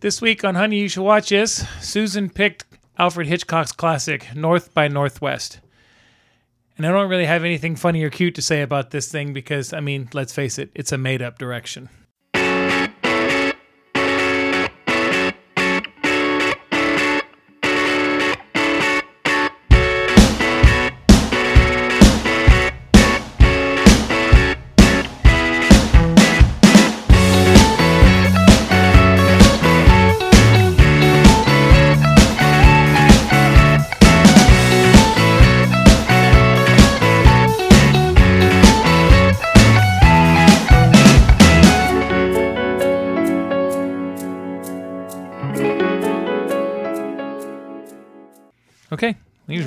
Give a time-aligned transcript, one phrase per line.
[0.00, 2.64] This week on Honey, You Should Watch This, Susan picked
[2.98, 5.60] Alfred Hitchcock's classic, North by Northwest.
[6.78, 9.74] And I don't really have anything funny or cute to say about this thing because,
[9.74, 11.90] I mean, let's face it, it's a made up direction.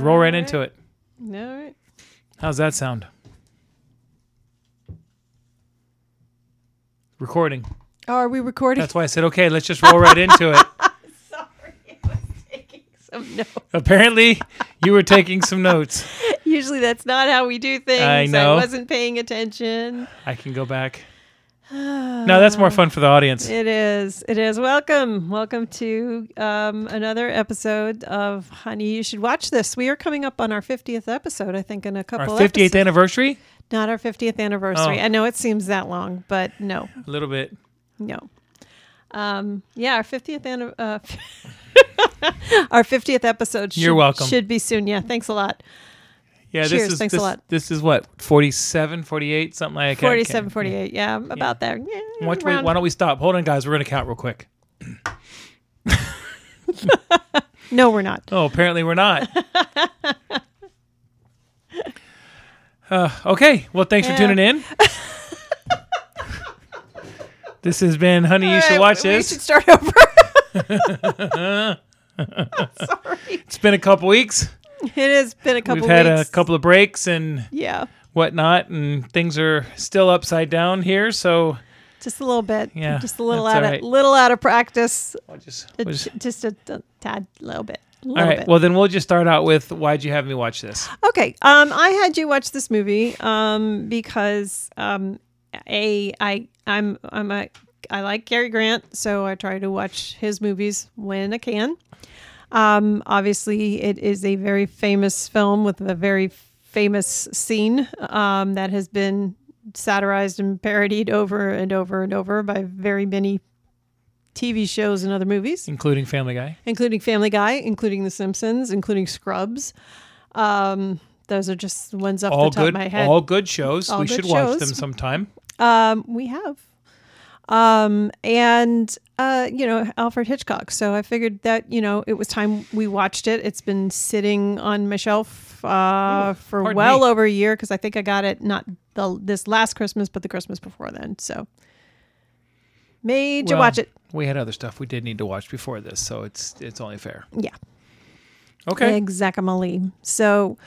[0.03, 0.75] Roll right into it.
[1.21, 1.75] All right.
[2.37, 3.07] How's that sound?
[7.19, 7.65] Recording.
[8.07, 8.81] Oh, are we recording?
[8.81, 10.65] That's why I said, okay, let's just roll right into it.
[11.29, 12.17] Sorry, I was
[12.51, 13.49] taking some notes.
[13.71, 14.41] Apparently,
[14.83, 16.05] you were taking some notes.
[16.43, 18.01] Usually that's not how we do things.
[18.01, 18.53] I know.
[18.53, 20.07] I wasn't paying attention.
[20.25, 21.01] I can go back.
[21.73, 23.49] No, that's more fun for the audience.
[23.49, 24.23] It is.
[24.27, 24.59] It is.
[24.59, 25.31] Welcome.
[25.31, 29.75] Welcome to um, another episode of Honey, You Should Watch This.
[29.75, 32.43] We are coming up on our 50th episode, I think, in a Our couple 50th
[32.43, 32.75] episodes.
[32.75, 33.39] anniversary?
[33.71, 34.99] Not our 50th anniversary.
[34.99, 35.03] Oh.
[35.03, 36.89] I know it seems that long, but no.
[37.07, 37.57] A little bit.
[37.97, 38.19] No.
[39.09, 40.99] Um, yeah, our 50th anni- uh,
[42.71, 44.27] our 50th episode should, You're welcome.
[44.27, 44.85] should be soon.
[44.85, 45.63] Yeah, thanks a lot.
[46.53, 47.41] Yeah, Cheers, this is thanks a lot.
[47.49, 50.05] This is what 47, 48, something like that.
[50.05, 50.93] 47, 48.
[50.93, 51.77] Yeah, about there.
[51.77, 53.17] Yeah, Why, don't we- why don't we stop?
[53.17, 53.65] Hold on, guys.
[53.67, 54.47] We're gonna count real quick.
[57.71, 58.21] No, we're not.
[58.31, 59.27] Oh, apparently we're not.
[62.89, 63.67] uh, okay.
[63.73, 64.63] Well, thanks for tuning in.
[67.63, 68.53] this has been Honey.
[68.53, 69.29] You should watch right, we this.
[69.29, 69.91] should start over.
[72.85, 73.17] Sorry.
[73.29, 74.49] It's been a couple weeks.
[74.95, 76.29] It has been a couple We've had weeks.
[76.29, 81.11] a couple of breaks and Yeah, whatnot, and things are still upside down here.
[81.11, 81.57] So
[82.01, 82.71] just a little bit.
[82.73, 85.15] Yeah, just a little out all of little out of practice.
[85.29, 87.79] I'll just, we'll just- Just a, a tad, little bit.
[88.03, 88.37] A little right.
[88.39, 88.47] bit.
[88.49, 90.89] Well, then we'll just start out with why'd you have me watch this?
[91.07, 91.35] Okay.
[91.41, 95.19] Um, I had you watch this movie um, because um,
[95.69, 97.47] a I I'm I'm a
[97.89, 101.77] I like Cary Grant, so I try to watch his movies when I can.
[102.53, 106.29] Um, obviously, it is a very famous film with a very
[106.61, 109.35] famous scene um, that has been
[109.73, 113.41] satirized and parodied over and over and over by very many
[114.35, 116.57] TV shows and other movies Including Family Guy.
[116.65, 119.73] including Family Guy, including The Simpsons, including Scrubs.
[120.33, 122.69] Um, those are just the ones off All the top good.
[122.69, 123.07] of my head.
[123.07, 123.89] All good shows.
[123.89, 125.27] All we good should watch them sometime.
[125.59, 126.57] Um, we have.
[127.49, 130.71] Um, and uh, you know, Alfred Hitchcock.
[130.71, 133.45] So I figured that, you know, it was time we watched it.
[133.45, 137.05] It's been sitting on my shelf uh, for well me.
[137.05, 140.23] over a year because I think I got it not the this last Christmas, but
[140.23, 141.17] the Christmas before then.
[141.19, 141.47] So
[143.03, 143.91] made you watch it.
[144.11, 146.97] We had other stuff we did need to watch before this, so it's it's only
[146.97, 147.25] fair.
[147.31, 147.55] Yeah.
[148.67, 148.95] Okay.
[148.95, 149.91] Exactly.
[150.01, 150.57] So,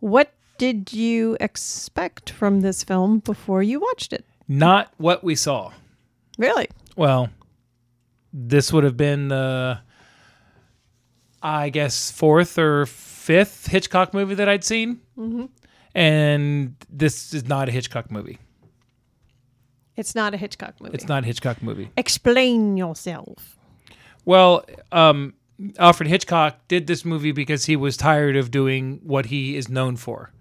[0.00, 4.24] what did you expect from this film before you watched it?
[4.46, 5.72] Not what we saw.
[6.40, 6.68] Really?
[6.96, 7.28] Well,
[8.32, 9.78] this would have been the,
[11.42, 15.02] I guess, fourth or fifth Hitchcock movie that I'd seen.
[15.18, 15.44] Mm-hmm.
[15.94, 18.38] And this is not a Hitchcock movie.
[19.98, 20.94] It's not a Hitchcock movie.
[20.94, 21.90] It's not a Hitchcock movie.
[21.98, 23.58] Explain yourself.
[24.24, 25.34] Well, um,
[25.78, 29.96] Alfred Hitchcock did this movie because he was tired of doing what he is known
[29.96, 30.32] for.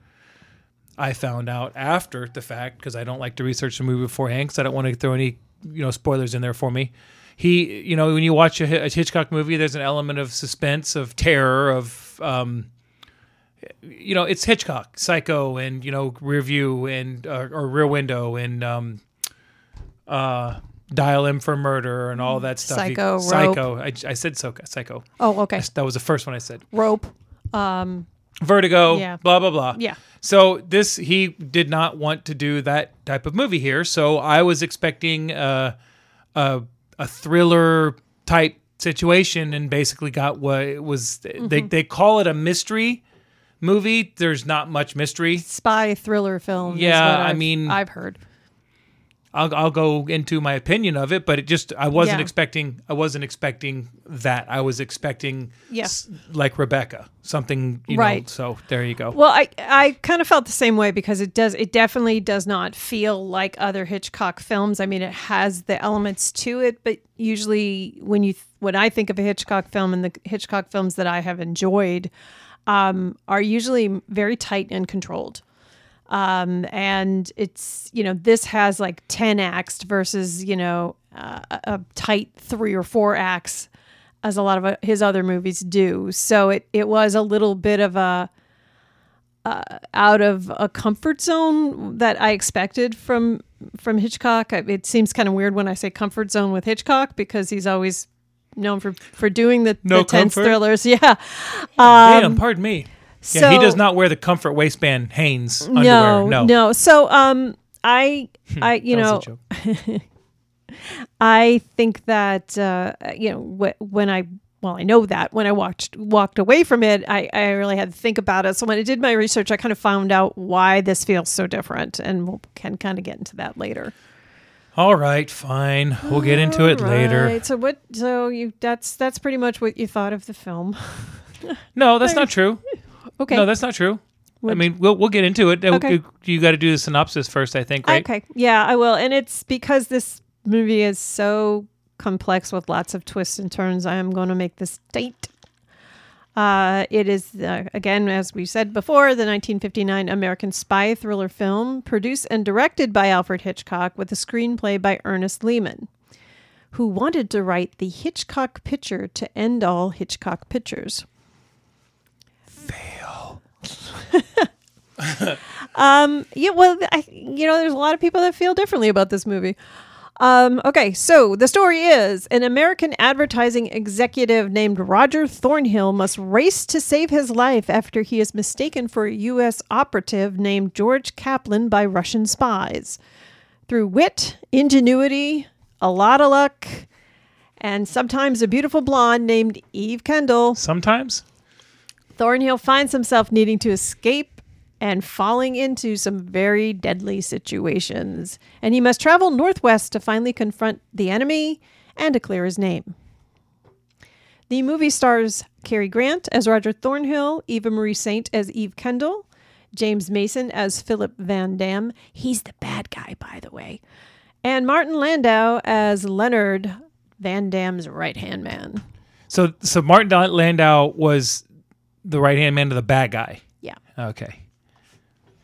[0.97, 4.47] I found out after the fact because I don't like to research the movie beforehand
[4.47, 6.91] because I don't want to throw any you know spoilers in there for me.
[7.35, 10.97] He, you know, when you watch a, a Hitchcock movie, there's an element of suspense,
[10.97, 12.69] of terror, of um,
[13.81, 18.35] you know, it's Hitchcock, Psycho, and you know, Rear View and uh, or Rear Window
[18.35, 19.01] and um,
[20.07, 20.59] uh,
[20.93, 22.79] Dial M for Murder and all that stuff.
[22.79, 23.21] He- Psycho, Rope.
[23.21, 23.77] Psycho.
[23.77, 24.63] I, I said Psycho.
[24.65, 25.03] Psycho.
[25.19, 25.61] Oh, okay.
[25.75, 26.61] That was the first one I said.
[26.71, 27.05] Rope.
[27.53, 28.05] Um,
[28.43, 28.97] Vertigo.
[28.97, 29.17] Yeah.
[29.17, 29.75] Blah blah blah.
[29.77, 29.95] yeah.
[30.21, 33.83] So this he did not want to do that type of movie here.
[33.83, 35.75] So I was expecting uh,
[36.35, 36.61] a
[36.97, 37.95] a thriller
[38.25, 41.17] type situation, and basically got what it was.
[41.19, 41.67] They Mm-hmm.
[41.69, 43.03] they call it a mystery
[43.61, 44.13] movie.
[44.17, 45.37] There's not much mystery.
[45.37, 46.75] Spy thriller film.
[46.75, 48.19] is Yeah, what I mean- I've heard.
[49.31, 52.23] I'll I'll go into my opinion of it, but it just I wasn't Yeah.
[52.23, 54.47] expecting I wasn't expecting that.
[54.49, 55.83] I was expecting Yeah.
[55.83, 58.01] s- like Rebecca, something you know.
[58.01, 58.27] Right.
[58.27, 59.11] So there you go.
[59.11, 62.47] Well, I I kind of felt the same way because it does it definitely does
[62.47, 64.79] not feel like other Hitchcock films.
[64.79, 69.11] I mean, it has the elements to it, but usually when you when I think
[69.11, 72.09] of a Hitchcock film and the Hitchcock films that I have enjoyed
[72.67, 75.41] um, are usually very tight and controlled.
[76.09, 81.79] Um, and it's you know this has like 10 acts versus you know uh, a
[81.93, 83.69] tight three or four acts
[84.23, 87.53] as a lot of uh, his other movies do so it, it was a little
[87.53, 88.27] bit of a
[89.45, 89.61] uh,
[89.93, 93.41] out of a comfort zone that I expected from
[93.77, 94.51] from Hitchcock.
[94.53, 98.07] It seems kind of weird when I say comfort zone with Hitchcock because he's always
[98.55, 100.47] known for for doing the, No the tense comfort?
[100.47, 100.85] thrillers.
[100.85, 101.15] Yeah.
[101.77, 102.85] Damn, pardon me.
[103.21, 105.83] Yeah, he does not wear the comfort waistband Hanes underwear.
[105.83, 106.71] No, No, no.
[106.73, 108.29] So, um, I,
[108.61, 110.01] I, you know, was a joke.
[111.21, 113.41] I think that uh, you know
[113.77, 114.27] wh- when I
[114.61, 117.91] well I know that when I watched walked away from it I, I really had
[117.91, 120.37] to think about it so when I did my research I kind of found out
[120.37, 123.93] why this feels so different and we'll can kind of get into that later.
[124.77, 125.97] All right, fine.
[126.05, 127.39] We'll get into it later.
[127.43, 127.79] So what?
[127.91, 130.77] So you that's that's pretty much what you thought of the film.
[131.75, 132.59] No, that's not true.
[133.19, 133.35] Okay.
[133.35, 133.99] No, that's not true.
[134.47, 135.63] I mean, we'll we'll get into it.
[135.65, 136.01] Okay.
[136.23, 138.03] You, got to do the synopsis first, I think, right?
[138.03, 138.23] Okay.
[138.35, 138.95] Yeah, I will.
[138.95, 141.67] And it's because this movie is so
[141.97, 143.85] complex with lots of twists and turns.
[143.85, 145.27] I am going to make this state.
[146.35, 151.81] Uh, it is, uh, again, as we said before, the 1959 American spy thriller film,
[151.81, 155.89] produced and directed by Alfred Hitchcock with a screenplay by Ernest Lehman,
[156.71, 161.05] who wanted to write the Hitchcock picture to end all Hitchcock pictures.
[165.75, 169.09] Um, yeah, well, I, you know, there's a lot of people that feel differently about
[169.09, 169.55] this movie.
[170.19, 176.65] Um, okay, so the story is an American advertising executive named Roger Thornhill must race
[176.65, 179.61] to save his life after he is mistaken for a U.S.
[179.71, 182.99] operative named George Kaplan by Russian spies.
[183.69, 185.47] Through wit, ingenuity,
[185.79, 186.67] a lot of luck,
[187.59, 191.23] and sometimes a beautiful blonde named Eve Kendall, Sometimes.
[192.19, 194.41] Thornhill finds himself needing to escape
[194.81, 198.37] and falling into some very deadly situations.
[198.61, 201.61] And he must travel northwest to finally confront the enemy
[201.95, 202.93] and to clear his name.
[204.49, 209.25] The movie stars Cary Grant as Roger Thornhill, Eva Marie Saint as Eve Kendall,
[209.73, 211.93] James Mason as Philip Vandamm.
[212.11, 213.79] He's the bad guy, by the way.
[214.43, 216.69] And Martin Landau as Leonard
[217.23, 218.83] Vandamm's right hand man.
[219.29, 221.45] So so Martin Landau was
[222.05, 223.41] the right hand man to the bad guy.
[223.61, 223.75] Yeah.
[223.97, 224.39] Okay.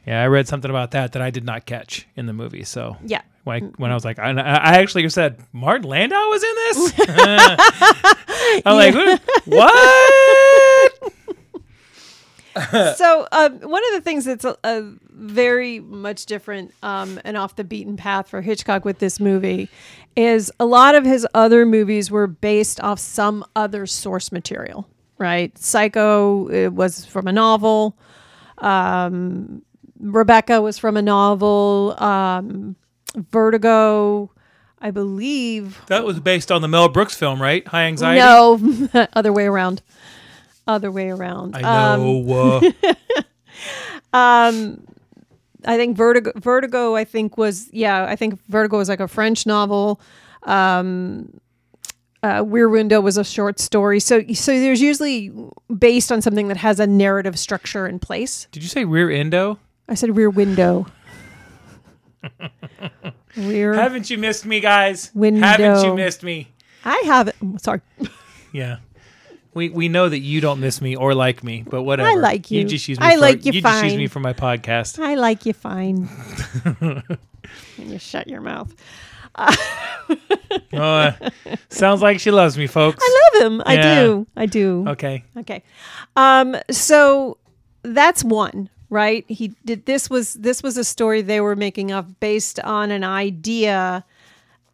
[0.08, 2.64] Yeah, I read something about that that I did not catch in the movie.
[2.64, 3.22] So Yeah.
[3.44, 6.94] when I, when I was like, I, I actually said Martin Landau was in this.
[8.66, 10.94] I'm like, what?
[12.98, 17.56] so um, one of the things that's a, a very much different um, and off
[17.56, 19.70] the beaten path for Hitchcock with this movie
[20.16, 24.88] is a lot of his other movies were based off some other source material.
[25.18, 27.98] Right, Psycho it was from a novel.
[28.58, 29.62] Um,
[30.00, 31.96] Rebecca was from a novel.
[31.98, 32.76] Um,
[33.16, 34.30] Vertigo,
[34.82, 37.66] I believe, That was based on the Mel Brooks film, right?
[37.66, 38.20] High Anxiety.
[38.20, 39.82] no, other way around.
[40.68, 41.56] Other way around.
[41.56, 42.72] I Um, know.
[44.12, 44.52] uh,
[45.68, 46.32] I think Vertigo.
[46.36, 46.96] Vertigo.
[46.96, 48.06] I think was yeah.
[48.06, 50.00] I think Vertigo was like a French novel.
[50.44, 51.40] Um,
[52.26, 54.00] uh, Rear Window was a short story.
[54.00, 55.32] So so there's usually
[55.78, 58.48] based on something that has a narrative structure in place.
[58.52, 59.60] did you say rear endo?
[59.88, 60.88] I said Rear Window.
[63.38, 63.74] Rear.
[63.74, 65.12] Haven't you missed me, guys?
[65.14, 65.46] Window.
[65.46, 66.48] Haven't you missed me?
[66.84, 67.36] I have it.
[67.58, 67.82] Sorry.
[68.52, 68.78] Yeah.
[69.54, 72.08] We we know that you don't miss me or like me, but whatever.
[72.08, 72.62] I like you.
[72.62, 73.06] You just use me.
[73.06, 74.98] I for, like you You just use me for my podcast.
[74.98, 76.08] I like you fine.
[76.64, 77.20] and
[77.92, 78.74] you shut your mouth.
[80.74, 81.14] Oh, uh,
[81.70, 83.02] sounds like she loves me, folks.
[83.02, 83.64] I love him.
[83.66, 84.02] I Yeah.
[84.04, 84.28] do.
[84.36, 84.86] I do.
[84.90, 85.24] Okay.
[85.38, 85.64] Okay.
[86.16, 87.38] Um, so
[87.84, 89.26] that's one, right?
[89.30, 93.04] He did this was this was a story they were making up based on an
[93.04, 94.04] idea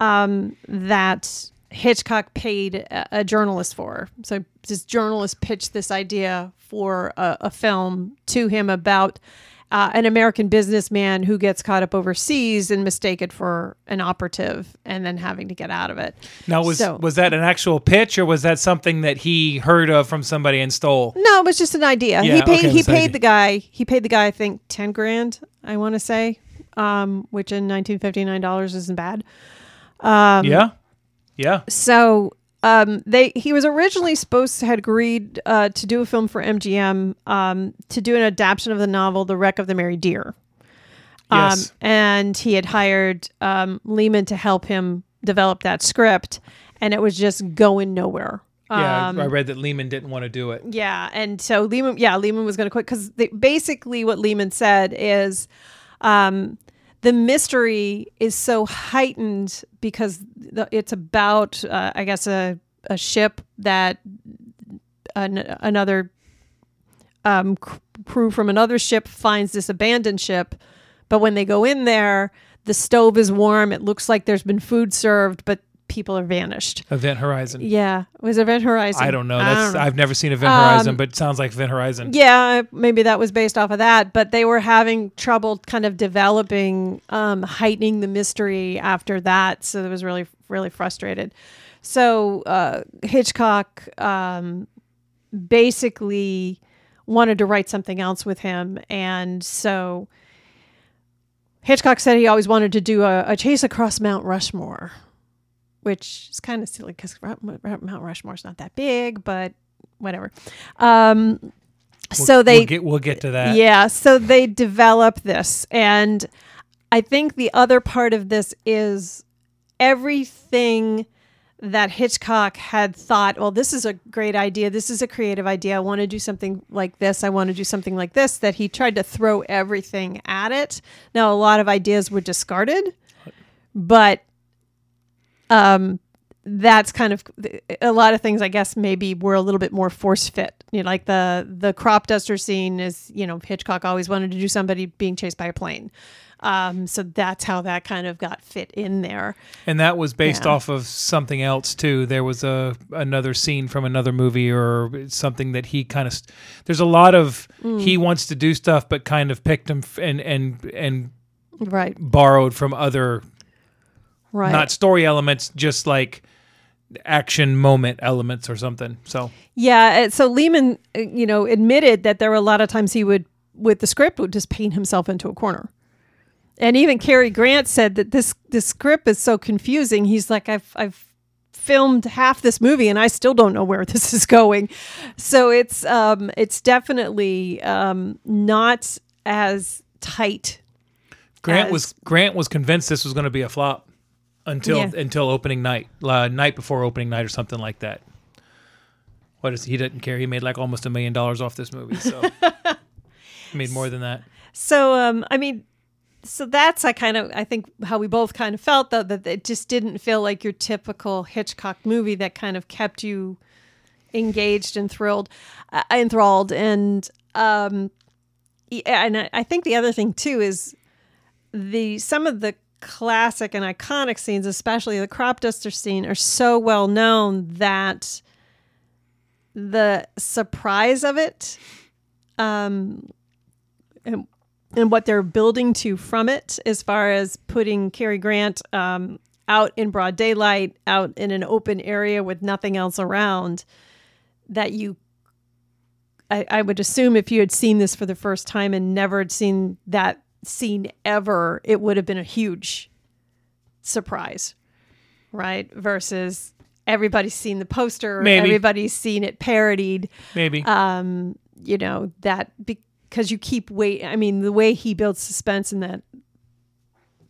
[0.00, 4.08] um, that Hitchcock paid a, a journalist for.
[4.24, 9.18] So this journalist pitched this idea for a, a film to him about
[9.72, 15.04] uh, an American businessman who gets caught up overseas and mistaken for an operative and
[15.04, 16.14] then having to get out of it.
[16.46, 19.88] Now was So- was that an actual pitch or was that something that he heard
[19.90, 21.14] of from somebody and stole?
[21.16, 22.22] No, it was just an idea.
[22.22, 23.08] Yeah, he paid okay, he paid idea.
[23.12, 26.38] the guy he paid the guy I think ten grand, I wanna say.
[26.76, 29.24] um, which in 1959 dollars isn't bad.
[30.02, 30.70] yeah,
[31.36, 31.62] yeah.
[31.68, 36.28] So um, they he was originally supposed to had agreed uh, to do a film
[36.28, 39.96] for MGM um, to do an adaptation of the novel The Wreck of the Mary
[39.96, 40.34] Deare.
[41.30, 41.72] Um, Yes.
[41.80, 46.40] and he had hired um, Lehman to help him develop that script,
[46.80, 48.42] and it was just going nowhere.
[48.70, 50.62] Yeah, Um, I read that Lehman didn't want to do it.
[50.70, 54.94] yeah, and so Lehman, yeah, Lehman was going to quit because basically what Lehman said
[54.96, 55.46] is,
[56.00, 56.58] um,
[57.02, 60.20] the mystery is so heightened because
[60.70, 62.58] it's about, uh, I guess, a
[62.90, 63.98] a ship that
[65.14, 66.10] an, another
[67.24, 67.56] um,
[68.04, 70.54] crew from another ship finds this abandoned ship,
[71.08, 72.32] but when they go in there,
[72.64, 73.72] the stove is warm.
[73.72, 75.60] It looks like there's been food served, but
[75.92, 76.82] people are vanished.
[76.90, 77.60] Event Horizon.
[77.60, 79.02] Yeah, was Event Horizon?
[79.02, 79.38] I don't know.
[79.38, 79.80] I That's don't know.
[79.80, 82.10] I've never seen Event Um, Horizon, but it sounds like Event Horizon.
[82.12, 85.96] Yeah, maybe that was based off of that, but they were having trouble kind of
[85.96, 89.64] developing, um, heightening the mystery after that.
[89.64, 91.34] So it was really, really frustrated.
[91.82, 94.66] So uh, Hitchcock um,
[95.48, 96.58] basically
[97.06, 98.78] wanted to write something else with him.
[98.88, 100.08] And so
[101.62, 104.92] Hitchcock said he always wanted to do a, a chase across Mount Rushmore,
[105.82, 109.52] which is kind of silly because Mount Rushmore's not that big, but
[109.98, 110.30] whatever.
[110.78, 111.38] Um,
[112.18, 113.56] We'll- so they we'll get we'll get to that.
[113.56, 115.66] yeah, so they develop this.
[115.70, 116.26] And
[116.90, 119.24] I think the other part of this is
[119.80, 121.06] everything
[121.60, 124.68] that Hitchcock had thought, well, this is a great idea.
[124.68, 125.76] This is a creative idea.
[125.76, 127.22] I want to do something like this.
[127.22, 128.36] I want to do something like this.
[128.38, 130.80] That he tried to throw everything at it.
[131.14, 132.92] Now, a lot of ideas were discarded,
[133.74, 134.22] but
[135.52, 136.00] um,
[136.44, 137.22] that's kind of
[137.80, 138.42] a lot of things.
[138.42, 140.64] I guess maybe were a little bit more force fit.
[140.72, 143.10] You know, like the the crop duster scene is.
[143.14, 145.90] You know, Hitchcock always wanted to do somebody being chased by a plane.
[146.40, 149.36] Um, so that's how that kind of got fit in there.
[149.64, 150.50] And that was based Yeah.
[150.50, 152.04] off of something else too.
[152.06, 156.20] There was a another scene from another movie or something that he kind of.
[156.64, 157.80] There's a lot of Mm.
[157.80, 161.10] he wants to do stuff, but kind of picked him and and and
[161.60, 161.96] Right.
[162.00, 163.22] borrowed from other
[164.32, 164.52] Right.
[164.52, 166.22] not story elements, just like
[167.04, 168.96] action moment elements or something.
[169.04, 172.68] So Yeah, uh, so Lehman, uh, you know, admitted that there were a lot of
[172.68, 173.24] times he would,
[173.54, 175.70] with the script, would just paint himself into a corner.
[176.58, 180.04] And even Cary Grant said that this this script is so confusing.
[180.04, 181.06] He's like, I've I've
[181.52, 184.68] filmed half this movie and I still don't know where this is going.
[185.16, 190.60] So it's um it's definitely um not as tight.
[191.42, 193.88] Grant As- was Grant was convinced this was going to be a flop
[194.46, 194.90] until Yeah.
[194.96, 198.00] until opening night, uh, night before opening night or something like that.
[199.40, 200.18] What is he didn't care?
[200.18, 202.22] He made like almost a million dollars off this movie, so
[203.50, 204.22] he made more than that.
[204.52, 205.64] So um I mean
[206.24, 209.26] so that's I kind of I think how we both kind of felt though that
[209.26, 213.36] it just didn't feel like your typical Hitchcock movie that kind of kept you
[214.14, 215.28] engaged and thrilled
[215.72, 217.90] uh, enthralled and um
[218.86, 220.76] and I- I think the other thing too is
[221.52, 226.58] the some of the classic and iconic scenes especially the crop duster scene are so
[226.58, 228.20] well known that
[229.54, 231.58] the surprise of it
[232.38, 233.08] um
[234.04, 234.26] and,
[234.76, 239.72] and what they're building to from it as far as putting Cary Grant um, out
[239.76, 243.64] in broad daylight, out in an open area with nothing else around,
[244.48, 244.96] that you,
[246.30, 249.18] I, I would assume if you had seen this for the first time and never
[249.18, 252.90] had seen that scene ever, it would have been a huge
[253.82, 254.54] surprise,
[255.32, 255.72] right?
[255.74, 256.52] Versus
[256.86, 258.46] everybody's seen the poster, Maybe.
[258.48, 264.04] everybody's seen it parodied Maybe um, you know that because you keep wait.
[264.04, 266.02] I mean, the way he builds suspense in that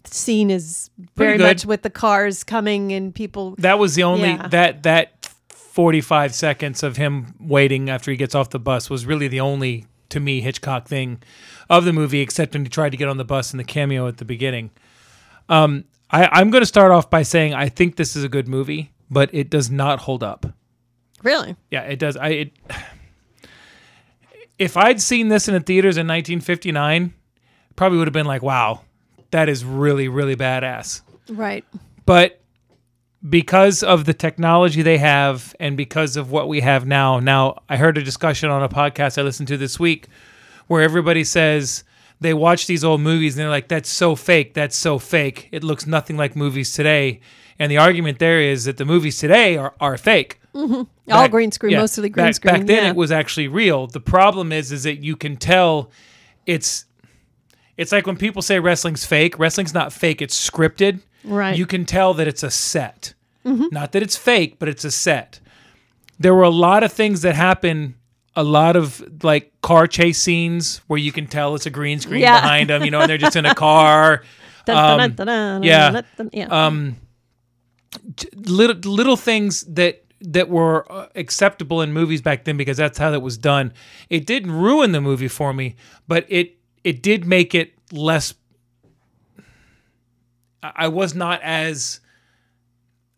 [0.04, 3.54] scene is very much with the cars coming and people.
[3.58, 4.48] that was the only Yeah.
[4.48, 9.06] that that forty five seconds of him waiting after he gets off the bus was
[9.06, 11.22] really the only to me Hitchcock thing
[11.68, 14.06] of the movie, except when he tried to get on the bus in the cameo
[14.06, 14.70] at the beginning.
[15.48, 18.46] Um, I, I'm going to start off by saying I think this is a good
[18.46, 20.46] movie, but it does not hold up.
[21.22, 21.56] Really?
[21.70, 22.16] Yeah, it does.
[22.16, 22.52] I it,
[24.58, 27.14] if I'd seen this in the theaters in 1959,
[27.76, 28.82] probably would have been like, "Wow,
[29.30, 31.64] that is really really badass." Right.
[32.04, 32.41] But
[33.28, 37.76] because of the technology they have and because of what we have now, now I
[37.76, 40.08] heard a discussion on a podcast I listened to this week
[40.66, 41.84] where everybody says
[42.20, 44.54] they watch these old movies and they're like, "That's so fake.
[44.54, 45.48] That's so fake.
[45.52, 47.20] It looks nothing like movies today."
[47.58, 50.40] And the argument there is that the movies today are, are fake.
[50.54, 50.72] Mm-hmm.
[50.74, 52.54] All Back- green screen, yeah, mostly green back, screen.
[52.54, 52.90] Back then, yeah.
[52.90, 53.86] it was actually real.
[53.86, 55.90] The problem is, is that you can tell
[56.46, 56.86] it's
[57.76, 59.38] It's like when people say wrestling's fake.
[59.38, 60.20] Wrestling's not fake.
[60.20, 61.00] It's scripted.
[61.24, 61.56] Right.
[61.56, 63.14] You can tell that it's a set.
[63.44, 65.40] Not that it's fake, but it's a set.
[66.18, 67.96] There were a lot of things that happen.
[68.36, 72.20] A lot of like car chase scenes where you can tell it's a green screen
[72.22, 72.40] Yeah.
[72.40, 74.22] behind them, you know, and they're just in a car.
[74.68, 75.00] Um,
[75.64, 75.90] yeah.
[75.90, 76.46] dun, dun, yeah.
[76.46, 76.96] um,
[78.36, 83.10] little little things that that were uh, acceptable in movies back then because that's how
[83.10, 83.72] that was done.
[84.08, 85.74] It didn't ruin the movie for me,
[86.06, 88.34] but it it did make it less.
[90.62, 92.00] I was not as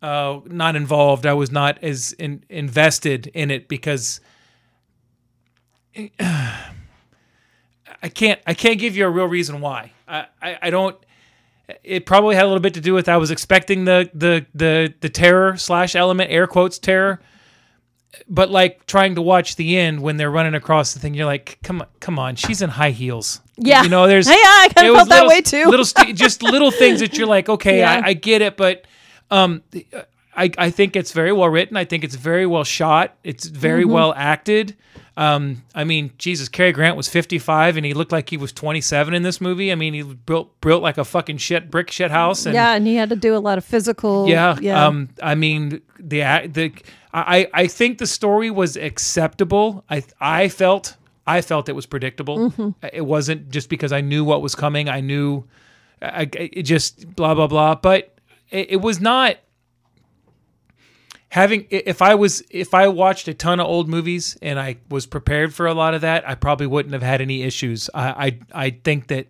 [0.03, 1.27] uh, not involved.
[1.27, 4.21] I was not as in, invested in it because
[8.03, 9.93] I can't I can't give you a real reason why.
[10.07, 10.97] I, I, I don't
[11.83, 14.93] it probably had a little bit to do with I was expecting the the the
[15.01, 17.21] the terror slash element air quotes terror,
[18.29, 21.59] but like trying to watch the end when they're running across the thing, you're like,
[21.63, 23.41] come on, come on, she's in high heels.
[23.57, 23.83] Yeah.
[23.83, 25.67] you know, there's Hey, I kind of felt that little- way too.
[25.67, 28.03] Little st- just little things that you're like, okay, Yeah.
[28.05, 28.85] I, I get it, but
[29.31, 29.63] um,
[30.37, 31.77] I I think it's very well written.
[31.77, 33.17] I think it's very well shot.
[33.25, 33.93] It's very Mm-hmm.
[33.93, 34.77] well acted.
[35.17, 39.15] Um, I mean, Jesus, Cary Grant was 55 and he looked like he was 27
[39.15, 39.71] in this movie.
[39.71, 42.47] I mean, he built built like a fucking shit brick shit house.
[42.47, 44.29] And yeah, and he had to do a lot of physical.
[44.29, 44.57] yeah.
[44.61, 44.85] yeah.
[44.87, 46.21] Um, I mean, the
[46.53, 46.73] the
[47.13, 49.85] I I think the story was acceptable.
[49.89, 50.97] I I felt
[51.29, 52.51] I felt it was predictable.
[52.51, 52.71] Mm-hmm.
[52.93, 54.89] It wasn't just because I knew what was coming.
[54.89, 55.45] I knew,
[56.03, 57.77] I, I- it just blah blah blah.
[57.77, 58.17] But
[58.51, 59.37] it, it was not
[61.35, 61.67] having.
[61.71, 65.53] If I was if I watched a ton of old movies and I was prepared
[65.55, 67.91] for a lot of that, I probably wouldn't have had any issues.
[67.95, 68.09] I
[68.55, 69.27] I, I think that.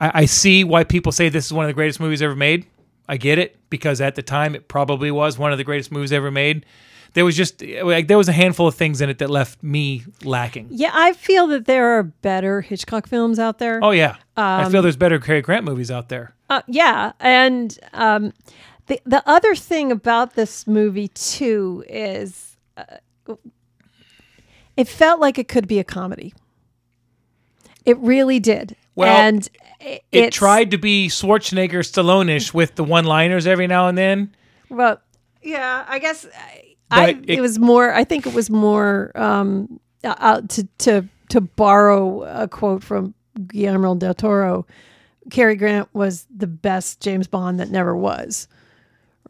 [0.00, 2.66] I, I see why people say this is one of the greatest movies ever made.
[3.08, 6.12] I get it because at the time it probably was one of the greatest movies
[6.12, 6.66] ever made.
[7.12, 10.02] There was just like there was a handful of things in it that left me
[10.24, 10.66] lacking.
[10.72, 13.78] yeah, I feel that there are better Hitchcock films out there.
[13.84, 16.34] Oh yeah, I Um, feel there's better Cary Grant movies out there.
[16.50, 18.32] Uh, yeah, and um,
[18.86, 22.84] the the other thing about this movie too is uh,
[24.76, 26.34] it felt like it could be a comedy.
[27.84, 28.76] It really did.
[28.94, 29.48] Well, and
[29.80, 34.34] it, It tried to be Schwarzenegger Stallone-ish with the one-liners every now and then.
[34.70, 35.00] Well,
[35.42, 37.92] yeah, I guess I, I it, it- was more.
[37.92, 43.14] I think it was more um, uh, uh, to to to borrow a quote from
[43.48, 44.66] Guillermo del Toro.
[45.30, 48.46] Cary Grant was the best James Bond that never was,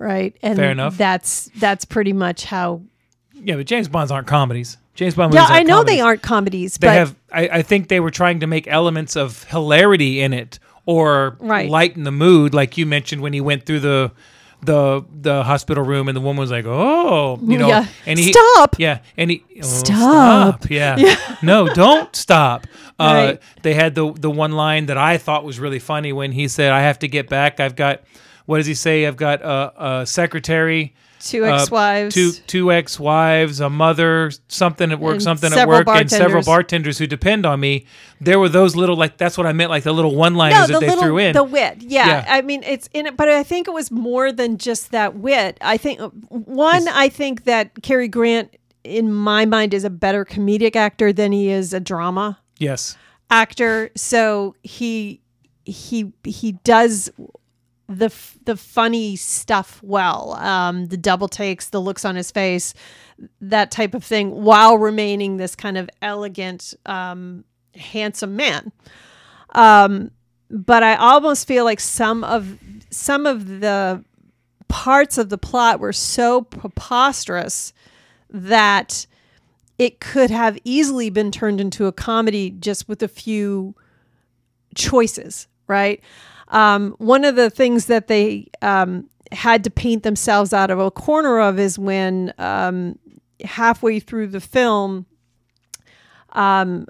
[0.05, 0.37] right?
[0.43, 0.97] And Fair enough.
[0.99, 2.83] That's that's pretty much how.
[3.33, 4.77] Yeah, but James Bonds aren't comedies.
[4.95, 5.47] James Bond Yeah.
[5.49, 5.95] I know comedies.
[5.97, 7.17] they aren't comedies, They but have.
[7.33, 11.69] I, I think they were trying to make elements of hilarity in it, or Right.
[11.69, 14.13] lighten the mood, like you mentioned when he went through the
[14.63, 17.87] the the hospital room and the woman was like, "Oh, you know," Yeah.
[18.07, 18.77] and he Stop.
[18.79, 20.71] yeah, and he oh, Stop.
[20.71, 21.17] yeah.
[21.43, 22.67] no, don't stop.
[22.99, 23.43] Uh, Right.
[23.63, 26.71] They had the the one line that I thought was really funny when he said,
[26.73, 27.59] "I have to get back.
[27.61, 28.01] I've got."
[28.47, 29.07] What does he say?
[29.07, 32.15] I've got a, a secretary, two uh, ex-wives.
[32.15, 36.47] two two ex-wives, a mother, something at work, And something at work, and several bartenders.
[36.47, 37.87] bartenders who depend on me.
[38.21, 40.95] There were those little like that's what I meant, like the little one-liners that they
[40.95, 41.33] threw in.
[41.33, 41.83] the wit.
[41.83, 42.07] Yeah.
[42.07, 42.27] Yeah.
[42.29, 45.57] I mean it's in it, but I think it was more than just that wit.
[45.63, 50.77] I think one, I think that Cary Grant, in my mind, is a better comedic
[50.77, 52.99] actor than he is a drama yes,
[53.31, 53.91] actor.
[53.97, 55.23] So he
[55.65, 57.11] he he does
[57.89, 60.33] the f- the funny stuff well.
[60.33, 62.75] Um, the double takes, the looks on his face,
[63.41, 67.45] that type of thing, while remaining this kind of elegant, um,
[67.75, 68.73] handsome man.
[69.55, 70.11] Um,
[70.51, 72.59] but I almost feel like some of
[72.91, 74.05] some of the
[74.69, 77.73] parts of the plot were so preposterous
[78.31, 79.07] that
[79.79, 83.75] it could have easily been turned into a comedy just with a few
[84.75, 86.03] choices, right?
[86.49, 90.91] Um, one of the things that they um, had to paint themselves out of a
[90.91, 92.99] corner of is when um,
[93.45, 95.07] halfway through the film,
[96.33, 96.87] um,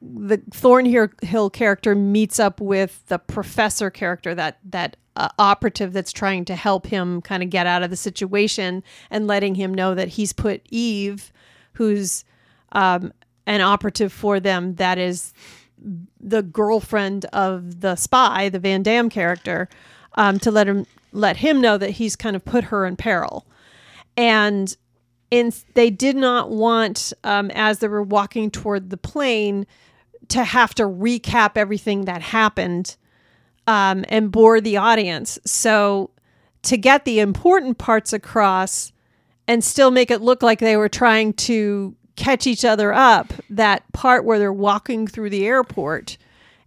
[0.00, 6.44] the Thornhill character meets up with the professor character, that that uh, operative that's trying
[6.44, 10.08] to help him kind of get out of the situation and letting him know that
[10.08, 11.32] he's put Eve,
[11.72, 12.24] who's
[12.72, 13.12] um,
[13.46, 15.32] an operative for them, that is
[16.20, 19.68] the girlfriend of the spy, the Vandamm character,
[20.14, 23.46] um, to let him let him know that he's kind of put her in peril,
[24.16, 24.76] and
[25.30, 29.66] in they did not want um, as they were walking toward the plane
[30.28, 32.96] to have to recap everything that happened
[33.66, 35.38] um, and bore the audience.
[35.44, 36.10] So
[36.62, 38.92] to get the important parts across
[39.46, 43.90] and still make it look like they were trying to catch each other up, that
[43.92, 46.18] part where they're walking through the airport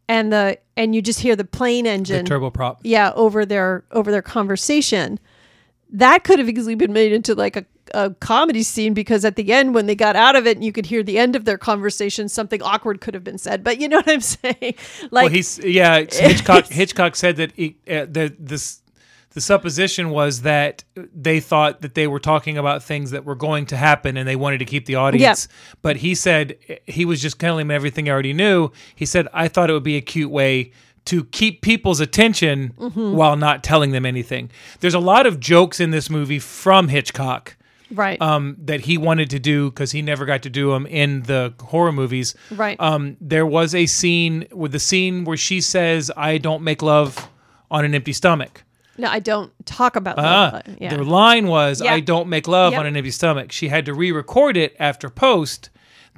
[0.08, 2.26] and the and you just hear the plane engine.
[2.26, 2.78] The turboprop.
[2.84, 5.20] yeah over their over their conversation
[5.92, 9.52] that could have easily been made into like a, a comedy scene because at the
[9.52, 11.58] end when they got out of it and you could hear the end of their
[11.58, 14.74] conversation something awkward could have been said but you know what i'm saying
[15.12, 16.00] like well, he's yeah.
[16.10, 18.81] Hitchcock Hitchcock said that he, uh, the this
[19.34, 23.66] the supposition was that they thought that they were talking about things that were going
[23.68, 25.48] to happen and they wanted to keep the audience.
[25.82, 28.72] But he said he was just telling them everything he already knew.
[28.96, 30.72] He said I thought it would be a cute way
[31.06, 33.14] to keep people's attention Mm-hmm.
[33.16, 34.52] while not telling them anything.
[34.82, 37.56] There's a lot of jokes in this movie from Hitchcock
[37.90, 41.24] right um, that he wanted to do because he never got to do them in
[41.24, 42.36] the horror movies.
[42.52, 42.80] Right.
[42.80, 47.30] Um, there was a scene with the scene where she says, "I don't make love
[47.70, 48.64] on an empty stomach."
[48.98, 51.94] No i don't talk about Ah, that yeah The line was, Yeah.
[51.94, 52.80] "I don't make love Yep.
[52.80, 55.70] on an empty stomach." She had to re-record it after post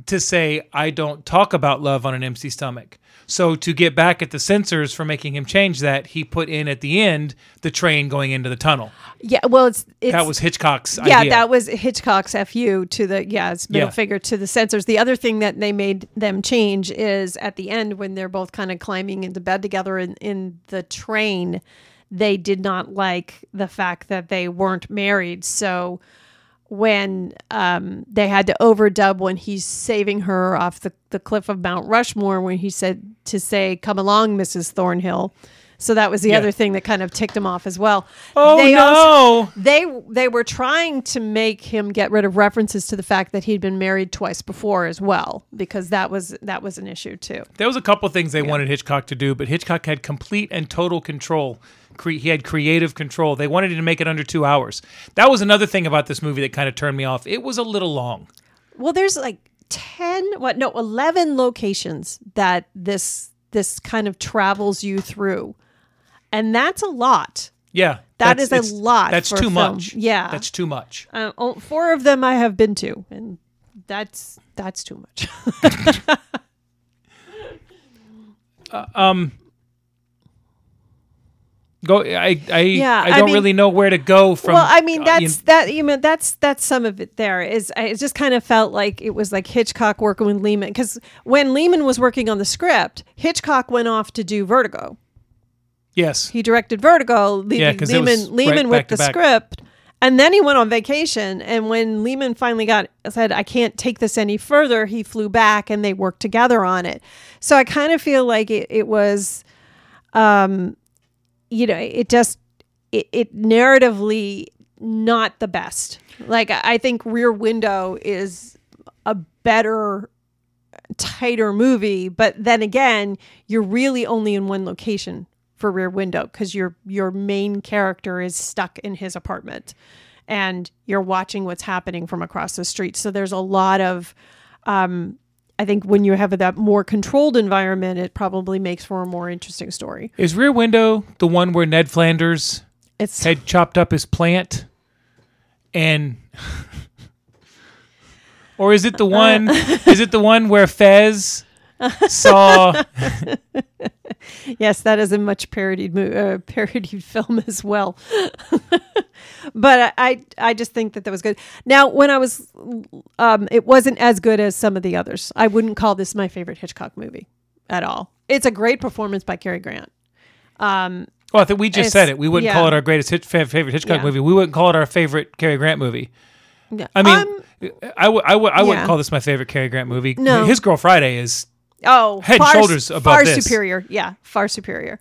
[0.08, 4.22] to say, "I don't talk about love on an empty stomach." So to get back
[4.22, 7.72] at the censors for making him change that, he put in at the end the
[7.72, 8.92] train going into the tunnel.
[9.22, 11.30] yeah well it's, it's That was Hitchcock's yeah, idea.
[11.32, 13.92] that was Hitchcock's fu to the yeah, it's middle Yeah.
[13.92, 14.84] finger to the censors.
[14.86, 18.52] The other thing that they made them change is at the end when they're both
[18.52, 21.62] kind of climbing into bed together in, in the train,
[22.16, 25.44] they did not like the fact that they weren't married.
[25.44, 26.00] So
[26.70, 31.60] when um, they had to overdub when he's saving her off the, the cliff of
[31.60, 34.72] Mount Rushmore, when he said to say, "Come along, Mrs.
[34.72, 35.34] Thornhill."
[35.80, 36.38] So that was the Yeah.
[36.38, 38.08] other thing that kind of ticked him off as well.
[38.38, 38.80] oh They no!
[38.86, 43.34] also- they they were trying to make him get rid of references to the fact
[43.34, 47.18] that he'd been married twice before as well because that was that was an issue
[47.18, 47.44] too.
[47.58, 50.70] There was a couple things they wanted Hitchcock to do, but Hitchcock had complete and
[50.70, 51.60] total control.
[51.98, 53.36] Cre- he had creative control.
[53.36, 54.82] They wanted to make it under two hours.
[55.16, 57.26] That was another thing about this movie that kind of turned me off.
[57.28, 58.28] It was a little long.
[58.78, 59.38] Well, there's like
[59.70, 65.56] 10 what no, 11 locations that this this kind of travels you through.
[66.32, 67.52] And that's a lot.
[67.72, 69.94] Yeah, That that's- is a lot That's too much.
[69.94, 70.30] Yeah.
[70.30, 71.08] that's too much.
[71.14, 73.38] Uh, oh, four of them I have been to and
[73.88, 75.28] that's that's too much.
[81.86, 82.02] Go.
[82.04, 82.40] I.
[82.52, 82.60] I.
[82.62, 84.54] Yeah, I I don't mean- really know where to go from.
[84.54, 85.74] well, I mean, uh, you that's that.
[85.74, 87.18] You know, that's that's some of it.
[87.18, 87.72] There is.
[87.76, 90.98] I- It just kind of felt like it was like Hitchcock working with Lehman because
[91.26, 94.98] when Lehman was working on the script, Hitchcock went off to do Vertigo.
[95.94, 96.30] yes.
[96.30, 99.10] He directed Vertigo, leaving Yeah, Lehman Lehman right with the back.
[99.12, 99.62] script,
[100.02, 101.42] and then he went on vacation.
[101.42, 105.70] And when Lehman finally got said, "I can't take this any further," he flew back
[105.70, 107.02] and they worked together on it.
[107.40, 109.44] So I kind of feel like it, it was,
[110.14, 110.76] um,
[111.54, 112.40] you know, it just
[112.92, 114.48] it, it narratively
[114.80, 116.00] not the best.
[116.28, 118.58] Like I think Rear Window is
[119.06, 120.10] a better
[120.98, 126.54] tighter movie but then again you're really only in one location for rear window because
[126.54, 129.74] your your main character is stuck in his apartment
[130.28, 134.14] and you're watching what's happening from across the street so there's a lot of
[134.66, 135.18] um
[135.60, 139.30] i think when you have that more controlled environment it probably makes for a more
[139.30, 142.64] interesting story Is Rear Window the one where Ned Flanders
[143.00, 144.66] it's had chopped up his plant,
[145.74, 146.18] and
[148.58, 149.50] or is it the uh, one?
[149.50, 149.54] Uh,
[149.88, 151.44] is it the one where Fez
[152.08, 152.84] saw?
[154.58, 157.98] yes that is a much parodied mo- uh, parodied film as well
[159.56, 162.52] but I, I just think that that was good now when i was
[163.20, 166.28] um it wasn't as good as some of the others i wouldn't call this my
[166.28, 167.28] favorite hitchcock movie
[167.70, 169.92] at all it's a great performance by Cary grant
[170.60, 172.18] um Well, I think we just said it.
[172.18, 172.54] We wouldn't yeah.
[172.54, 174.04] call it our greatest favorite Hitchcock Yeah.
[174.04, 174.20] movie.
[174.20, 176.12] We wouldn't call it our favorite Cary Grant movie.
[176.70, 176.88] yeah.
[176.96, 177.42] I mean, Um,
[177.98, 178.86] I would, I would, I wouldn't yeah.
[178.86, 180.14] call this my favorite Cary Grant movie.
[180.18, 180.46] No.
[180.46, 181.48] His Girl Friday is
[181.86, 183.44] oh head and far, shoulders above far this.
[183.44, 185.00] superior yeah far superior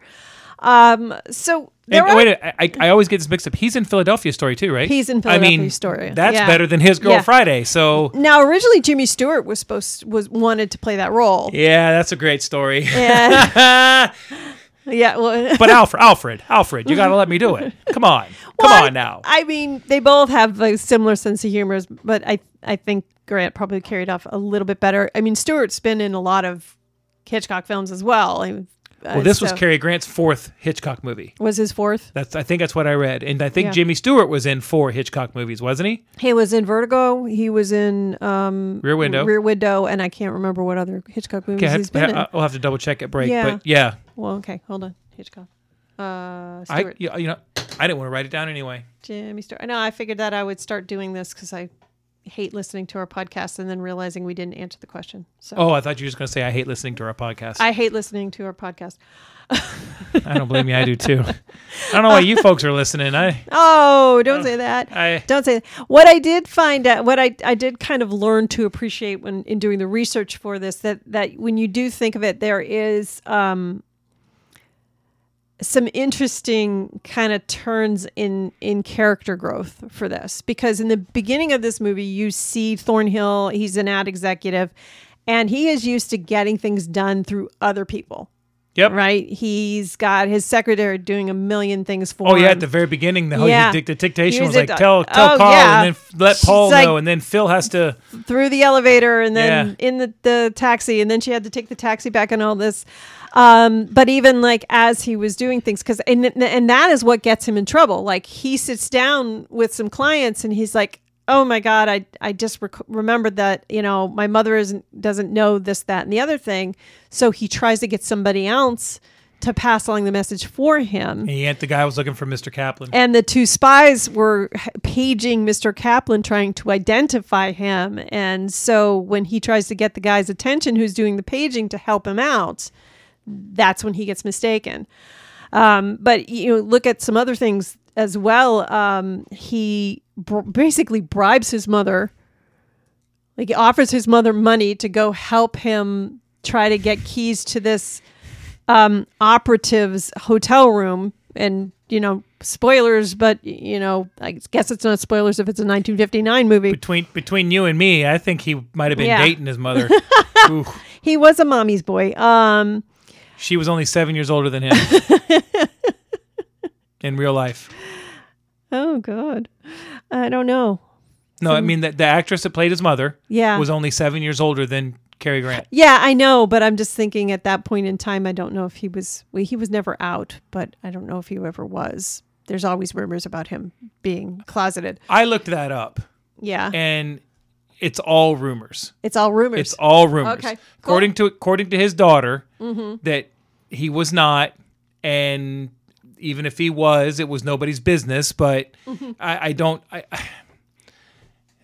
[0.61, 3.57] um so there And, are wait, I, I I always get this mixed up.
[3.57, 4.89] He's in Philadelphia Story too, right?
[4.89, 6.47] He's in Philadelphia I mean, Story, That's yeah.
[6.47, 7.23] better than his Girl Yeah.
[7.23, 7.65] Friday.
[7.65, 12.13] So now originally jimmy stewart was supposed was wanted to play that role yeah, that's
[12.13, 12.85] a great story.
[12.85, 14.13] Yeah.
[14.87, 17.73] yeah well but Alfred, Alfred, Alfred, you got to let me do it.
[17.93, 19.21] Come on, come Well, I- on now.
[19.25, 23.55] I mean, they both have a similar sense of humor, but I I think Grant
[23.55, 25.11] probably carried off a little bit better.
[25.15, 26.77] I mean, Stewart's been in a lot of
[27.27, 28.43] Hitchcock films as well.
[28.43, 28.65] I-
[29.05, 31.35] uh, well, this was so- Cary Grant's fourth Hitchcock movie.
[31.41, 32.13] was his fourth.
[32.15, 33.71] That's I think that's what I read, and I think Yeah.
[33.73, 36.05] Jimmy Stewart was in four Hitchcock movies, wasn't he?
[36.21, 37.25] He was in Vertigo.
[37.25, 39.25] He was in um, Rear Window.
[39.25, 42.17] Rear Window, and I can't remember what other Hitchcock movies Okay, he's been in.
[42.17, 43.51] I, will have to double check at break, Yeah.
[43.55, 45.49] but yeah, well, okay, hold on, Hitchcock.
[45.99, 47.37] Uh, I Stewart, you you know
[47.79, 48.85] I didn't want to write it down anyway.
[49.03, 49.61] Jimmy Stewart.
[49.63, 49.79] I know.
[49.79, 51.69] I figured that I would start doing this because I
[52.25, 55.27] hate listening to our podcast and then realizing we didn't answer the question.
[55.41, 57.15] So Oh, I thought you were just going to say I hate listening to our
[57.15, 57.57] podcast.
[57.61, 58.97] I hate listening to our podcast.
[59.51, 60.75] I don't blame you.
[60.77, 61.21] I do too.
[61.27, 63.15] I don't know why you folks are listening.
[63.15, 64.95] I, Oh, don't say that.
[64.97, 65.67] I, Don't say that.
[65.89, 69.43] What I did find out, what I, I did kind of learn to appreciate when
[69.45, 72.61] in doing the research for this, that that when you do think of it, there
[72.61, 73.83] is um,
[75.63, 81.53] some interesting kind of turns in in character growth for this because in the beginning
[81.53, 83.49] of this movie, you see Thornhill.
[83.49, 84.73] He's an ad executive,
[85.27, 88.29] and he is used to getting things done through other people.
[88.75, 88.91] yep.
[88.93, 89.29] Right?
[89.29, 92.39] He's got his secretary doing a million things for Oh him.
[92.41, 93.71] Oh yeah, at the very beginning, the whole Yeah.
[93.71, 95.83] dic- the dictation He was was like tell tell oh, Carl yeah.
[95.85, 97.97] and then let She's Paul like- know, and then Phil has to.
[98.27, 99.87] through the elevator and then Yeah.
[99.87, 102.55] in the, the taxi and then she had to take the taxi back and all
[102.57, 102.85] this
[103.35, 107.23] um, but even like as he was doing things because and, and that is what
[107.23, 111.45] gets him in trouble like he sits down with some clients and he's like oh
[111.45, 115.59] my god i, I just rec- remembered that you know my mother isn't doesn't know
[115.59, 116.77] this that and the other thing
[117.11, 119.01] so he tries to get somebody else
[119.41, 122.53] to pass along the message for him ain't the guy was looking for Mr.
[122.53, 122.91] Kaplan.
[122.93, 124.51] and the two spies were
[124.83, 125.75] paging Mr.
[125.75, 127.99] Kaplan trying to identify him.
[128.11, 131.79] And so when he tries to get the guy's attention who's doing the paging to
[131.79, 132.71] help him out,
[133.27, 134.87] that's when he gets mistaken.
[135.53, 138.73] Um, but you know, look at some other things as well.
[138.73, 142.11] Um, he br- basically bribes his mother.
[143.37, 147.61] Like he offers his mother money to go help him try to get keys to
[147.61, 148.03] this
[148.69, 151.13] um, operative's hotel room.
[151.35, 155.65] And you know, spoilers, but you know, I guess it's not spoilers if it's a
[155.65, 156.71] 1959 movie.
[156.71, 159.23] between between you and me, I think he might have been Yeah.
[159.25, 159.89] dating his mother.
[161.03, 162.13] He was a mommy's boy.
[162.15, 162.83] Um,
[163.43, 164.73] she was only seven years older than him
[167.03, 167.69] in real life.
[168.71, 169.49] oh God,
[170.11, 170.81] I don't know.
[171.41, 174.41] No, I mean that the actress that played his mother Yeah, was only seven years
[174.41, 175.67] older than Cary Grant.
[175.71, 178.65] Yeah, I know, but I'm just thinking at that point in time, I don't know
[178.65, 179.25] if he was.
[179.33, 182.23] Well, he was never out, but I don't know if he ever was.
[182.47, 185.01] There's always rumors about him being closeted.
[185.09, 186.01] I looked that up,
[186.41, 187.21] Yeah, and
[187.81, 188.93] it's all rumors.
[189.03, 189.61] it's all rumors.
[189.61, 190.35] It's all rumors.
[190.39, 190.57] Okay, cool.
[190.57, 190.79] Mm-hmm.
[190.85, 193.31] According to according to his daughter, that
[193.73, 194.53] he was not,
[195.03, 195.71] and
[196.19, 198.33] even if he was, it was nobody's business.
[198.33, 199.13] But Mm-hmm.
[199.21, 199.83] I, I don't.
[199.91, 200.05] I,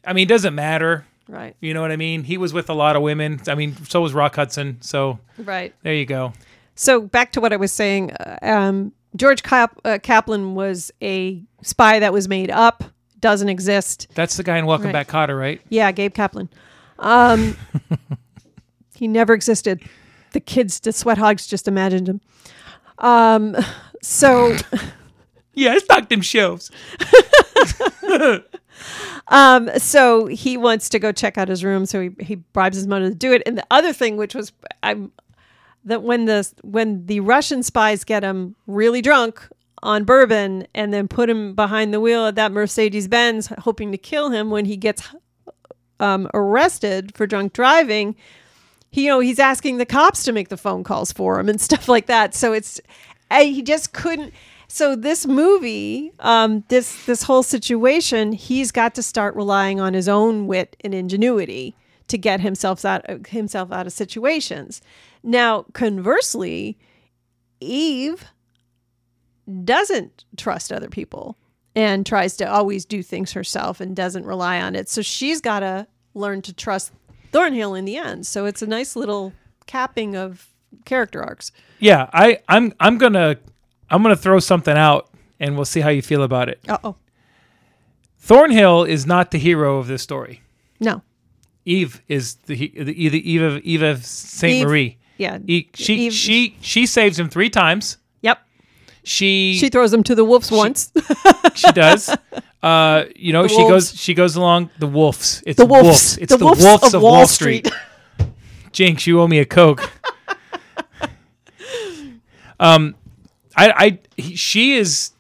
[0.05, 1.05] I mean, it doesn't matter.
[1.29, 2.25] right, You know what I mean?
[2.25, 3.41] He was with a lot of women.
[3.47, 4.79] I mean, so was Rock Hudson.
[4.81, 5.75] So right.
[5.83, 6.33] there you go.
[6.75, 8.13] So back to what I was saying.
[8.13, 12.85] uh, Um, George Cap- uh, Kaplan was a spy that was made up,
[13.21, 14.07] doesn't exist.
[14.15, 14.93] That's the guy in Welcome Right.
[14.93, 15.61] Back, Kotter, right?
[15.69, 16.49] Yeah, Gabe Kaplan.
[16.99, 17.57] Um,
[18.95, 19.83] he never existed.
[20.33, 22.21] The kids, the sweat hogs, just imagined him.
[22.99, 23.57] Um,
[24.03, 24.57] so.
[25.55, 26.71] Yeah, I stocked them shelves.
[29.29, 32.87] Um, so he wants to go check out his room, so he, he bribes his
[32.87, 33.43] mother to do it.
[33.47, 35.13] And the other thing, which was I'm
[35.85, 39.47] that when the when the Russian spies get him really drunk
[39.83, 43.99] on bourbon and then put him behind the wheel of that Mercedes Benz, hoping to
[43.99, 45.03] kill him when he gets
[46.01, 48.17] um, arrested for drunk driving.
[48.91, 51.61] He, you know, he's asking the cops to make the phone calls for him and
[51.69, 52.35] stuff like that.
[52.35, 52.81] So it's
[53.31, 54.33] he just couldn't.
[54.69, 60.09] So this movie, um, this this whole situation, he's got to start relying on his
[60.09, 61.75] own wit and ingenuity
[62.09, 64.81] to get himself out himself out of situations.
[65.23, 66.79] Now, conversely,
[67.61, 68.25] Eve
[69.65, 71.37] doesn't trust other people
[71.75, 74.89] and tries to always do things herself and doesn't rely on it.
[74.89, 76.93] So she's got to learn to trust
[77.33, 78.27] Thornhill in the end.
[78.27, 79.33] So it's a nice little
[79.67, 80.49] capping of
[80.85, 81.53] character arcs.
[81.79, 83.37] Yeah, I, I'm I'm gonna
[83.91, 85.09] I'm gonna throw something out
[85.41, 86.61] and we'll see how you feel about it.
[86.69, 86.97] Uh oh.
[88.21, 90.43] Thornhill is not the hero of this story.
[90.81, 91.03] No.
[91.65, 92.93] Eve is the he- the
[93.31, 94.99] Eve of Eve of Saint Marie.
[95.19, 95.39] Yeah.
[95.47, 97.99] E- she Eve- she she saves him three times.
[98.23, 98.39] Yep.
[99.05, 100.93] She She she, throws him to the wolves once.
[101.55, 102.15] She does.
[102.63, 103.93] Uh, you know, The she wolves.
[103.93, 105.43] goes she goes along the wolves.
[105.47, 106.19] It's The wolves.
[106.19, 107.71] It's the, wolves, of, Wall Street.
[108.73, 109.91] Jinx, you owe me a coke.
[112.61, 112.95] um,
[113.57, 115.13] I, I, he, she is,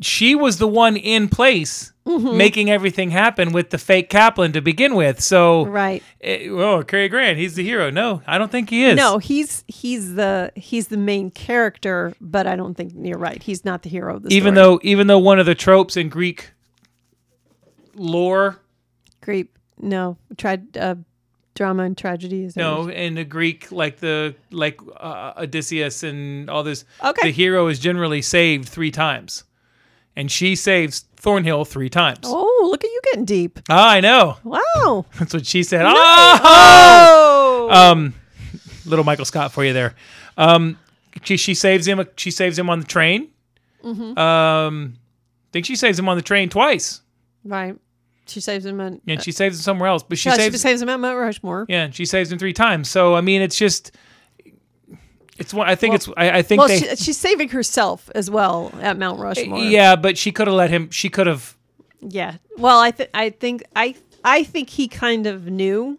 [0.00, 2.38] she was the one in place Mm-hmm.
[2.38, 5.20] making everything happen with the fake Kaplan to begin with.
[5.20, 6.02] So, right.
[6.22, 7.90] eh, oh, Cary Grant, he's the hero.
[7.90, 8.96] No, I don't think he is.
[8.96, 13.42] No, he's he's the he's the main character, but I don't think you're right.
[13.42, 14.66] He's not the hero of the even story.
[14.66, 16.52] though, even though one of the tropes in Greek
[17.98, 18.58] lore,
[19.20, 20.94] Greek no tried uh,
[21.54, 26.62] drama and tragedy is no, in the Greek, like the like uh, Odysseus and all
[26.62, 27.28] this, Okay.
[27.28, 29.44] the hero is generally saved three times,
[30.16, 32.20] and she saves Thornhill three times.
[32.24, 33.58] Oh, look at you getting deep.
[33.68, 34.36] Ah, I know.
[34.44, 35.04] Wow.
[35.18, 35.84] That's what she said.
[35.86, 37.70] Oh, Oh.
[37.70, 38.14] um,
[38.86, 39.94] little Michael Scott for you there.
[40.36, 40.78] Um,
[41.24, 42.04] she she saves him.
[42.16, 43.28] She saves him on the train.
[43.84, 44.18] Mm-hmm.
[44.18, 47.00] Um, I think she saves him on the train twice,
[47.44, 47.74] right.
[48.28, 48.94] She saves him at.
[49.06, 50.02] and she saves him somewhere else.
[50.02, 51.66] But she yeah, saves she saves him at Mount Rushmore.
[51.68, 52.88] yeah, and she saves him three times.
[52.90, 53.92] So I mean, it's just
[55.38, 55.68] it's one.
[55.68, 56.08] I think Well- it's.
[56.16, 56.78] I, I think Well, they.
[56.80, 59.60] she, she's saving herself as well at Mount Rushmore.
[59.60, 60.90] yeah, but she could have let him.
[60.90, 61.56] She could have.
[62.00, 62.36] Yeah.
[62.56, 65.98] Well, I think I think I I think he kind of knew.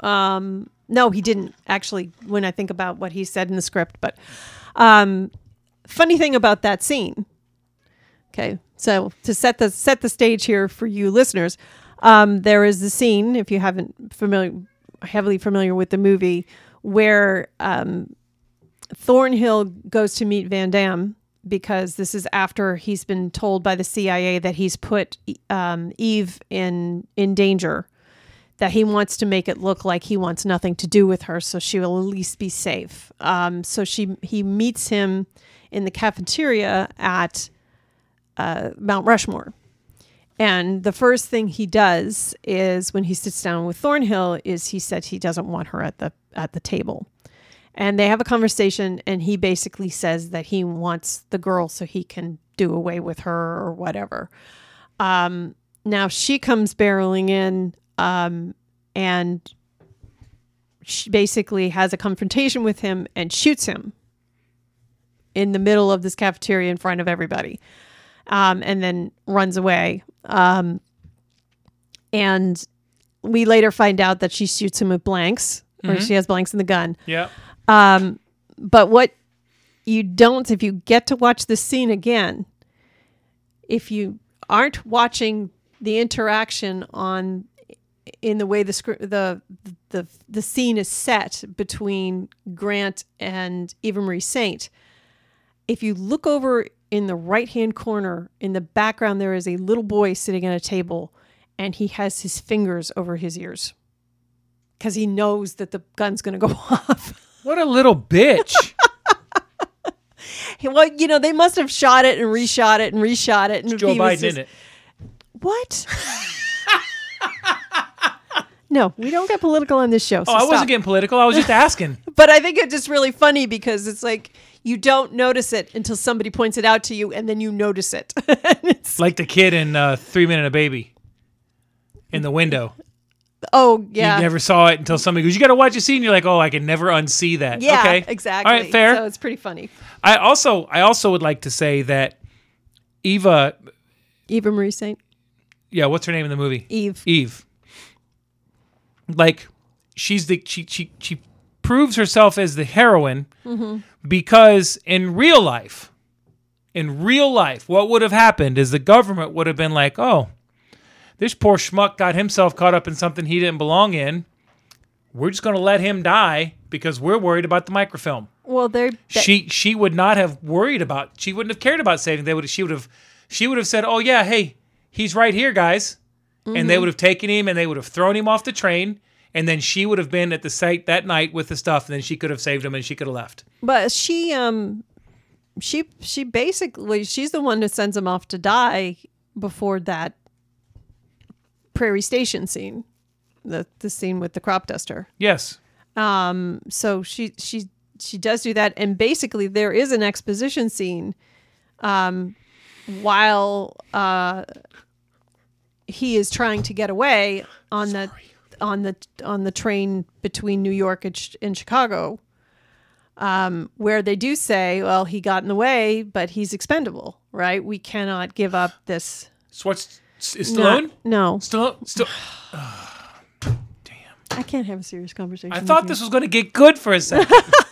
[0.00, 3.96] Um no, he didn't actually when I think about what he said in the script,
[4.00, 4.16] but
[4.76, 5.30] um
[5.86, 7.24] funny thing about that scene.
[8.32, 8.58] Okay.
[8.76, 11.56] So, to set the set the stage here for you listeners,
[12.00, 14.52] um there is the scene if you haven't familiar
[15.02, 16.46] heavily familiar with the movie
[16.82, 18.14] where um
[18.94, 21.14] Thornhill goes to meet Vandamm
[21.46, 25.18] because this is after he's been told by the CIA that he's put
[25.50, 27.86] um, Eve in in danger,
[28.58, 31.40] that he wants to make it look like he wants nothing to do with her,
[31.40, 33.12] so she will at least be safe.
[33.20, 35.26] Um, so she he meets him
[35.70, 37.50] in the cafeteria at
[38.36, 39.52] uh, Mount Rushmore.
[40.38, 44.78] And the first thing he does is when he sits down with Thornhill is he
[44.78, 47.06] said he doesn't want her at the at the table.
[47.76, 51.84] And they have a conversation and he basically says that he wants the girl so
[51.84, 54.28] he can do away with her or whatever.
[54.98, 58.54] Um, now she comes barreling in um,
[58.94, 59.40] and
[60.82, 63.92] she basically has a confrontation with him and shoots him
[65.34, 67.58] in the middle of this cafeteria in front of everybody
[68.26, 70.02] um, and then runs away.
[70.24, 70.80] Um,
[72.12, 72.62] and
[73.22, 76.58] we later find out that she shoots him with blanks or she has blanks in
[76.58, 76.96] the gun.
[77.06, 77.28] Yeah.
[77.68, 78.18] um,
[78.56, 79.12] but what
[79.84, 82.46] you don't, if you get to watch the scene again,
[83.68, 87.44] if you aren't watching the interaction on
[88.20, 89.40] in the way the script the
[89.90, 94.70] the the scene is set between Grant and Eva Marie Saint,
[95.68, 99.56] if you look over in the right hand corner in the background, there is a
[99.56, 101.12] little boy sitting at a table,
[101.58, 103.74] and he has his fingers over his ears
[104.78, 107.20] because he knows that the gun's going to go off.
[107.42, 108.54] What a little bitch.
[110.62, 113.64] Well, you know, they must have shot it and reshot it and reshot it.
[113.66, 114.48] And Joe Biden just- in it.
[115.42, 115.86] What?
[118.70, 120.24] no, we don't get political on this show.
[120.24, 120.50] So Oh, I stop.
[120.50, 121.18] wasn't getting political.
[121.18, 121.98] I was just asking.
[122.16, 124.32] But I think it's just really funny because it's like
[124.64, 127.94] you don't notice it until somebody points it out to you, and then you notice
[127.94, 128.12] it.
[128.64, 130.92] It's- like the kid in uh, Three Men and a Baby
[132.12, 132.72] in the window.
[133.52, 136.02] oh yeah, You never saw it until somebody goes, "You got to watch a scene."
[136.02, 138.50] You're like, "Oh, I can never unsee that." yeah, okay, exactly.
[138.52, 138.96] All right, fair.
[138.96, 139.68] So it's pretty funny.
[140.02, 142.18] I also, I also would like to say that
[143.02, 143.54] Eva,
[144.28, 144.98] Eva Marie Saint
[145.70, 146.66] yeah, what's her name in the movie?
[146.68, 147.02] Eve.
[147.04, 147.44] Eve.
[149.14, 149.48] Like,
[149.96, 151.20] she's the she she she
[151.62, 153.78] proves herself as the heroine Mm-hmm.
[154.06, 155.90] Because in real life,
[156.74, 160.28] in real life, what would have happened is the government would have been like, "Oh,
[161.18, 164.24] this poor schmuck got himself caught up in something he didn't belong in.
[165.12, 168.90] We're just going to let him die because we're worried about the microfilm." Well, they're
[169.08, 172.48] she she would not have worried about she wouldn't have cared about saving they would
[172.50, 172.88] she would have
[173.28, 174.56] she would have said oh yeah hey
[174.90, 175.96] he's right here guys
[176.44, 176.66] and Mm-hmm.
[176.66, 179.00] they would have taken him and they would have thrown him off the train
[179.34, 181.94] and then she would have been at the site that night with the stuff and
[181.94, 184.84] then she could have saved him and she could have left But she um
[185.60, 188.96] she she basically she's the one who sends him off to die
[189.38, 190.14] before that
[191.74, 192.84] prairie station scene.
[193.44, 195.08] The the scene with the crop duster.
[195.18, 195.58] yes
[195.96, 197.68] Um so she she
[198.00, 201.14] she does do that and basically there is an exposition scene
[201.80, 202.34] um
[203.02, 204.44] while uh
[205.86, 208.10] he is trying to get away on the
[208.60, 212.18] on the on the train between New York and, Ch- and Chicago
[213.16, 217.64] um, where they do say, well, he got in the way, but he's expendable, right?
[217.64, 219.30] We cannot give up this.
[219.50, 220.00] so what's
[220.36, 222.06] is Stallone no, Stallone still
[224.30, 225.52] I can't have a serious conversation.
[225.52, 225.88] I thought you.
[225.88, 227.30] this was going to get good for a second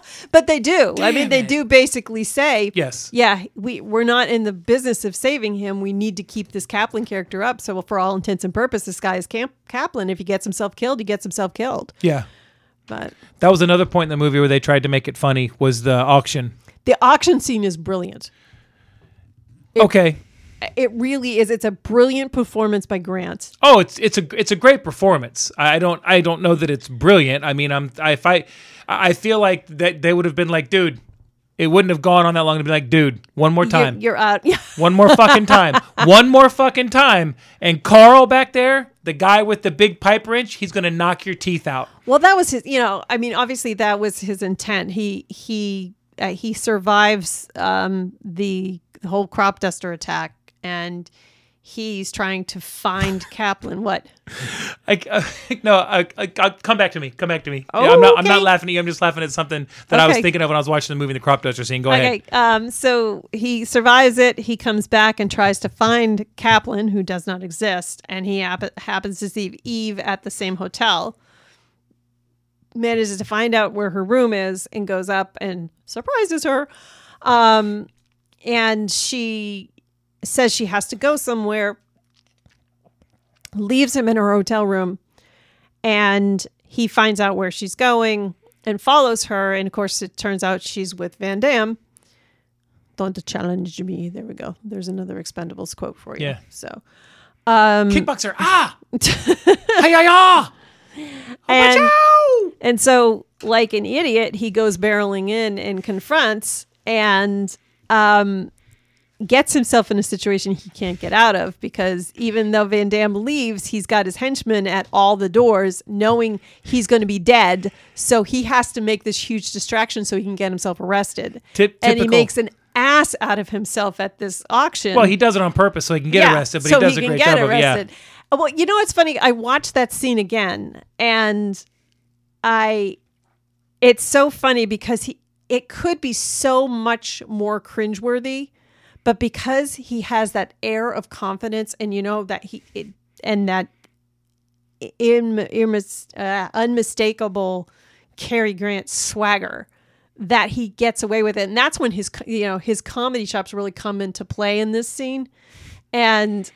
[0.32, 0.94] but they do.
[1.00, 1.48] I mean, they it.
[1.48, 5.80] do basically say, yes yeah, we we're not in the business of saving him.
[5.80, 7.60] We need to keep this Kaplan character up.
[7.60, 10.10] So, for all intents and purposes, this guy is Camp Kaplan.
[10.10, 11.92] If he gets himself killed, he gets himself killed.
[12.00, 12.24] yeah
[12.86, 15.50] But that was another point in the movie where they tried to make it funny
[15.58, 16.54] was the auction
[16.84, 18.30] the auction scene is brilliant.
[19.76, 20.16] okay
[20.74, 21.50] It really is.
[21.50, 23.52] It's a brilliant performance by Grant.
[23.62, 25.52] Oh, it's it's a it's a great performance.
[25.58, 27.44] I don't I don't know that it's brilliant.
[27.44, 28.44] I mean, I'm I, if I
[28.88, 31.00] I feel like that they would have been like, dude,
[31.58, 34.00] it wouldn't have gone on that long to be like, dude, one more time.
[34.00, 34.46] You're, you're out.
[34.76, 35.74] One more fucking time.
[36.04, 37.34] One more fucking time.
[37.62, 41.34] And Carl back there, the guy with the big pipe wrench, he's gonna knock your
[41.34, 41.88] teeth out.
[42.04, 42.66] Well, that was his.
[42.66, 44.90] You know, I mean, obviously that was his intent.
[44.90, 51.10] He he uh, he survives um, the, the whole crop duster attack, and
[51.66, 53.82] he's trying to find Kaplan.
[53.82, 54.06] What?
[54.86, 55.22] I, uh,
[55.64, 57.10] no, I, I, come back to me.
[57.10, 57.66] Come back to me.
[57.74, 58.18] Yeah, I'm not.
[58.18, 58.78] I'm not laughing at you.
[58.78, 60.98] I'm just laughing at something that I was thinking of when I was watching the
[60.98, 61.82] movie, the crop duster scene.
[61.82, 62.22] Go ahead.
[62.30, 62.70] Um.
[62.70, 64.38] So he survives it.
[64.38, 68.78] He comes back and tries to find Kaplan, who does not exist, and he hap-
[68.78, 71.18] happens to see Eve at the same hotel.
[72.76, 76.68] Manages to find out where her room is and goes up and surprises her.
[77.22, 77.88] Um,
[78.44, 79.70] and she
[80.26, 81.78] says she has to go somewhere.
[83.54, 84.98] Leaves him in her hotel room,
[85.82, 89.54] and he finds out where she's going and follows her.
[89.54, 91.78] And of course, it turns out she's with Vandamm.
[92.96, 94.08] Don't challenge me.
[94.08, 94.56] There we go.
[94.64, 96.26] There's another Expendables quote for you.
[96.26, 96.40] Yeah.
[96.48, 96.82] So,
[97.46, 98.34] um, Kickboxer.
[98.38, 98.76] Ah.
[99.78, 100.48] Hey ya ya.
[101.48, 101.90] and
[102.60, 107.56] and so, like an idiot, he goes barreling in and confronts and
[107.90, 108.50] um,
[109.24, 113.66] gets himself in a situation he can't get out of because even though Vandamm leaves,
[113.68, 117.72] he's got his henchmen at all the doors, knowing he's going to be dead.
[117.94, 121.40] So he has to make this huge distraction so he can get himself arrested.
[121.54, 124.94] Tip- and he makes an ass out of himself at this auction.
[124.94, 126.80] Well, he does it on purpose so he can get Yeah, arrested, but so he
[126.84, 127.58] does a can great get job of it.
[127.58, 127.74] Yeah.
[127.76, 127.96] arrested.
[128.30, 129.18] Uh, Well, you know what's funny?
[129.18, 131.64] I watched that scene again, and
[132.44, 132.98] I,
[133.80, 138.50] it's so funny because he, it could be so much more cringeworthy,
[139.06, 142.88] but because he has that air of confidence, and you know that he, it,
[143.22, 143.68] and that,
[144.98, 145.38] in,
[146.16, 147.68] uh, unmistakable
[148.16, 149.68] Cary Grant swagger
[150.18, 153.52] that he gets away with it and that's when his you know his comedy chops
[153.54, 155.28] really come into play in this scene
[155.92, 156.50] and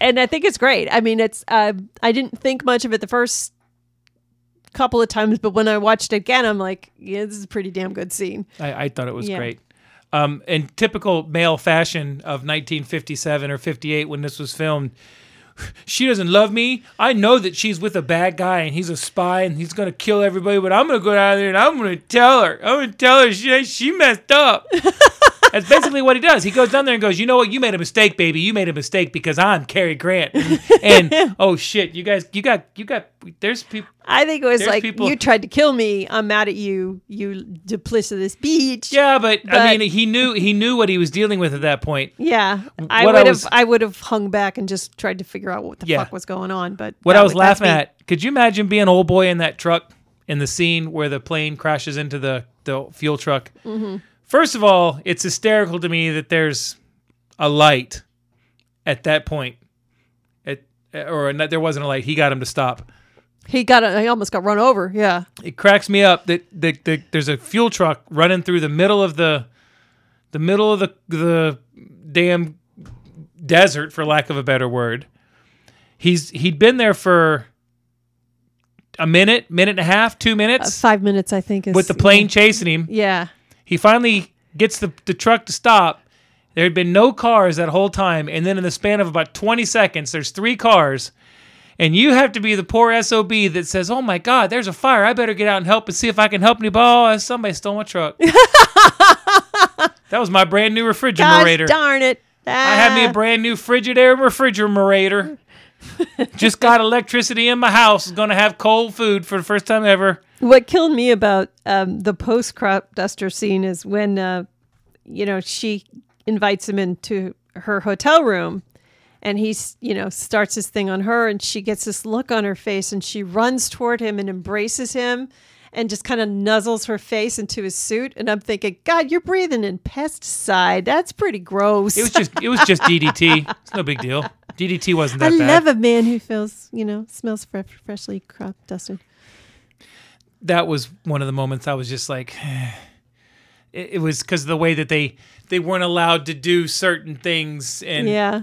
[0.00, 0.88] and I think it's great.
[0.90, 3.52] I mean, it's uh, I didn't think much of it the first
[4.72, 7.48] couple of times, but when I watched it again, I'm like, yeah, this is a
[7.48, 8.44] pretty damn good scene.
[8.58, 9.36] I, I thought it was Yeah.
[9.36, 9.60] great.
[10.12, 14.90] Um, in typical male fashion of 1957 or 58 when this was filmed,
[15.86, 16.82] she doesn't love me.
[16.98, 19.92] I know that she's with a bad guy and he's a spy and he's gonna
[19.92, 20.58] kill everybody.
[20.60, 22.58] But I'm gonna go down there and I'm gonna tell her.
[22.62, 24.66] I'm gonna tell her she she messed up.
[25.52, 26.42] That's basically what he does.
[26.42, 27.52] He goes down there and goes, "You know what?
[27.52, 28.40] You made a mistake, baby.
[28.40, 32.40] You made a mistake because I'm Cary Grant." And, and, oh shit, you guys, you
[32.42, 33.08] got, you got.
[33.40, 33.88] There's people.
[34.04, 36.08] I think it was like people- you tried to kill me.
[36.10, 38.92] I'm mad at you, you duplicitous beach.
[38.92, 41.82] Yeah, but, I mean, he knew he knew what he was dealing with at that
[41.82, 42.12] point.
[42.18, 45.64] Yeah, I would have I would have hung back and just tried to figure out
[45.64, 45.98] what the Yeah.
[46.04, 46.74] fuck was going on.
[46.74, 49.58] But What I was would- laughing at, could you imagine being old boy in that
[49.58, 49.92] truck
[50.26, 53.52] in the scene where the plane crashes into the, the fuel truck?
[53.64, 53.96] Mm-hmm.
[54.32, 56.76] First of all, it's hysterical to me that there's
[57.38, 58.02] a light
[58.86, 59.56] at that point.
[60.46, 62.04] It, or there wasn't a light.
[62.04, 62.90] He got him to stop.
[63.46, 64.90] He got he almost got run over.
[64.94, 68.70] Yeah, It cracks me up that, that, that there's a fuel truck running through the
[68.70, 69.48] middle of the
[70.30, 71.58] the middle of the the
[72.10, 72.58] damn
[73.44, 75.04] desert, for lack of a better word.
[75.98, 77.48] He's he'd been there for
[78.98, 81.86] a minute, minute and a half, two Uh, minutes five minutes I think is with
[81.86, 82.86] the plane chasing him.
[82.88, 83.26] Yeah,
[83.72, 86.02] He finally gets the, the truck to stop.
[86.54, 89.32] There had been no cars that whole time, and then in the span of about
[89.32, 91.10] 20 seconds, there's three cars.
[91.78, 94.74] And you have to be the poor SOB that says, Oh my God, there's a
[94.74, 95.06] fire.
[95.06, 97.14] I better get out and help and see if I can help anybody.
[97.14, 98.18] Oh, somebody stole my truck.
[98.18, 101.64] that was my brand new gosh refrigerator.
[101.64, 102.22] darn it!
[102.46, 103.12] I had me a Ah.
[103.12, 105.38] brand new Frigidaire refrigerator.
[106.36, 108.04] Just got electricity in my house.
[108.06, 110.20] Is going to have cold food for the first time ever.
[110.42, 114.44] What killed me about um, the post crop duster scene is when, uh,
[115.04, 115.84] you know, she
[116.26, 118.64] invites him into her hotel room
[119.22, 122.42] and he's, you know, starts his thing on her and she gets this look on
[122.42, 125.28] her face and she runs toward him and embraces him
[125.72, 128.12] and just kind of nuzzles her face into his suit.
[128.16, 130.84] And I'm thinking, God, you're breathing in pesticide.
[130.84, 131.96] That's pretty gross.
[131.96, 133.48] It was just it was just DDT.
[133.48, 134.24] It's no big deal.
[134.56, 135.64] DDT wasn't I that bad.
[135.64, 138.98] love a man who feels, you know, smells fre- freshly crop dusted.
[140.42, 142.34] That was one of the moments I was just like,
[143.72, 145.16] it, it was because the way that they
[145.48, 148.42] they weren't allowed to do certain things and Yeah.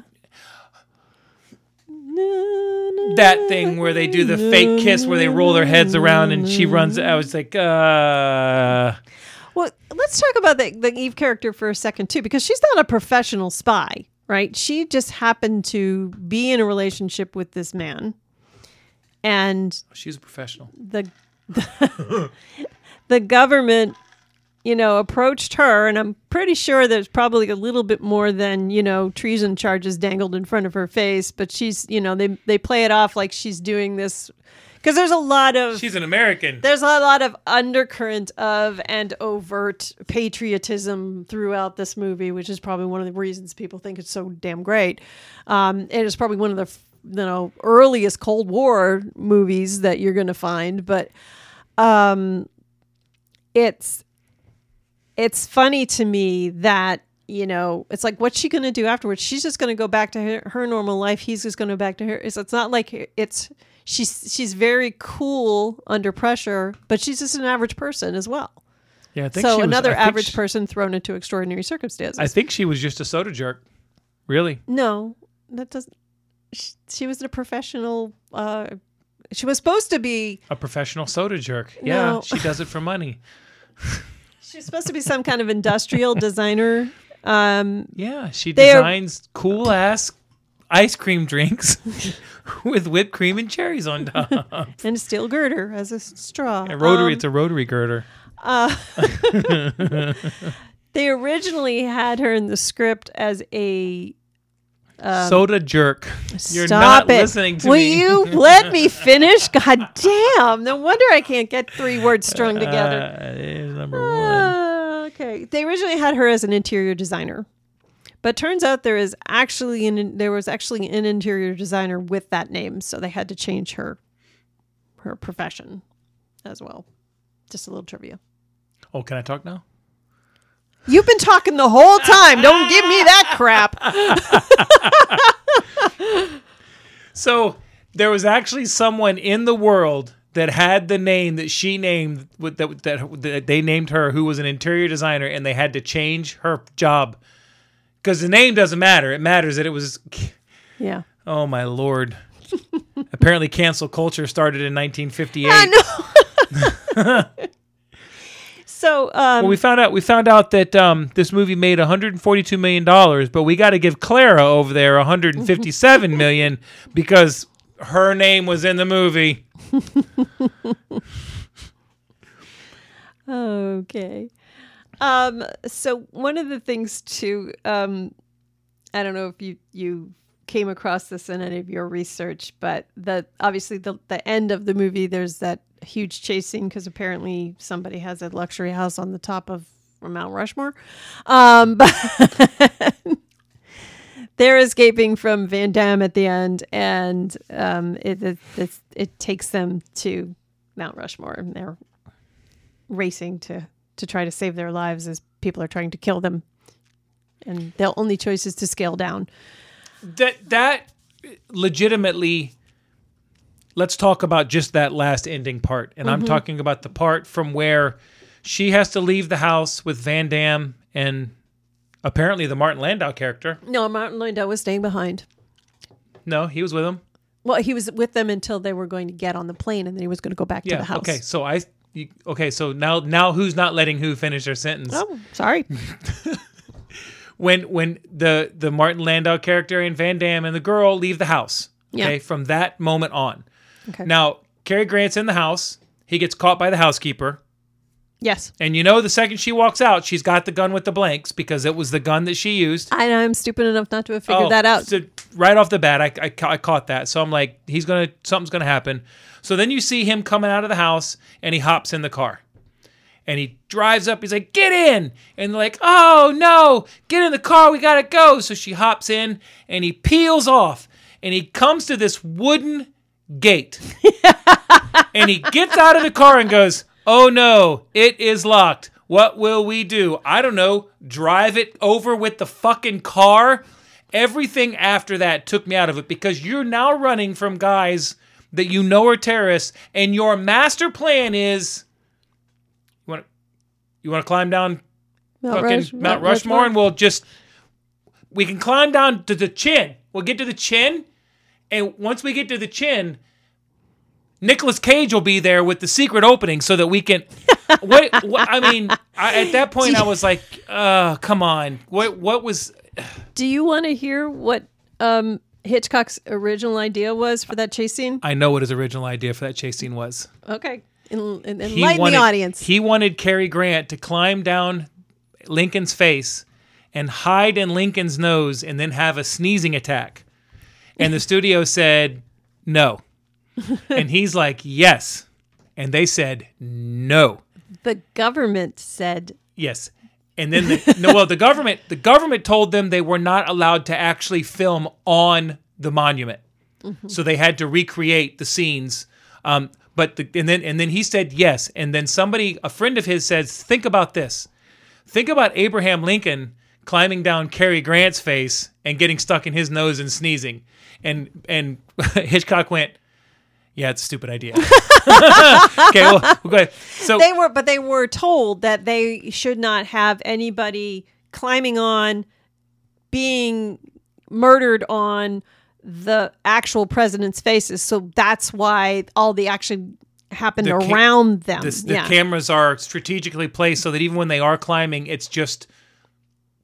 [3.16, 6.48] that thing where they do the fake kiss where they roll their heads around and
[6.48, 6.98] she runs.
[7.00, 8.94] I was like, uh,
[9.56, 12.82] Well, let's talk about the, the Eve character for a second too, because she's not
[12.82, 14.56] a professional spy, right?
[14.56, 18.14] She just happened to be in a relationship with this man,
[19.24, 20.70] and she's a professional.
[20.78, 21.10] the
[23.08, 23.96] the, government
[24.64, 28.70] you know, approached her, and I'm pretty sure there's probably a little bit more than
[28.70, 31.32] you know treason charges dangled in front of her face.
[31.32, 34.30] But she's, you know, they they play it off like she's doing this
[34.76, 36.62] because there's a lot of She's an American.
[36.62, 42.86] there's a lot of undercurrent of and overt patriotism throughout this movie, which is probably
[42.86, 45.02] one of the reasons people think it's so damn great.
[45.48, 46.78] Um, it is probably one of the
[47.10, 51.10] you know earliest Cold War movies that you're going to find, but
[51.80, 52.48] um,
[53.54, 54.04] it's
[55.18, 59.22] it's funny to me that you know it's like what's she going to do afterwards?
[59.22, 61.20] She's just going to go back to her, her normal life.
[61.20, 62.18] He's just going to go back to her.
[62.18, 63.50] It's, it's not like it's
[63.86, 68.52] she's she's very cool under pressure but she's just an average person as well.
[69.16, 72.20] Yeah, I think so was- another I average she- person thrown into extraordinary circumstances.
[72.20, 73.64] I think she was just a soda jerk.
[74.28, 74.62] Really?
[74.68, 75.16] no
[75.52, 75.96] that doesn't
[76.54, 78.68] she, she was a professional uh
[79.32, 81.78] she was supposed to be A professional soda jerk.
[81.84, 82.22] Yeah, No.
[82.22, 83.20] she does it for money.
[84.42, 86.90] she's supposed to be some kind of industrial designer
[87.24, 90.12] um Yeah, she They are- designs cool ass
[90.72, 91.78] ice cream drinks
[92.64, 94.32] with whipped cream and cherries on top.
[94.84, 98.06] and a steel girder as a straw A rotary, Um, it's a rotary girder.
[100.94, 104.16] They originally had her in the script as a
[105.02, 106.08] soda jerk.
[106.52, 107.22] You're Stop not it.
[107.22, 108.00] listening to Will me.
[108.00, 109.48] you let me finish?
[109.50, 110.64] God damn!
[110.64, 113.18] No wonder I can't get three words strung together.
[113.20, 114.10] Uh, here's number one.
[114.12, 115.46] Ah, okay.
[115.46, 117.46] They originally had her as an interior designer,
[118.22, 122.50] but turns out there is actually an there was actually an interior designer with that
[122.52, 123.98] name, so they had to change her
[125.00, 125.82] her profession
[126.46, 126.86] as well.
[127.50, 128.20] Just a little trivia.
[128.94, 129.64] Oh, can I talk now?
[130.88, 132.42] You've been talking the whole time.
[132.42, 133.76] Don't give me that crap.
[137.14, 137.58] So
[137.94, 142.58] there was actually someone in the world that had the name that she named that,
[142.84, 146.36] that that they named her who was an interior designer and they had to change
[146.38, 147.18] her job
[148.02, 150.00] because the name doesn't matter it matters that it was
[150.78, 151.02] Yeah.
[151.28, 152.16] oh my lord
[153.12, 155.66] apparently cancel culture started in 1958 I
[156.96, 157.24] know.
[158.80, 162.58] so, um, well, we found out we found out that um, this movie made 142
[162.58, 166.58] million dollars, but we got to give Clara over there 157 million
[166.94, 167.46] because
[167.82, 169.46] her name was in the movie.
[173.30, 174.30] okay.
[175.02, 178.16] Um, so one of the things too, um,
[178.94, 180.14] I don't know if you you
[180.48, 184.64] came across this in any of your research, but the obviously the the end of
[184.64, 189.12] the movie, there's that huge chase scene because apparently somebody has a luxury house on
[189.12, 189.66] the top of
[190.02, 190.74] Mount Rushmore.
[191.26, 191.94] Um, but
[194.38, 199.82] they're escaping from Vandamm at the end, and um, it, it it it takes them
[199.96, 200.36] to
[200.76, 201.78] Mount Rushmore, and they're
[202.88, 203.68] racing to
[203.98, 206.44] to try to save their lives as people are trying to kill them,
[207.46, 209.28] and their only choice is to scale down.
[210.02, 210.92] That that
[211.52, 212.54] legitimately.
[213.80, 216.28] Let's talk about just that last ending part, and I'm mm-hmm.
[216.28, 217.96] talking about the part from where
[218.42, 221.34] she has to leave the house with Vandamm and
[222.04, 223.58] apparently the Martin Landau character.
[223.66, 225.24] No, Martin Landau was staying behind.
[226.26, 227.00] No, he was with him.
[227.46, 229.96] Well, he was with them until they were going to get on the plane, and
[229.96, 231.00] then he was going to go back to the house.
[231.00, 231.20] Okay.
[231.20, 231.62] So I.
[231.94, 232.52] You, okay.
[232.52, 234.92] So now now who's not letting who finish their sentence?
[234.94, 235.66] Oh, sorry.
[237.38, 241.70] when when the the Martin Landau character and Vandamm and the girl leave the house.
[241.94, 242.20] Okay, Yeah.
[242.20, 243.46] from that moment on.
[243.90, 244.06] Okay.
[244.06, 245.78] Now Cary Grant's in the house.
[246.06, 247.42] He gets caught by the housekeeper,
[248.20, 250.92] yes, and you know the second she walks out, she's got the gun with the
[250.92, 252.90] blanks because it was the gun that she used.
[252.92, 254.88] I, I'm stupid enough not to have figured Oh, that out.
[254.88, 255.02] so
[255.36, 257.08] right off the bat, I, I, ca- I caught that.
[257.08, 259.04] So I'm like, he's gonna something's gonna happen.
[259.44, 262.10] So then you see him coming out of the house, and he hops in the
[262.10, 262.42] car,
[263.28, 264.22] and he drives up.
[264.24, 267.72] He's like, "Get in!" And they're like, "Oh no, get in the car.
[267.72, 270.90] We gotta go." So she hops in, and he peels off,
[271.22, 272.88] and he comes to this wooden
[273.40, 273.80] gate,
[275.14, 279.40] and he gets out of the car and goes, "Oh no, it is locked." What
[279.40, 280.20] will we do?
[280.24, 280.90] I don't know.
[281.06, 283.64] Drive it over with the fucking car?
[284.14, 288.16] Everything after that took me out of it because you're now running from guys
[288.54, 291.86] that you know are terrorists, and your master plan is
[293.08, 293.28] you want to
[294.04, 294.82] you want to climb down
[295.42, 297.26] Mount fucking Rush- Mount Rushmore, and we'll just
[298.32, 299.96] we can climb down to the chin.
[300.14, 301.06] We'll get to the chin,
[301.72, 303.18] and once we get to the chin,
[304.42, 307.24] Nicolas Cage will be there with the secret opening so that we can.
[307.82, 311.80] what, what I mean, I, at that point, I was like, "Uh, come on!
[311.90, 312.74] What what was?"
[313.36, 314.68] Do you want to hear what
[315.00, 318.20] um, Hitchcock's original idea was for that chase scene?
[318.24, 320.28] I know what his original idea for that chase scene was.
[320.48, 320.84] Okay.
[321.12, 322.62] En- en- He enlighten wanted, the audience.
[322.62, 324.88] He wanted Cary Grant to climb down
[325.48, 326.46] Lincoln's face
[326.94, 330.24] and hide in Lincoln's nose and then have a sneezing attack.
[331.00, 332.22] And the studio said,
[332.66, 333.00] no.
[333.90, 335.28] And he's like, yes.
[335.76, 337.42] And they said, no.
[337.84, 339.92] the government said Yes.
[340.38, 343.86] And then the no well the government the government told them they were not allowed
[343.88, 346.40] to actually film on the monument.
[347.08, 349.06] So they had to recreate the scenes.
[349.44, 351.70] Um, but the, and then and then he said yes.
[351.76, 354.48] And then somebody a friend of his says, think about this.
[355.06, 360.00] Think about Abraham Lincoln climbing down Cary Grant's face and getting stuck in his nose
[360.00, 360.64] and sneezing.
[361.04, 361.78] And and
[362.16, 362.94] Hitchcock went,
[363.76, 364.54] Yeah, it's a stupid idea.
[364.58, 366.74] okay, well, we'll go ahead.
[366.74, 372.26] So they were but they were told that they should not have anybody climbing on
[373.12, 373.80] being
[374.30, 375.42] murdered on
[375.84, 379.98] the actual president's faces so that's why all the action
[380.32, 384.28] happened The around them This, the yeah cameras are strategically placed so that even when
[384.28, 385.68] they are climbing, it's just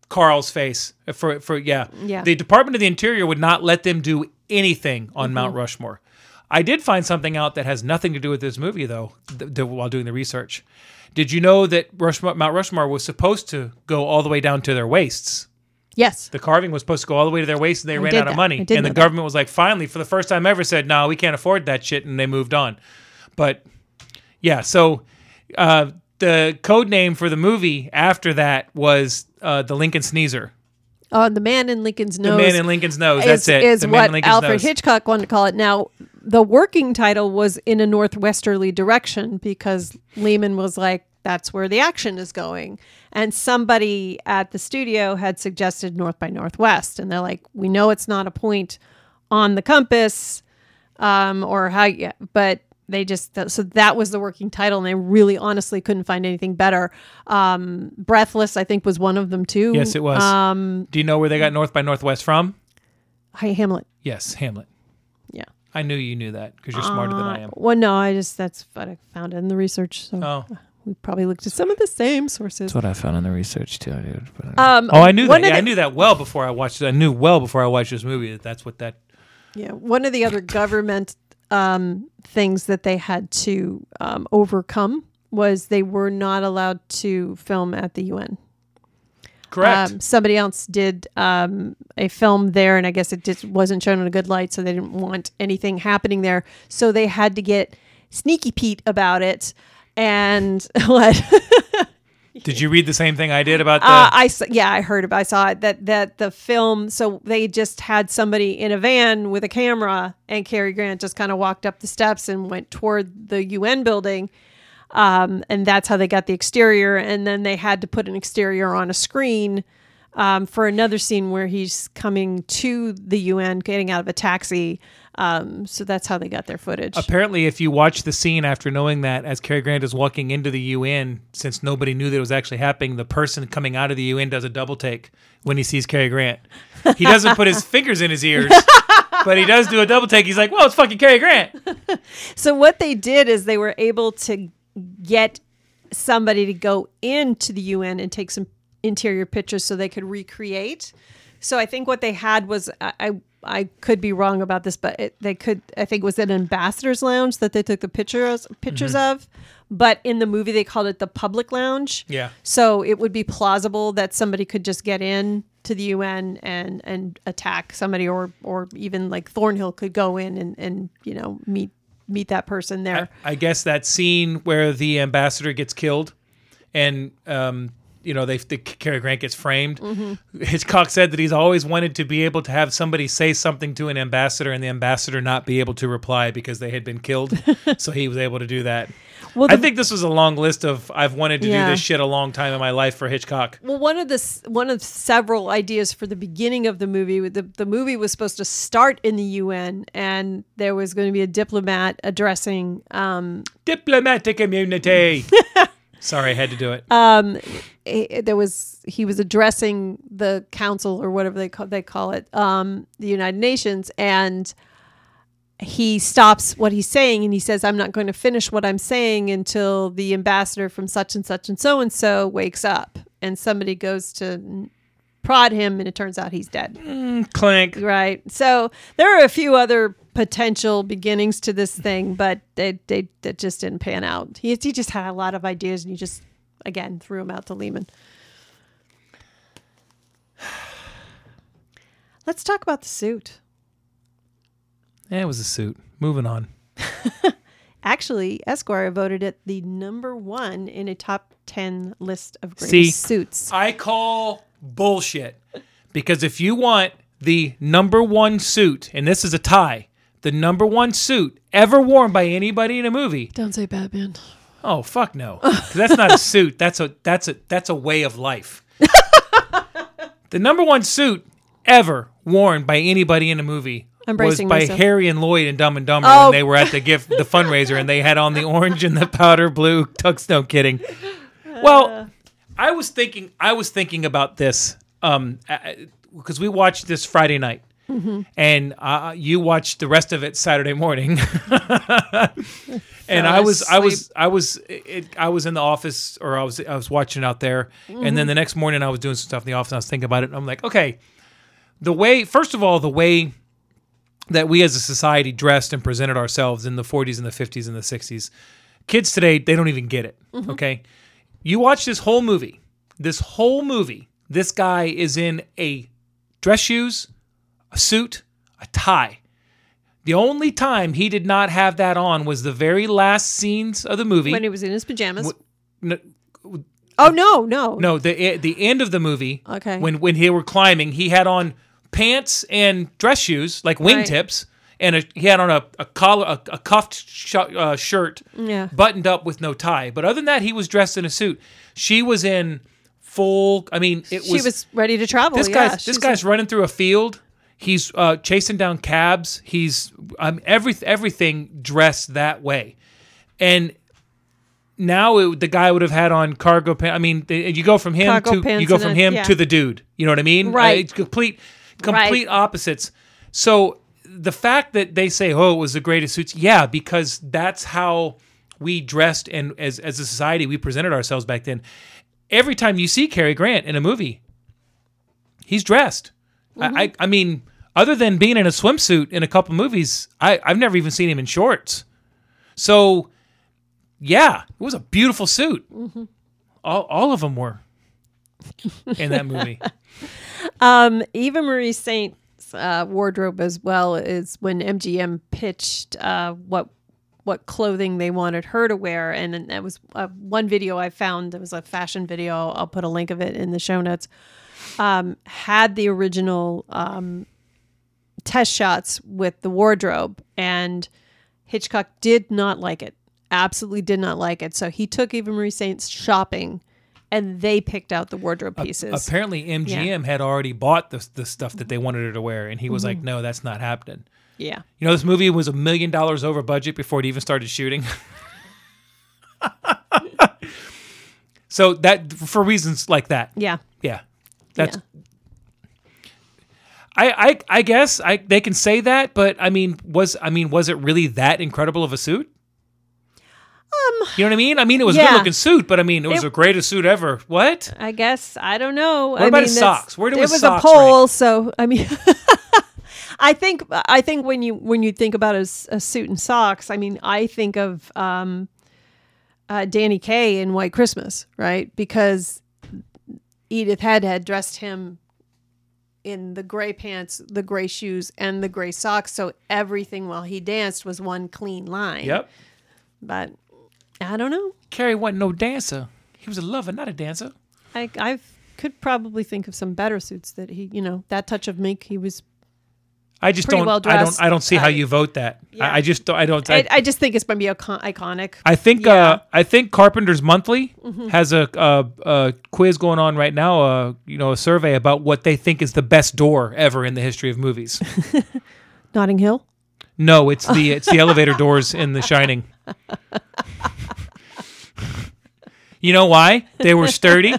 [0.09, 0.93] Carl's face.
[1.13, 2.21] For for yeah, Yeah.
[2.23, 5.57] The Department of the Interior would not let them do anything on Mount Mm-hmm.
[5.57, 6.01] Rushmore.
[6.51, 9.13] I did find something out that has nothing to do with this movie, though.
[9.39, 10.63] Th- th- while doing the research,
[11.15, 14.61] did you know that Rushmore, Mount Rushmore was supposed to go all the way down
[14.63, 15.47] to their waists?
[15.97, 17.97] yes The carving was supposed to go all the way to their waist, and they
[17.97, 18.37] ran did out of that.
[18.37, 18.59] money.
[18.59, 18.93] And the that.
[18.93, 21.83] government was like, finally, for the first time ever, said, "No, we can't afford that
[21.83, 22.77] shit," and they moved on.
[23.35, 23.63] But
[24.41, 25.01] yeah, so
[25.57, 30.51] uh, the code name for the movie after that was uh, the Lincoln Sneezer.
[31.11, 33.23] oh the man in lincoln's nose The man in Lincoln's nose.
[33.23, 33.63] is, That's it.
[33.63, 34.61] is the man in what Alfred nose.
[34.63, 35.55] Hitchcock wanted to call it.
[35.55, 35.91] Now,
[36.21, 41.79] the working title was in a northwesterly direction because Lehman was like, that's where the
[41.79, 42.79] action is going.
[43.11, 46.99] And somebody at the studio had suggested north by northwest.
[46.99, 48.77] And they're like, we know it's not a point
[49.31, 50.43] on the compass
[50.97, 54.77] um, or how, you, but they just, so that was the working title.
[54.79, 56.91] And they really honestly couldn't find anything better.
[57.27, 59.73] Um, Breathless, I think, was one of them too.
[59.73, 60.21] Yes, it was.
[60.21, 62.55] Um, Do you know where they got North by Northwest from?
[63.35, 63.85] Hi, Hamlet.
[64.01, 64.67] Yes, Hamlet.
[65.31, 65.43] Yeah.
[65.73, 67.49] I knew you knew that because you're smarter than I am.
[67.53, 70.05] Well, no, I just that's what I found in the research.
[70.07, 72.59] So Oh, we probably looked at some of the same sources.
[72.71, 73.91] That's what I found in the research too.
[73.91, 74.29] dude.
[74.57, 75.41] Um, oh, I knew that.
[75.41, 76.87] of Yeah, I knew that well before I watched it.
[76.87, 78.95] I knew well before I watched this movie that that's what that.
[79.55, 81.15] Yeah, one of the other government
[81.55, 87.73] um, things that they had to um, overcome was they were not allowed to film
[87.73, 88.37] at the UN.
[89.51, 89.91] Correct.
[89.91, 93.99] Um, somebody else did um, a film there, and I guess it just wasn't shown
[94.01, 96.43] in a good light, so they didn't want anything happening there.
[96.67, 97.75] So they had to get
[98.09, 99.53] sneaky Pete about it.
[99.95, 101.21] And what?
[102.43, 103.87] Did you read the same thing I did about the?
[103.87, 105.19] Uh, I yeah, I heard about.
[105.19, 106.89] I saw it that that the film.
[106.89, 111.15] So they just had somebody in a van with a camera, and Cary Grant just
[111.15, 114.29] kind of walked up the steps and went toward the UN building,
[114.91, 116.97] um, and that's how they got the exterior.
[116.97, 119.63] And then they had to put an exterior on a screen
[120.15, 124.79] um, for another scene where he's coming to the UN, getting out of a taxi.
[125.17, 126.95] Um, so that's how they got their footage.
[126.97, 130.51] Apparently, if you watch the scene after knowing that, as Cary Grant is walking into
[130.51, 133.97] the UN, since nobody knew that it was actually happening, the person coming out of
[133.97, 135.11] the UN does a double take
[135.43, 136.39] when he sees Cary Grant.
[136.97, 138.51] He doesn't put his fingers in his ears,
[139.23, 140.25] but he does do a double take.
[140.25, 141.55] He's like, "Whoa, it's fucking Cary Grant."
[142.35, 144.49] So what they did is they were able to
[145.01, 145.39] get
[145.91, 148.47] somebody to go into the UN and take some
[148.83, 150.93] interior pictures so they could recreate.
[151.39, 153.11] So I think what they had was I I,
[153.45, 156.31] I could be wrong about this, but it, they could I think it was an
[156.31, 159.27] ambassador's lounge that they took the pictures pictures of,
[159.69, 162.05] but in the movie they called it the public lounge.
[162.07, 162.29] Yeah.
[162.43, 166.81] So it would be plausible that somebody could just get in to the UN and
[166.83, 171.39] and attack somebody, or or even like Thornhill could go in and and you know
[171.45, 171.71] meet
[172.07, 173.09] meet that person there.
[173.23, 176.13] I guess that scene where the ambassador gets killed,
[176.73, 177.71] and um,
[178.05, 179.79] you know they the Cary Grant gets framed.
[180.39, 183.89] Hitchcock said that he's always wanted to be able to have somebody say something to
[183.89, 187.37] an ambassador, and the ambassador not be able to reply because they had been killed.
[187.77, 188.89] so he was able to do that.
[189.33, 191.65] Well, I think this was a long list of I've wanted to Yeah.
[191.65, 193.59] do this shit a long time in my life for Hitchcock.
[193.61, 197.41] Well, one of the one of several ideas for the beginning of the movie, the
[197.41, 201.21] the movie was supposed to start in the UN, and there was going to be
[201.21, 202.81] a diplomat addressing.
[202.91, 205.25] Um, Diplomatic immunity.
[206.05, 206.89] Sorry, I had to do it.
[207.87, 212.27] eh, there was he was addressing the council or whatever they call they call it,
[212.33, 214.53] um, the United Nations, and
[215.59, 218.77] he stops what he's saying and he says, "I'm not going to finish what I'm
[218.77, 223.39] saying until the ambassador from such and such and so and so wakes up." And
[223.39, 224.69] somebody goes to
[225.23, 226.77] prod him, and it turns out he's dead.
[227.33, 227.77] Clank.
[227.77, 228.21] Right.
[228.31, 233.37] So there are a few other potential beginnings to this thing, but they they that
[233.37, 234.39] just didn't pan out.
[234.39, 236.23] He he just had a lot of ideas, and he just
[236.65, 237.87] again threw them out to Lehman.
[242.25, 243.39] Let's talk about the suit.
[245.11, 245.77] Eh, it was a suit.
[245.99, 246.47] Moving on.
[247.83, 252.89] Actually, Esquire voted it the number one in a top ten list of greatest See,
[252.91, 253.51] suits.
[253.51, 255.39] I call bullshit
[255.93, 259.87] because if you want the number one suit, and this is a tie,
[260.25, 263.27] the number one suit ever worn by anybody in a movie.
[263.35, 264.15] Don't say Batman.
[264.63, 265.39] Oh fuck no!
[265.75, 266.57] that's not a suit.
[266.57, 268.63] That's a that's a that's a way of life.
[270.31, 271.23] the number one suit
[271.65, 274.79] ever worn by anybody in a movie I'm was by myself.
[274.79, 276.23] Harry and Lloyd and Dumb and Dumber Oh.
[276.25, 278.97] when they were at the gift the fundraiser and they had on the orange and
[278.97, 280.27] the powder blue tux.
[280.27, 280.79] No kidding.
[281.61, 282.09] Well,
[282.57, 285.37] I was thinking I was thinking about this um
[286.17, 287.61] because we watched this Friday night.
[287.89, 288.21] Mm-hmm.
[288.35, 291.19] And uh, you watched the rest of it Saturday morning,
[293.07, 294.11] and I was I was.
[294.15, 297.39] I was it, I was in the office or I was I was watching out
[297.39, 298.15] there, and Mm-hmm.
[298.15, 299.71] then the next morning I was doing some stuff in the office.
[299.71, 300.27] and I was thinking about it.
[300.29, 300.97] And I'm like, okay,
[301.81, 303.33] the way first of all the way
[304.29, 307.67] that we as a society dressed and presented ourselves in the 40s and the 50s
[307.67, 308.31] and the 60s,
[308.87, 310.17] kids today they don't even get it.
[310.33, 310.51] Mm-hmm.
[310.51, 310.81] Okay,
[311.43, 312.59] you watch this whole movie,
[312.97, 314.09] this whole movie.
[314.27, 315.87] This guy is in a
[316.41, 317.07] dress shoes,
[317.71, 318.23] a suit,
[318.61, 319.19] a tie.
[320.03, 323.97] The only time he did not have that on was the very last scenes of
[323.97, 324.31] the movie.
[324.31, 325.33] When he was in his pajamas.
[326.97, 329.43] Oh no, no, no, the the end of the movie.
[329.49, 329.77] Okay.
[329.79, 331.53] When when he were climbing, he had on
[331.91, 334.45] pants and dress shoes like wingtips,
[334.79, 338.67] and a, he had on a, a collar, a, a cuffed sh- uh, shirt, Yeah.
[338.71, 339.91] buttoned up with no tie.
[339.91, 341.39] But other than that, he was dressed in a suit.
[341.73, 342.61] She was in
[343.01, 343.67] full.
[343.73, 345.37] I mean, it She was, was ready to travel.
[345.37, 347.21] this yeah, guy's this guy's running through a field.
[347.57, 349.41] He's uh, chasing down cabs.
[349.43, 352.75] He's um, every everything dressed that way,
[353.39, 353.73] and
[354.77, 356.95] now it, the guy would have had on cargo pants.
[356.95, 359.23] I mean, the- you go from him Cargo to you go from a- him yeah.
[359.23, 359.83] to the dude.
[359.97, 360.51] You know what I mean?
[360.51, 360.77] Right.
[360.77, 361.39] Uh, it's complete
[361.81, 362.91] complete opposites.
[363.31, 367.63] So the fact that they say, "Oh, it was the greatest suits," yeah, because that's
[367.63, 368.17] how
[368.59, 371.61] we dressed and as as a society we presented ourselves back then.
[372.29, 374.21] Every time you see Cary Grant in a movie,
[375.45, 376.11] he's dressed.
[376.59, 377.43] I, I I mean,
[377.75, 381.09] other than being in a swimsuit in a couple movies, I I've never even seen
[381.09, 381.83] him in shorts.
[382.55, 383.09] So,
[383.99, 385.65] yeah, it was a beautiful suit.
[386.63, 387.59] All all of them were
[388.97, 389.59] in that movie.
[390.59, 396.69] Um, Eva Marie Saint's uh, wardrobe as well is when MGM pitched uh, what
[397.23, 400.91] what clothing they wanted her to wear, and then that was uh, one video I
[400.91, 401.33] found.
[401.33, 402.49] It was a fashion video.
[402.49, 404.07] I'll put a link of it in the show notes.
[404.79, 407.25] Um, had the original um,
[408.23, 410.87] test shots with the wardrobe, and
[411.45, 412.95] Hitchcock did not like it.
[413.31, 414.55] Absolutely did not like it.
[414.55, 416.61] So he took Eva Marie Saint's shopping,
[417.11, 419.07] and they picked out the wardrobe pieces.
[419.07, 422.59] Apparently, MGM had already bought the the stuff that they wanted her to wear, and
[422.59, 422.87] he was Mm-hmm.
[422.87, 424.03] like, "No, that's not happening."
[424.37, 424.61] yeah.
[424.79, 427.83] You know, this movie was a million dollars over budget before it even started shooting.
[431.47, 433.57] so that for reasons like that, Yeah.
[434.55, 434.77] Yeah, that's.
[436.97, 440.49] I, I I guess I they can say that, but I mean, was I mean,
[440.49, 442.29] was it really that incredible of a suit?
[443.11, 444.59] Um, you know what I mean?
[444.59, 446.29] I mean, it was a good looking suit, but I mean, it was It- the
[446.29, 447.19] greatest suit ever.
[447.27, 447.73] What?
[447.77, 449.09] I guess I don't know.
[449.09, 449.97] What I about mean, his socks?
[449.97, 451.85] Where do it his was socks a poll, so I mean,
[453.19, 456.69] I think I think when you when you think about a, a suit and socks,
[456.69, 458.47] I mean, I think of um,
[459.49, 461.75] uh, Danny Kaye in White Christmas, right?
[461.75, 462.41] Because
[463.49, 464.99] Edith Head had dressed him
[466.03, 470.39] in the gray pants, the gray shoes, and the gray socks, so everything while he
[470.39, 472.05] danced was one clean line.
[472.05, 472.29] Yep.
[473.01, 473.31] But
[473.99, 474.53] I don't know.
[474.69, 475.87] Cary wasn't no dancer.
[476.17, 477.31] He was a lover, not a dancer.
[477.73, 478.19] I I
[478.57, 481.83] could probably think of some better suits that he, you know, that touch of mink.
[481.83, 482.21] He was.
[483.21, 483.65] I just don't.
[483.65, 484.21] well I don't.
[484.21, 485.39] I don't see how you vote that.
[485.51, 485.65] Yeah.
[485.71, 486.05] I, I just.
[486.05, 486.47] don't I don't.
[486.49, 488.35] I, I, just think it's going to be icon- iconic.
[488.45, 488.85] I think.
[488.85, 488.93] Yeah.
[488.93, 491.07] Uh, I think Carpenter's Monthly Mm-hmm.
[491.07, 493.61] has a, a, a quiz going on right now.
[493.61, 496.93] Uh, you know, a survey about what they think is the best door ever in
[496.93, 497.81] the history of movies.
[498.93, 499.45] Notting Hill.
[499.97, 502.43] no, it's the it's the elevator doors in The Shining.
[505.85, 506.47] You know why?
[506.57, 507.35] They were sturdy.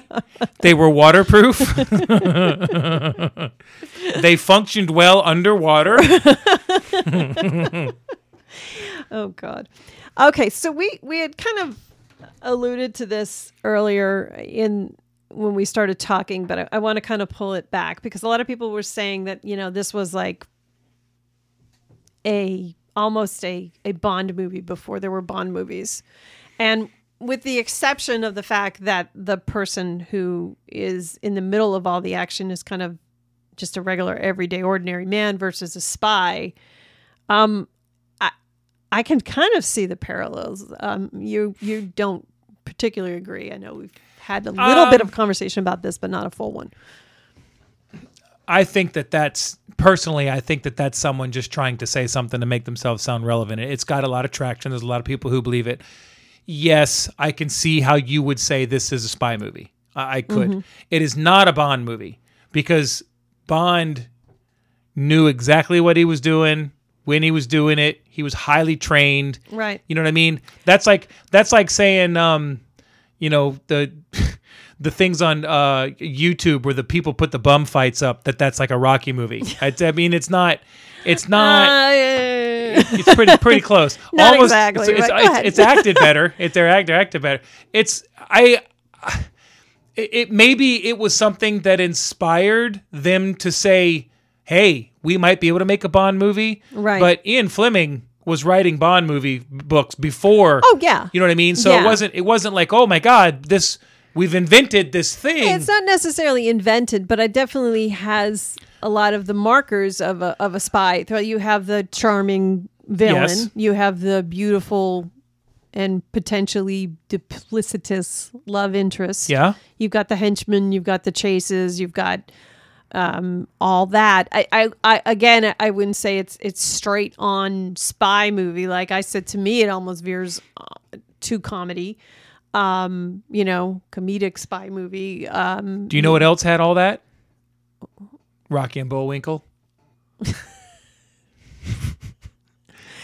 [0.61, 1.59] They were waterproof.
[4.21, 5.99] they functioned well underwater.
[9.09, 9.69] Oh God.
[10.19, 11.79] Okay, so we we had kind of
[12.43, 14.97] alluded to this earlier in
[15.29, 18.25] when we started talking, but I, I want to kind of pull it back because
[18.25, 20.45] a lot of people were saying that you know this was like
[22.27, 26.03] a almost a a Bond movie before there were Bond movies,
[26.59, 26.89] and
[27.19, 31.87] with the exception of the fact that the person who is in the middle of
[31.87, 32.99] all the action is kind of
[33.57, 36.53] just a regular everyday ordinary man versus a spy
[37.31, 37.67] um
[38.21, 38.31] i
[38.93, 42.29] i can kind of see the parallels um you you don't
[42.67, 46.11] particularly agree i know we've had a little bit Um, of conversation about this but
[46.11, 46.71] not a full one
[48.49, 52.39] I think that that's personally, I think that that's someone just trying to say something
[52.39, 53.61] to make themselves sound relevant.
[53.61, 54.71] It's got a lot of traction.
[54.71, 55.81] There's a lot of people who believe it.
[56.47, 59.73] Yes, I can see how you would say this is a spy movie.
[59.95, 60.65] I, I could.
[60.91, 62.21] It is not a Bond movie
[62.53, 63.03] because
[63.47, 64.09] Bond
[64.95, 66.71] knew exactly what he was doing
[67.05, 68.01] when he was doing it.
[68.05, 69.39] He was highly trained.
[69.51, 70.41] right You know what I mean?
[70.65, 72.61] That's like that's like saying, um,
[73.19, 73.93] you know, the
[74.81, 78.25] the things on uh, YouTube where the people put the bum fights up.
[78.25, 79.43] That that's like a Rocky movie.
[79.61, 80.61] I, I mean, it's not.
[81.05, 81.69] It's not.
[81.69, 81.73] Uh,
[82.77, 83.99] it's pretty pretty close.
[84.13, 86.35] Not exactly, It's, it's, it's, it's acted better.
[86.39, 87.43] It, they're act, they're acted better.
[87.73, 88.63] It's I.
[89.95, 94.11] It, it maybe it was something that inspired them to say,
[94.45, 97.01] "Hey, we might be able to make a Bond movie." Right.
[97.01, 100.61] But Ian Fleming was writing Bond movie books before.
[100.63, 101.09] Oh, yeah.
[101.15, 101.57] You know what I mean?
[101.57, 101.81] So Yeah.
[101.81, 102.15] it wasn't.
[102.15, 103.79] It wasn't like, oh my god, this
[104.17, 105.55] we've invented this thing.
[105.55, 110.35] it's not necessarily invented, but it definitely has a lot of the markers of a
[110.41, 111.05] of a spy.
[111.09, 113.51] You have the charming villain, Yes.
[113.55, 115.11] you have the beautiful
[115.73, 119.29] and potentially duplicitous love interest.
[119.29, 119.55] yeah.
[119.79, 122.33] You've got the henchmen, you've got the chases, you've got
[122.93, 124.29] um, all that.
[124.33, 128.67] I, I, I, again, I wouldn't say it's it's straight on spy movie.
[128.69, 131.99] Like I said, to me, it almost veers uh, to comedy.
[132.57, 135.29] Um, you know, comedic spy movie.
[135.29, 137.03] Um, Do you know what else had all that?
[138.49, 139.45] Rocky and Bullwinkle.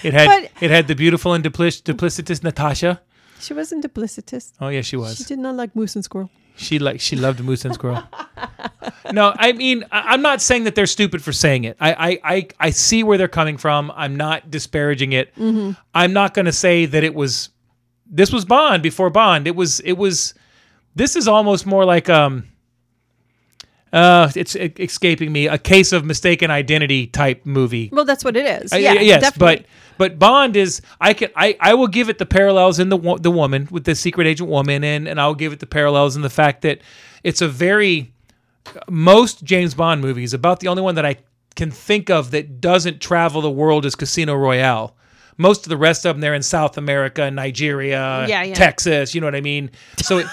[0.03, 3.00] it had But- it had the beautiful and duplic- duplicitous Natasha.
[3.40, 4.53] she wasn't duplicitous.
[4.61, 5.16] Oh yeah, she was.
[5.18, 6.30] She did not like moose and squirrel.
[6.57, 8.03] She like she loved Moose and Squirrel.
[9.12, 11.76] no, I mean I, I'm not saying that they're stupid for saying it.
[11.80, 13.90] I I I, I see where they're coming from.
[13.96, 15.32] I'm not disparaging it.
[15.94, 17.48] I'm not going to say that it was.
[18.12, 19.46] This was Bond before Bond.
[19.46, 20.34] It was it was.
[20.94, 22.44] This is almost more like um.
[23.92, 25.46] Uh, it's e- escaping me.
[25.48, 27.90] A case of mistaken identity type movie.
[27.92, 28.72] Well, that's what it is.
[28.72, 29.66] Uh, Yeah, yes, definitely.
[29.98, 32.96] but but Bond is I can I, I will give it the parallels in the
[32.96, 36.16] wo- the woman with the secret agent woman and and I'll give it the parallels
[36.16, 36.80] in the fact that
[37.22, 38.12] it's a very
[38.88, 41.16] most James Bond movies about the only one that I
[41.54, 44.96] can think of that doesn't travel the world is Casino Royale.
[45.43, 48.55] Most of the rest of them they're in South America, Nigeria, Yeah, yeah.
[48.55, 49.14] Texas.
[49.14, 49.70] You know what I mean?
[49.99, 50.18] So.
[50.18, 50.26] It,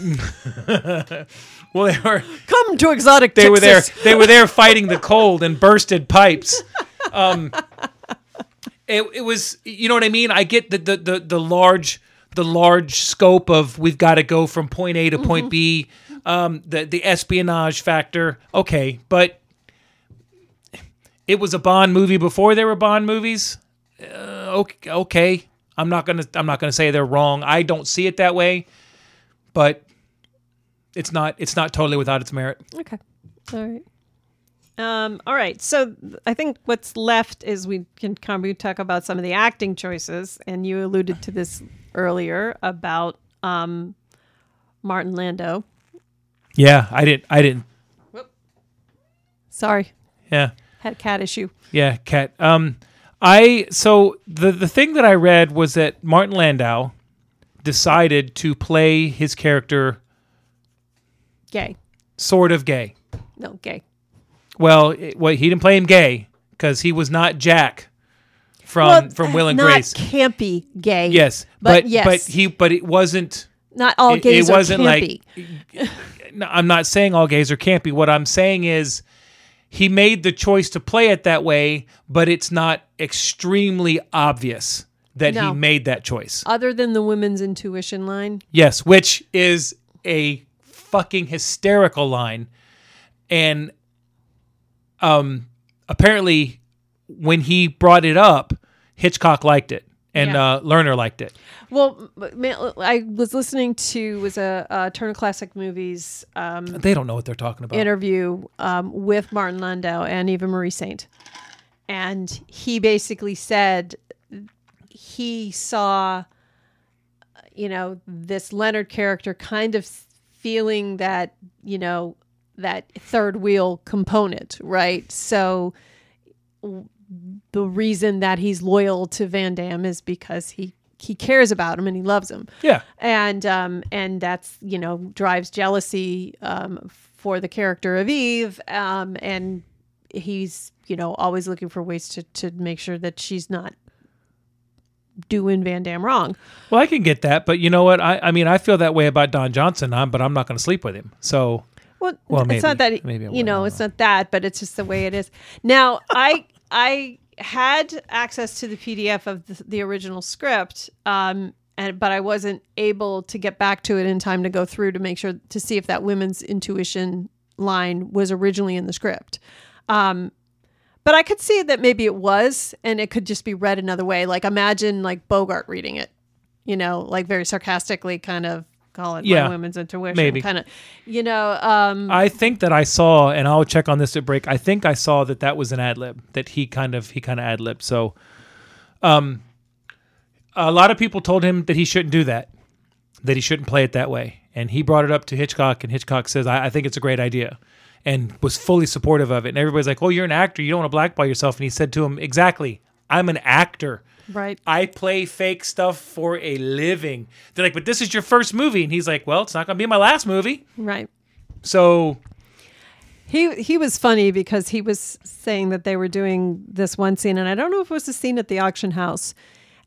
[1.74, 3.34] well, they were come to exotic.
[3.34, 3.82] they were there.
[4.04, 6.62] They were there fighting the cold and bursted pipes.
[7.12, 7.50] Um,
[8.86, 10.30] it, it was, you know what I mean.
[10.30, 12.00] I get the the the, the large
[12.36, 15.88] the large scope of we've got to go from point A to point B.
[16.24, 19.40] Um, the the espionage factor, okay, but
[21.26, 23.58] it was a Bond movie before there were Bond movies.
[24.00, 24.04] Uh,
[24.50, 25.44] okay, okay,
[25.76, 27.42] I'm not gonna I'm not gonna say they're wrong.
[27.42, 28.66] I don't see it that way,
[29.52, 29.82] but
[30.94, 32.60] it's not it's not totally without its merit.
[32.78, 32.98] Okay.
[33.52, 33.82] All right.
[34.78, 35.60] Um, all right.
[35.60, 35.94] So
[36.26, 39.74] I think what's left is we can kind of talk about some of the acting
[39.74, 41.62] choices, and you alluded to this
[41.94, 43.94] earlier about um,
[44.82, 45.62] Martin Landau.
[46.56, 47.24] Yeah, I didn't.
[47.28, 47.64] I didn't.
[48.12, 48.30] Whoop.
[49.50, 49.92] Sorry,
[50.32, 51.48] Yeah, had a cat issue.
[51.72, 52.32] yeah, cat.
[52.38, 52.76] Um,
[53.22, 56.92] I so the the thing that I read was that Martin Landau
[57.62, 60.00] decided to play his character
[61.50, 61.76] Gay.
[62.16, 62.94] sort of gay.
[63.36, 63.82] No, gay.
[64.58, 67.88] Well, it, well, he didn't play him gay because he was not Jack
[68.64, 69.92] from well, from Will and not Grace.
[69.94, 71.08] campy gay.
[71.08, 73.48] Yes, but, but yes, but he but it wasn't.
[73.74, 75.90] not all it- gays it wasn't are like- campy.
[76.34, 77.92] no, I'm not saying all gays are campy.
[77.92, 79.02] What I'm saying is
[79.72, 84.84] he made the choice to play it that way, but it's not extremely obvious
[85.16, 85.48] that No.
[85.48, 86.42] he made that choice.
[86.44, 88.42] Other than the women's intuition line.
[88.50, 92.48] Yes, which is a fucking hysterical line.
[93.30, 93.70] And
[95.00, 95.46] um
[95.88, 96.60] apparently
[97.08, 98.52] when he brought it up,
[98.94, 99.84] Hitchcock liked it
[100.14, 100.44] and Yeah.
[100.54, 101.32] uh Lerner liked it.
[101.70, 102.10] Well,
[102.78, 107.24] I was listening to was a, uh Turner Classic Movies um, They don't know what
[107.24, 107.78] they're talking about.
[107.78, 111.06] interview um, with Martin Landau and Eva Marie Saint,
[111.88, 113.94] and he basically said
[114.88, 116.24] he saw,
[117.54, 119.86] you know, this Leonard character kind of
[120.32, 122.16] feeling that you know
[122.56, 125.10] that third wheel component, right?
[125.12, 125.72] So
[127.52, 131.96] the reason that he's loyal to Vandamm is because he he cares about him and
[131.96, 132.46] he loves him.
[132.62, 132.82] Yeah.
[132.98, 139.16] And um and that's you know drives jealousy um for the character of Eve um
[139.20, 139.62] and
[140.12, 143.74] he's you know always looking for ways to to make sure that she's not
[145.28, 146.36] doing Vandamm wrong.
[146.70, 148.00] Well, I can get that, but you know what?
[148.00, 150.56] I, I mean, I feel that way about Don Johnson, um, but I'm not going
[150.56, 151.12] to sleep with him.
[151.20, 151.64] So,
[151.98, 154.76] Well, Well, it's not that Maybe you I know, it's not that, but it's just
[154.76, 155.30] the way it is.
[155.62, 161.98] Now, I I had access to the PDF of the, the original script, um, and
[161.98, 164.98] but I wasn't able to get back to it in time to go through to
[164.98, 169.38] make sure to see if that women's intuition line was originally in the script.
[169.88, 170.32] Um,
[171.02, 174.04] but I could see that maybe it was, and it could just be read another
[174.04, 174.26] way.
[174.26, 176.10] Like imagine like Bogart reading it,
[176.64, 180.40] you know, like very sarcastically, kind of call it Yeah, my women's intuition, maybe.
[180.42, 180.66] kind of,
[181.06, 181.58] you know.
[181.60, 184.48] Um, I think that I saw, and I'll check on this at break.
[184.48, 187.20] I think I saw that that was an ad lib that he kind of he
[187.20, 187.82] kind of ad lib.
[187.82, 188.14] So,
[189.02, 189.42] um,
[190.56, 192.48] a lot of people told him that he shouldn't do that,
[193.22, 195.92] that he shouldn't play it that way, and he brought it up to Hitchcock, and
[195.92, 197.58] Hitchcock says, "I, I think it's a great idea."
[198.02, 199.50] And was fully supportive of it.
[199.50, 200.62] And everybody's like, "Oh, you're an actor.
[200.62, 202.80] You don't want to blackball yourself." And he said to him, "Exactly.
[203.10, 204.02] I'm an actor.
[204.32, 204.58] Right.
[204.66, 208.84] I play fake stuff for a living." They're like, "But this is your first movie,"
[208.84, 211.08] and he's like, "Well, it's not going to be my last movie." Right.
[211.62, 212.18] So
[213.26, 217.38] He he was funny because he was saying that they were doing this one scene,
[217.38, 219.34] and I don't know if it was a scene at the auction house.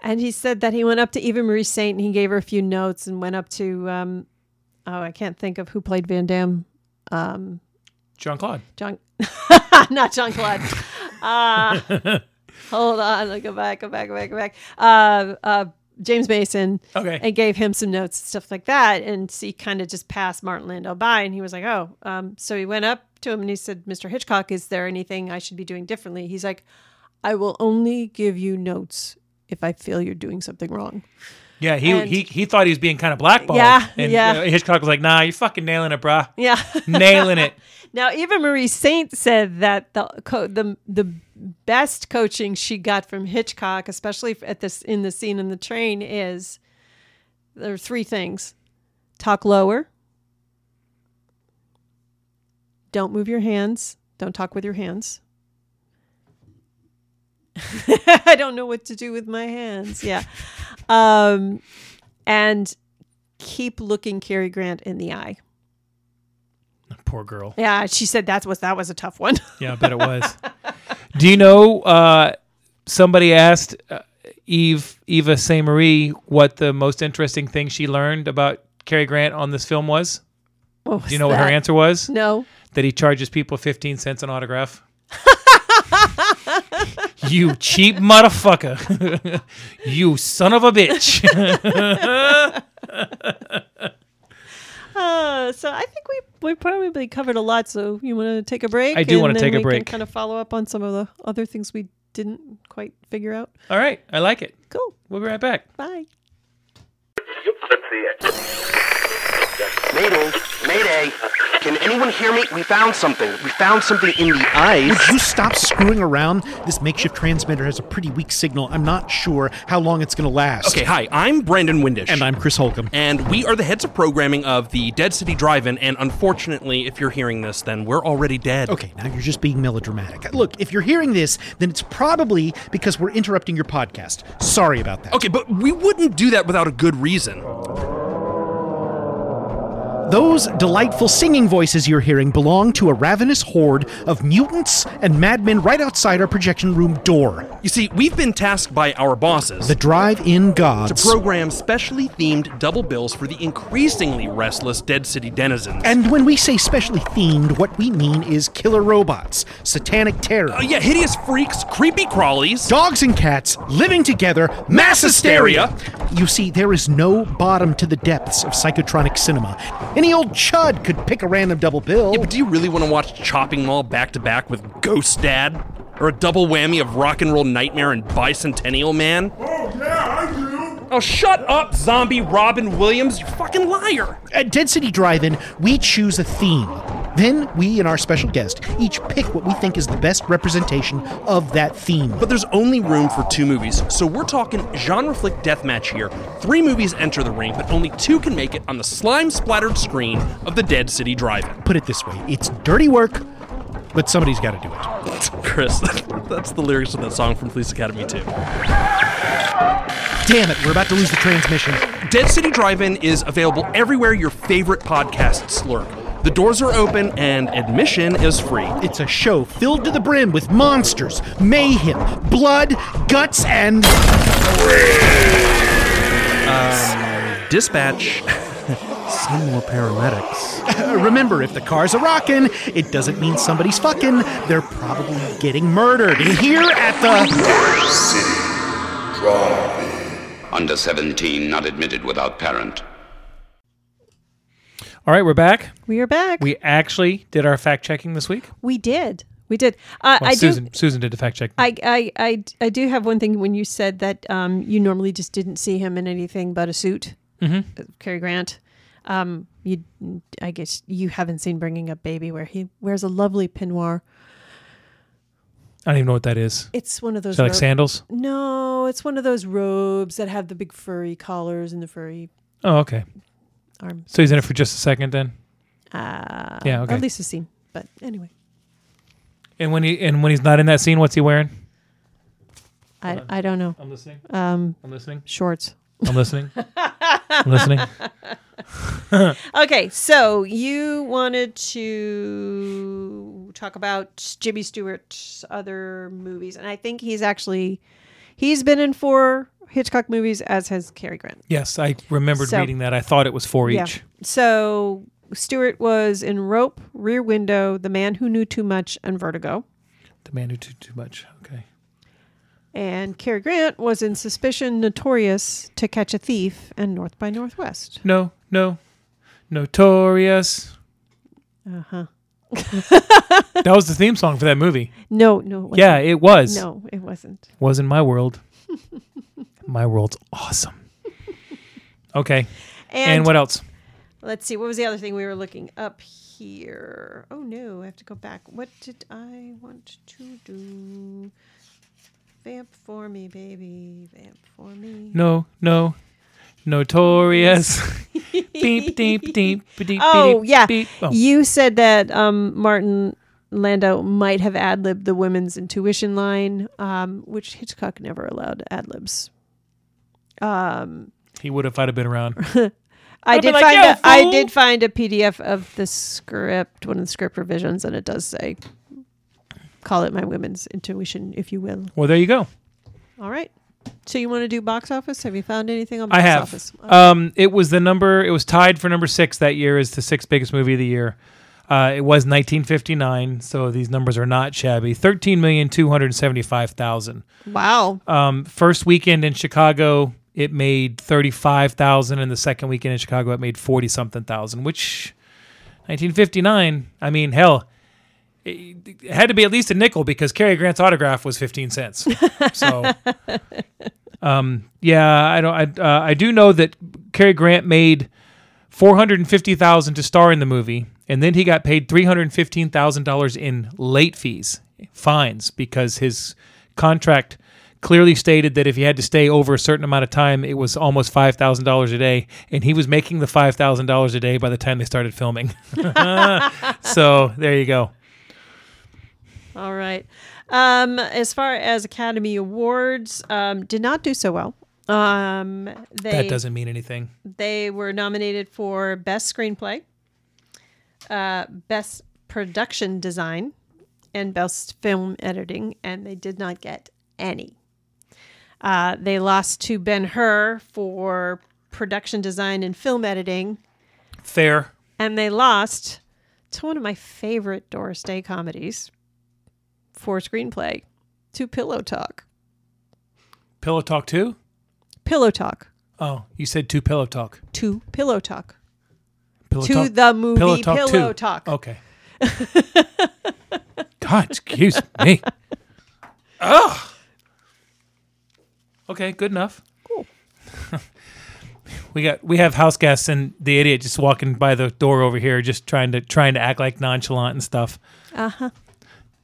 [0.06, 2.36] And he said that he went up to Eva Marie Saint and he gave her
[2.38, 4.26] a few notes and went up to um,
[4.86, 6.66] oh I can't think of who played Vandamm.
[8.18, 8.62] Jean Claude.
[8.78, 8.98] John,
[9.90, 10.62] not John Claude.
[11.24, 12.20] Uh,
[12.70, 14.56] hold on, I'll go back, go back, go back, go back.
[14.78, 15.66] Uh, uh,
[16.02, 16.80] James Mason.
[16.96, 17.20] Okay.
[17.22, 20.42] And gave him some notes, and stuff like that, and he kind of just passed
[20.44, 23.42] Martin Landau by, and he was like, "Oh." Um, so he went up to him
[23.42, 24.10] and he said, "Mr.
[24.10, 26.64] Hitchcock, is there anything I should be doing differently?" He's like,
[27.24, 29.18] "I will only give you notes
[29.50, 31.04] if I feel you're doing something wrong."
[31.60, 33.58] Yeah, he, And- he he thought he was being kind of blackballed.
[33.58, 34.32] Yeah, and yeah.
[34.32, 36.28] uh, Hitchcock was like, "Nah, you're fucking nailing it, brah.
[36.38, 36.62] Yeah.
[36.88, 37.54] Nailing it."
[37.96, 43.88] Now, Eva Marie Saint said that the the the best coaching she got from Hitchcock,
[43.88, 46.60] especially at this in the scene in the train, is
[47.56, 48.54] there are three things:
[49.18, 49.90] talk lower,
[52.92, 55.22] don't move your hands, don't talk with your hands.
[58.26, 60.04] I don't know what to do with my hands.
[60.04, 60.24] Yeah,
[60.90, 61.62] um,
[62.26, 62.76] and
[63.38, 65.38] keep looking Cary Grant in the eye.
[67.14, 67.54] Poor girl.
[67.60, 69.36] Yeah, she said that was that was a tough one.
[69.60, 70.36] Yeah, I bet it was.
[71.20, 71.82] Do you know?
[71.82, 72.34] Uh,
[72.88, 74.00] somebody asked uh,
[74.48, 79.52] Eve Eva Saint Marie what the most interesting thing she learned about Cary Grant on
[79.52, 80.22] this film was.
[80.86, 82.10] What was Do you know what her answer was?
[82.10, 82.48] No.
[82.74, 84.82] That he charges people fifteen cents an autograph.
[87.28, 89.40] you cheap motherfucker.
[89.86, 91.24] you son of a bitch.
[94.96, 97.68] Uh, so I think we we probably covered a lot.
[97.70, 98.98] So you want to take a break?
[98.98, 99.86] I do wanna and take a we can break.
[99.86, 103.50] kind of follow up on some of the other things we didn't quite figure out.
[103.70, 104.56] All right, I like it.
[104.70, 104.94] Cool.
[105.10, 105.76] We'll be right back.
[105.78, 106.06] Bye.
[109.94, 110.32] Mayday,
[110.68, 111.12] Mayday.
[111.62, 112.44] Can anyone hear me?
[112.54, 113.32] We found something.
[113.44, 114.90] We found something in the ice.
[114.90, 116.44] Would you stop screwing around?
[116.66, 118.68] This makeshift transmitter has a pretty weak signal.
[118.72, 120.76] I'm not sure how long it's going to last.
[120.76, 122.10] Okay, hi, I'm Brandon Windish.
[122.10, 122.90] And I'm Chris Holcomb.
[122.92, 127.00] And we are the heads of programming of the Dead City Drive-In, and unfortunately, if
[127.00, 128.72] you're hearing this, then we're already dead.
[128.72, 130.34] Okay, now you're just being melodramatic.
[130.34, 134.42] Look, if you're hearing this, then it's probably because we're interrupting your podcast.
[134.42, 135.14] Sorry about that.
[135.14, 137.44] Okay, but we wouldn't do that without a good reason.
[140.10, 145.62] Those delightful singing voices you're hearing belong to a ravenous horde of mutants and madmen
[145.62, 147.48] right outside our projection room door.
[147.64, 152.60] You see, we've been tasked by our bosses The drive-in gods, to program specially themed
[152.60, 155.82] double bills for the increasingly restless Dead City denizens.
[155.86, 160.62] and when we say specially themed, what we mean is killer robots, satanic terror, Uh,
[160.62, 162.68] yeah, hideous freaks, creepy crawlies.
[162.68, 165.74] dogs and cats living together, mass hysteria.
[166.14, 169.58] You see, there is no bottom to the depths of psychotronic cinema.
[169.96, 172.14] Any old chud could pick a random double bill.
[172.14, 175.22] Yeah, but do you really want to watch Chopping Mall back to back with Ghost
[175.22, 175.64] Dad?
[176.00, 179.32] Or a double whammy of Rock and Roll Nightmare and Bicentennial Man?
[179.38, 180.88] Oh, yeah, I do.
[180.90, 184.20] Oh, shut up, zombie Robin Williams, you fucking liar!
[184.32, 186.70] At Dead City Drive-In, we choose a theme.
[187.16, 191.00] Then we and our special guest each pick what we think is the best representation
[191.28, 192.10] of that theme.
[192.20, 196.10] But there's only room for two movies, so we're talking genre flick deathmatch here.
[196.40, 199.78] Three movies enter the ring, but only two can make it on the slime splattered
[199.78, 201.62] screen of the Dead City Drive In.
[201.64, 203.22] put it this way, it's dirty work
[203.94, 205.44] but somebody's got to do it.
[205.44, 205.80] Chris,
[206.28, 208.18] that's the lyrics of that song from Police Academy 2.
[210.26, 211.74] Damn it, we're about to lose the transmission.
[212.10, 216.03] Dead City Drive-In is available everywhere your favorite podcasts lurk.
[216.24, 218.68] The doors are open and admission is free.
[218.82, 222.76] It's a show filled to the brim with monsters, mayhem, blood,
[223.10, 223.84] guts, and.
[226.48, 228.24] Um, dispatch.
[229.10, 231.04] Send more paramedics.
[231.04, 234.20] Remember, if the car's a rockin', it doesn't mean somebody's fucking.
[234.48, 236.22] They're probably getting murdered.
[236.22, 237.26] And here at the.
[237.92, 240.54] City Drive-In.
[240.54, 242.82] Under 17, not admitted without parent.
[245.06, 245.72] All right, we're back.
[245.86, 246.40] We are back.
[246.42, 248.46] We, actually did our fact checking this week.
[248.62, 249.26] We did.
[249.50, 249.76] We did.
[250.00, 250.70] Uh, Well, I Susan, do.
[250.74, 251.52] Susan did the fact check.
[251.58, 255.12] I, I, I, I do have one thing when you said that um, you normally
[255.12, 257.16] just didn't see him in anything but a suit.
[257.42, 257.84] Mm-hmm.
[258.00, 258.60] Cary Grant.
[259.06, 259.84] Um, you,
[260.42, 264.00] I guess you haven't seen Bringing Up Baby, where he wears a lovely peignoir.
[265.86, 266.70] I don't even know what that is.
[266.72, 267.40] It's one of Is those.
[267.40, 268.04] like sandals?
[268.10, 272.30] No, it's one of those robes that have the big furry collars and the furry
[272.64, 273.04] Oh, okay.
[273.84, 274.12] Arms.
[274.12, 275.34] So he's in it for just a second then.
[275.92, 276.96] Uh, Yeah, Or okay.
[276.96, 277.48] at least a scene.
[277.74, 278.30] But anyway,
[279.60, 281.50] And when he and when he's not in that scene, what's he wearing?
[283.02, 283.76] I, I don't know.
[283.80, 284.20] I'm listening.
[284.30, 285.22] Um, I'm listening.
[285.26, 285.76] shorts.
[286.08, 286.50] I'm listening.
[286.78, 287.80] I'm listening.
[289.56, 297.22] Okay, so you wanted to talk about Jimmy Stewart's other movies, and I think he's
[297.22, 297.80] actually
[298.36, 301.42] he's been in four Hitchcock movies, as has Cary Grant.
[301.48, 302.94] Yes, I remembered So- reading that.
[302.94, 303.84] I thought it was four Yeah.
[303.84, 304.02] each.
[304.22, 305.04] So
[305.34, 309.66] Stewart was in Rope, Rear Window, The Man Who Knew Too Much, and Vertigo.
[310.26, 311.26] The man who too too much.
[311.44, 311.66] Okay.
[312.76, 318.00] And Cary Grant was in Suspicion, Notorious, To Catch a Thief, and North by Northwest.
[318.04, 318.78] No, no,
[319.50, 320.78] notorious.
[321.70, 322.06] Uh huh.
[323.64, 324.92] That was the theme song for that movie.
[325.10, 325.60] No, no.
[325.60, 325.78] It wasn't.
[325.78, 326.56] Yeah, it was.
[326.58, 327.48] No, it wasn't.
[327.60, 328.42] Was in my world.
[329.68, 330.90] my world's awesome.
[332.14, 332.46] Okay.
[332.90, 333.62] And, what else?
[334.22, 334.58] Let's see.
[334.58, 337.26] What was the other thing we were looking up here?
[337.32, 338.42] Oh no, I have to go back.
[338.48, 341.32] What did I want to do?
[342.44, 344.10] Vamp for me, baby.
[344.14, 345.12] Vamp for me.
[345.14, 345.96] No, no.
[346.66, 347.82] Notorious.
[348.32, 350.88] beep, deep, deep, beep, Oh beep, yeah, beep.
[351.02, 351.12] Oh.
[351.12, 353.16] you said that um, Martin
[353.52, 358.88] Landau might have ad libbed the women's intuition line, um, which Hitchcock never allowed ad
[358.88, 359.30] libs.
[360.42, 361.12] Um,
[361.42, 362.36] He would have, if I'd have been around.
[363.26, 366.86] I did like, find "Yo, a, I fool!" did find a PDF of the script,
[366.86, 368.58] one of the script revisions, and it does say,
[369.84, 372.48] "Call it my women's intuition, if you will." Well, there you go.
[373.22, 373.52] All right.
[374.06, 375.24] So you want to do box office?
[375.24, 376.42] Have you found anything on box I have.
[376.44, 376.72] office?
[376.82, 378.24] Um, it was the number.
[378.24, 380.86] It was tied for number six that year as the sixth biggest movie of the
[380.86, 381.16] year.
[381.70, 384.94] Uh, it was 1959, so these numbers are not shabby.
[384.94, 387.24] Thirteen million two hundred seventy-five thousand.
[387.48, 388.02] wow.
[388.06, 393.32] Um, first weekend in Chicago, it made thirty-five thousand, and the second weekend in Chicago,
[393.32, 394.66] it made forty something thousand.
[394.66, 395.16] Which,
[395.88, 396.88] 1959.
[397.02, 397.64] I mean, hell,
[398.46, 402.08] it, had to be at least a nickel because Cary Grant's autograph was fifteen cents.
[402.54, 402.92] So,
[404.22, 405.80] um, yeah, I don't.
[405.80, 406.76] I uh, I do know that
[407.14, 408.10] Cary Grant made
[408.70, 411.88] four hundred and fifty thousand to star in the movie, and then he got paid
[411.88, 414.60] three hundred fifteen thousand dollars in late fees,
[414.92, 416.36] fines, because his
[416.76, 417.38] contract
[417.82, 420.58] clearly stated that if he had to stay over a certain amount of time, it
[420.58, 424.16] was almost five thousand dollars a day, and he was making the five thousand dollars
[424.16, 425.54] a day by the time they started filming.
[426.82, 427.92] so there you go.
[429.56, 430.06] All right.
[430.50, 434.54] Um, as far as Academy Awards, um, did not do so well.
[434.88, 435.66] Um,
[436.02, 437.10] they, That doesn't mean anything.
[437.38, 439.84] They were nominated for Best Screenplay,
[441.10, 443.54] uh, Best Production Design,
[444.14, 447.54] and Best Film Editing, and they did not get any.
[448.62, 451.42] Uh, they lost to Ben Hur for
[451.72, 453.58] Production Design and Film Editing,
[454.24, 454.72] Fair.
[455.00, 456.00] and they lost
[456.52, 458.92] to one of my favorite Doris Day comedies
[459.94, 460.84] for Screenplay,
[461.34, 462.26] to Pillow Talk.
[463.62, 464.36] Pillow Talk two.
[465.06, 465.70] Pillow Talk.
[466.00, 467.42] Oh, you said two Pillow Talk.
[467.54, 468.56] To Pillow Talk.
[469.50, 469.94] Pillow to Talk.
[469.94, 471.48] the movie Pillow Pillow, Talk 2.
[471.48, 471.48] Talk.
[471.48, 471.78] Okay.
[474.00, 475.22] God, excuse me.
[476.40, 476.90] Ugh.
[478.90, 479.62] Okay, good enough.
[479.84, 480.06] Cool.
[481.94, 485.18] we got we have house guests and the idiot just walking by the door over
[485.20, 487.80] here, just trying to trying to act like nonchalant and stuff.
[488.14, 488.50] Uh huh.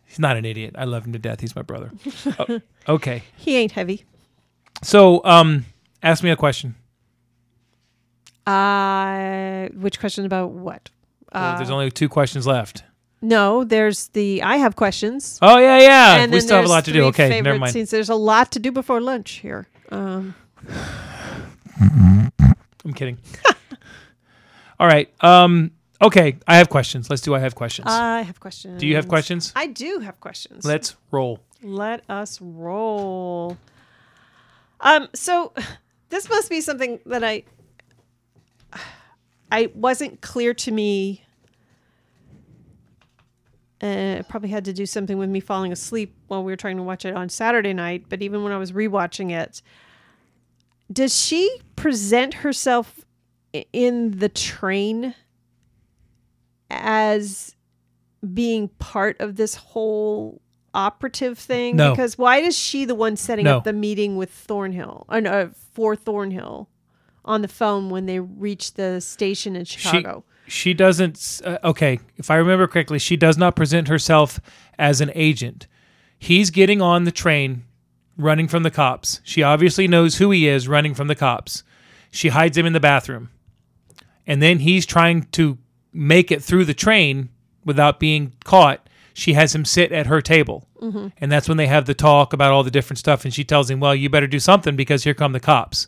[0.10, 0.74] He's not an idiot.
[0.76, 1.40] I love him to death.
[1.40, 1.92] He's my brother.
[2.40, 2.60] Oh,
[2.96, 4.06] okay, He ain't heavy.
[4.82, 5.66] so um,
[6.02, 6.74] ask me a question.
[8.48, 10.90] Uh, which question about what?
[11.32, 12.84] Oh, there's only two questions left.
[13.22, 15.38] No, there's the I have questions.
[15.44, 16.24] Oh yeah, yeah.
[16.24, 17.04] and we still have a lot to do.
[17.06, 17.74] Okay, never mind.
[17.74, 17.92] Scenes.
[17.92, 19.68] There's a lot to do before lunch here.
[19.92, 20.34] Um,
[21.80, 23.20] I'm kidding.
[24.80, 25.14] All right.
[25.24, 25.72] Um.
[26.02, 26.38] Okay.
[26.48, 27.10] I have questions.
[27.10, 27.36] Let's do.
[27.36, 27.88] I have questions.
[27.90, 28.80] I have questions.
[28.80, 29.52] do you have questions?
[29.56, 30.66] I do have questions.
[30.66, 31.40] Let's roll.
[31.62, 33.58] Let us roll.
[34.80, 35.54] Um, so
[36.10, 37.44] this must be something that I
[39.52, 41.24] I wasn't clear to me.
[43.82, 46.76] Uh, it probably had to do something with me falling asleep while we were trying
[46.76, 48.06] to watch it on Saturday night.
[48.10, 49.62] But even when I was rewatching it,
[50.92, 53.06] does she present herself
[53.72, 55.16] in the train
[56.70, 57.56] as
[58.34, 60.42] being part of this whole
[60.74, 61.76] operative thing?
[61.76, 61.92] No.
[61.92, 63.58] Because why is she the one setting No.
[63.58, 66.70] up the meeting with Thornhill, or no, for Thornhill,
[67.26, 70.24] on the phone when they reach the station in Chicago?
[70.48, 71.16] She, she doesn't.
[71.18, 74.40] s- Uh, okay, if I remember correctly, she does not present herself
[74.78, 75.68] as an agent.
[76.18, 77.64] He's getting on the train,
[78.18, 79.22] running from the cops.
[79.24, 81.64] She obviously knows who he is, running from the cops.
[82.12, 83.30] She hides him in the bathroom,
[84.28, 85.58] and then he's trying to
[85.94, 87.30] make it through the train
[87.66, 88.88] without being caught.
[89.14, 90.68] She has him sit at her table,
[91.20, 93.26] and that's when they have the talk about all the different stuff.
[93.26, 95.88] And she tells him, "Well, you better do something because here come the cops."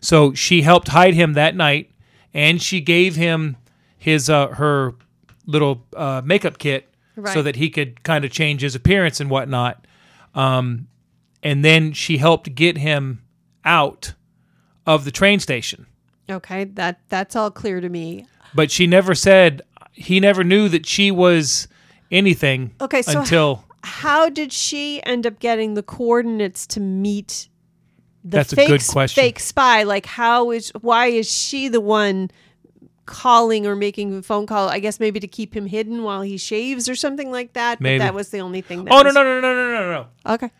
[0.00, 1.90] So she helped hide him that night,
[2.32, 3.56] and she gave him
[3.98, 4.94] his uh, her
[5.46, 6.88] little uh, makeup kit
[7.34, 9.86] so that he could kind of change his appearance and whatnot.
[10.34, 10.86] Um,
[11.42, 13.22] and then she helped get him
[13.64, 14.14] out
[14.86, 15.86] of the train station.
[16.30, 18.26] Okay, that that's all clear to me.
[18.54, 19.62] But she never said
[19.92, 21.68] he never knew that she was
[22.10, 27.48] anything Okay, so until How did she end up getting the coordinates to meet
[28.24, 29.20] the That's a fake, good question.
[29.22, 29.82] fake spy?
[29.82, 32.30] Like, how is why is she the one
[33.04, 34.68] calling or making a phone call?
[34.68, 37.80] I guess maybe to keep him hidden while he shaves or something like that.
[37.80, 37.98] Maybe.
[37.98, 38.84] But that was the only thing.
[38.84, 39.92] That Oh no no no no no no
[40.26, 40.34] no.
[40.34, 40.50] Okay.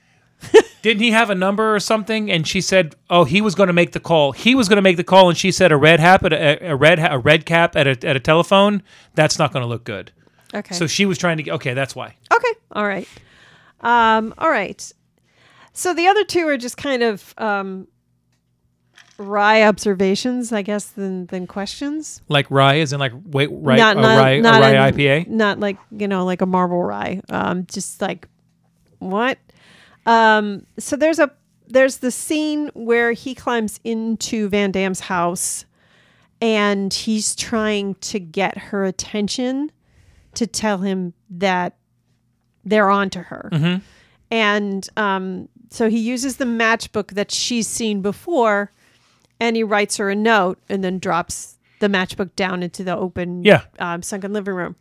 [0.82, 2.30] Didn't he have a number or something?
[2.30, 4.32] And she said, "Oh, he was going to make the call.
[4.32, 6.76] He was going to make the call." And she said, "A red hat a, a
[6.76, 8.82] red a red cap at a at a telephone.
[9.14, 10.10] That's not going to look good."
[10.54, 10.74] Okay.
[10.74, 11.50] So she was trying to.
[11.52, 12.16] Okay, that's why.
[12.32, 12.52] Okay.
[12.72, 13.08] All right.
[13.80, 14.92] Um, all right.
[15.72, 17.86] So the other two are just kind of um,
[19.18, 22.20] wry observations, I guess, than than questions.
[22.28, 25.28] Like rye, is in like wait, right, not not rye, not a rye in- IPA.
[25.28, 27.22] Not like you know, like a marble rye.
[27.28, 28.28] Um, just like
[28.98, 29.38] what?
[30.06, 31.30] Um, so there's a
[31.68, 35.64] there's the scene where he climbs into Vandamm's house,
[36.40, 39.70] and he's trying to get her attention
[40.34, 41.76] to tell him that
[42.64, 43.48] they're on to her.
[43.52, 43.78] Mm-hmm.
[44.30, 48.72] And um, so he uses the matchbook that she's seen before
[49.40, 53.44] and he writes her a note and then drops the matchbook down into the open
[53.44, 53.62] Yeah.
[53.78, 54.76] um, sunken living room.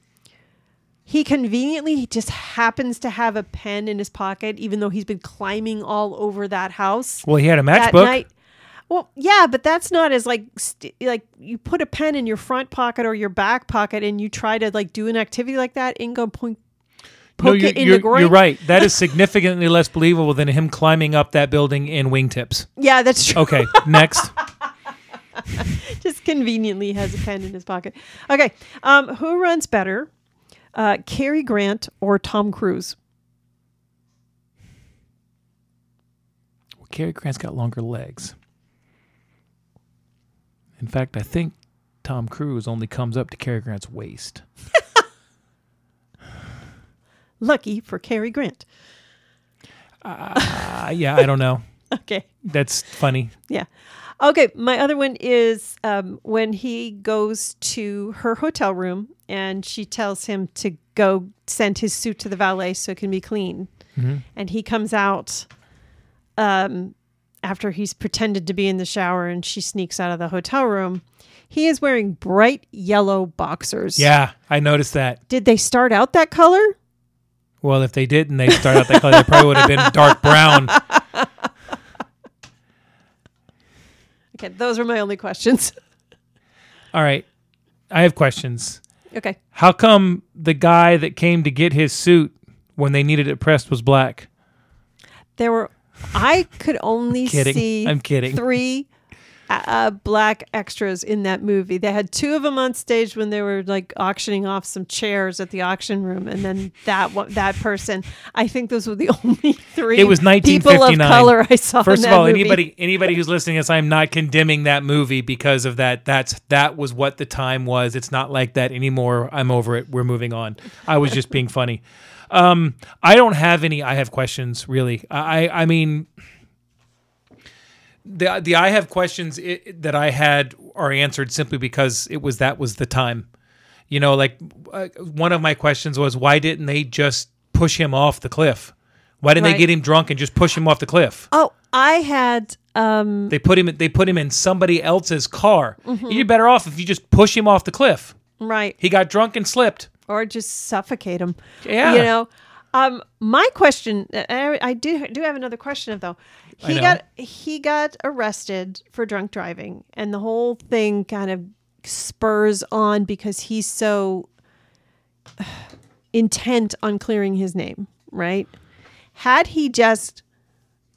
[1.03, 5.19] He conveniently just happens to have a pen in his pocket, even though he's been
[5.19, 8.05] climbing all over that house Well, he had a matchbook.
[8.05, 8.27] night.
[8.87, 12.35] Well, yeah, but that's not as like st- like you put a pen in your
[12.37, 15.73] front pocket or your back pocket and you try to like do an activity like
[15.75, 15.97] that.
[15.97, 16.59] Gonna point
[17.37, 18.59] poke no, you're, it in you're, you're right.
[18.67, 22.67] That is significantly less believable than him climbing up that building in wingtips.
[22.75, 23.41] Yeah, that's true.
[23.43, 24.29] Okay, next.
[26.01, 27.95] Just conveniently has a pen in his pocket.
[28.29, 28.51] Okay,
[28.83, 30.11] um, who runs better,
[30.73, 32.95] uh, Cary Grant or Tom Cruise?
[36.77, 38.35] Well, Cary Grant's got longer legs.
[40.79, 41.53] In fact, I think
[42.03, 44.41] Tom Cruise only comes up to Cary Grant's waist.
[47.39, 48.65] Lucky for Cary Grant.
[50.03, 51.61] Uh, yeah, I don't know.
[51.93, 52.25] Okay.
[52.41, 53.31] That's funny.
[53.49, 53.65] Yeah.
[54.21, 54.49] Okay.
[54.55, 60.25] My other one is um, when he goes to her hotel room and she tells
[60.25, 63.67] him to go send his suit to the valet so it can be clean.
[64.35, 65.45] And he comes out
[66.37, 66.95] um,
[67.43, 70.65] after he's pretended to be in the shower and she sneaks out of the hotel
[70.65, 71.01] room.
[71.47, 73.99] He is wearing bright yellow boxers.
[73.99, 75.27] Yeah, I noticed that.
[75.27, 76.61] Did they start out that color?
[77.61, 79.17] Well, if they didn't, they start out that color.
[79.17, 80.67] They probably would have been dark brown.
[84.43, 84.53] Okay.
[84.57, 85.71] Those are my only questions.
[86.93, 87.25] All right,
[87.89, 88.81] I have questions.
[89.15, 89.37] okay.
[89.51, 92.35] How come the guy that came to get his suit
[92.75, 94.27] when they needed it pressed was black?
[95.37, 95.69] There were,
[96.13, 97.53] I could only Kidding.
[97.53, 98.35] see I'm kidding.
[98.35, 98.87] three
[99.67, 101.77] uh, black extras in that movie.
[101.77, 105.39] They had two of them on stage when they were like auctioning off some chairs
[105.39, 108.03] at the auction room, and then that one, that person.
[108.35, 109.99] I think those were the only three.
[109.99, 111.01] It was people 1959.
[111.01, 111.79] of color I saw.
[111.79, 112.39] in First of all, movie.
[112.41, 116.05] anybody anybody who's listening to this, I'm not condemning that movie because of that.
[116.05, 117.95] That's that was what the time was.
[117.95, 119.29] It's not like that anymore.
[119.31, 119.89] I'm over it.
[119.89, 120.57] We're moving on.
[120.87, 121.81] I was just being funny.
[122.29, 123.83] Um, I don't have any.
[123.83, 124.69] I have questions.
[124.69, 125.03] Really.
[125.11, 126.07] I I mean,
[128.05, 132.37] the the I have questions i that I had are answered simply because it was
[132.37, 133.27] that was the time.
[133.87, 134.37] You know, like
[134.71, 138.73] uh, one of my questions was why didn't they just push him off the cliff?
[139.19, 139.51] Why didn't Right.
[139.53, 141.27] they get him drunk and just push him off the cliff?
[141.31, 143.65] Oh, I had um They put him.
[143.77, 145.77] They put him in somebody else's car.
[145.85, 146.07] Mm-hmm.
[146.07, 148.15] You're better off if you just push him off the cliff.
[148.39, 149.89] right He got drunk and slipped.
[150.07, 151.35] or just suffocate him.
[151.65, 151.93] Yeah.
[151.95, 152.27] you know.
[152.73, 156.15] Um, my question, I, I do do have another question though.
[156.67, 161.43] He got he got arrested for drunk driving, and the whole thing kind of
[161.83, 164.29] spurs on because he's so
[166.13, 167.87] intent on clearing his name.
[168.11, 168.47] Right?
[169.13, 170.23] Had he just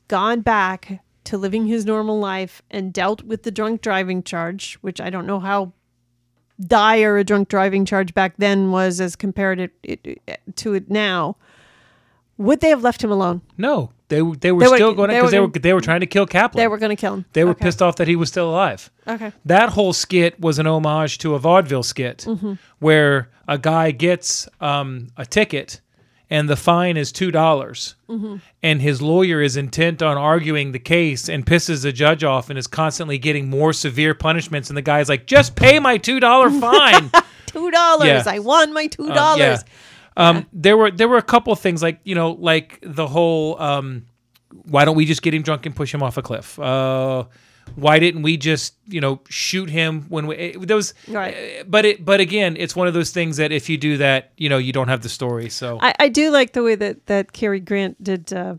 [0.09, 5.01] gone back to living his normal life and dealt with the drunk driving charge, which
[5.01, 5.73] I don't know how
[6.61, 11.37] dire a drunk driving charge back then was as compared it, it, to it now,
[12.37, 13.43] would they have left him alone?
[13.57, 15.81] No, they they were They were- still going they because were they were they were
[15.81, 16.63] trying to kill Kaplan.
[16.63, 17.25] They were going to kill him.
[17.33, 17.65] They were Okay.
[17.65, 18.91] pissed off that he was still alive.
[19.09, 19.33] Okay.
[19.45, 22.55] That whole skit was an homage to a vaudeville skit Mm-hmm.
[22.79, 25.81] where a guy gets um, a ticket
[26.31, 28.37] and the fine is two dollars, Mm-hmm.
[28.63, 32.59] and his lawyer is intent on arguing the case and pisses the judge off and
[32.59, 34.69] is constantly getting more severe punishments.
[34.71, 37.11] And the guy's like, "Just pay my two dollar fine."
[37.47, 38.09] Two dollars.
[38.09, 38.23] Yeah.
[38.27, 39.39] I won my two Um, dollars.
[39.39, 39.59] yeah.
[40.17, 43.61] Um, there were there were a couple of things like you know like the whole
[43.61, 44.07] um,
[44.65, 46.59] why don't we just get him drunk and push him off a cliff?
[46.59, 47.25] Uh,
[47.77, 51.35] why didn't we just you know shoot him when we it, there was Right.
[51.61, 54.33] uh, but it but again it's one of those things that if you do that
[54.37, 57.07] you know you don't have the story so I, I do like the way that
[57.07, 58.33] that Cary Grant did.
[58.33, 58.57] Uh,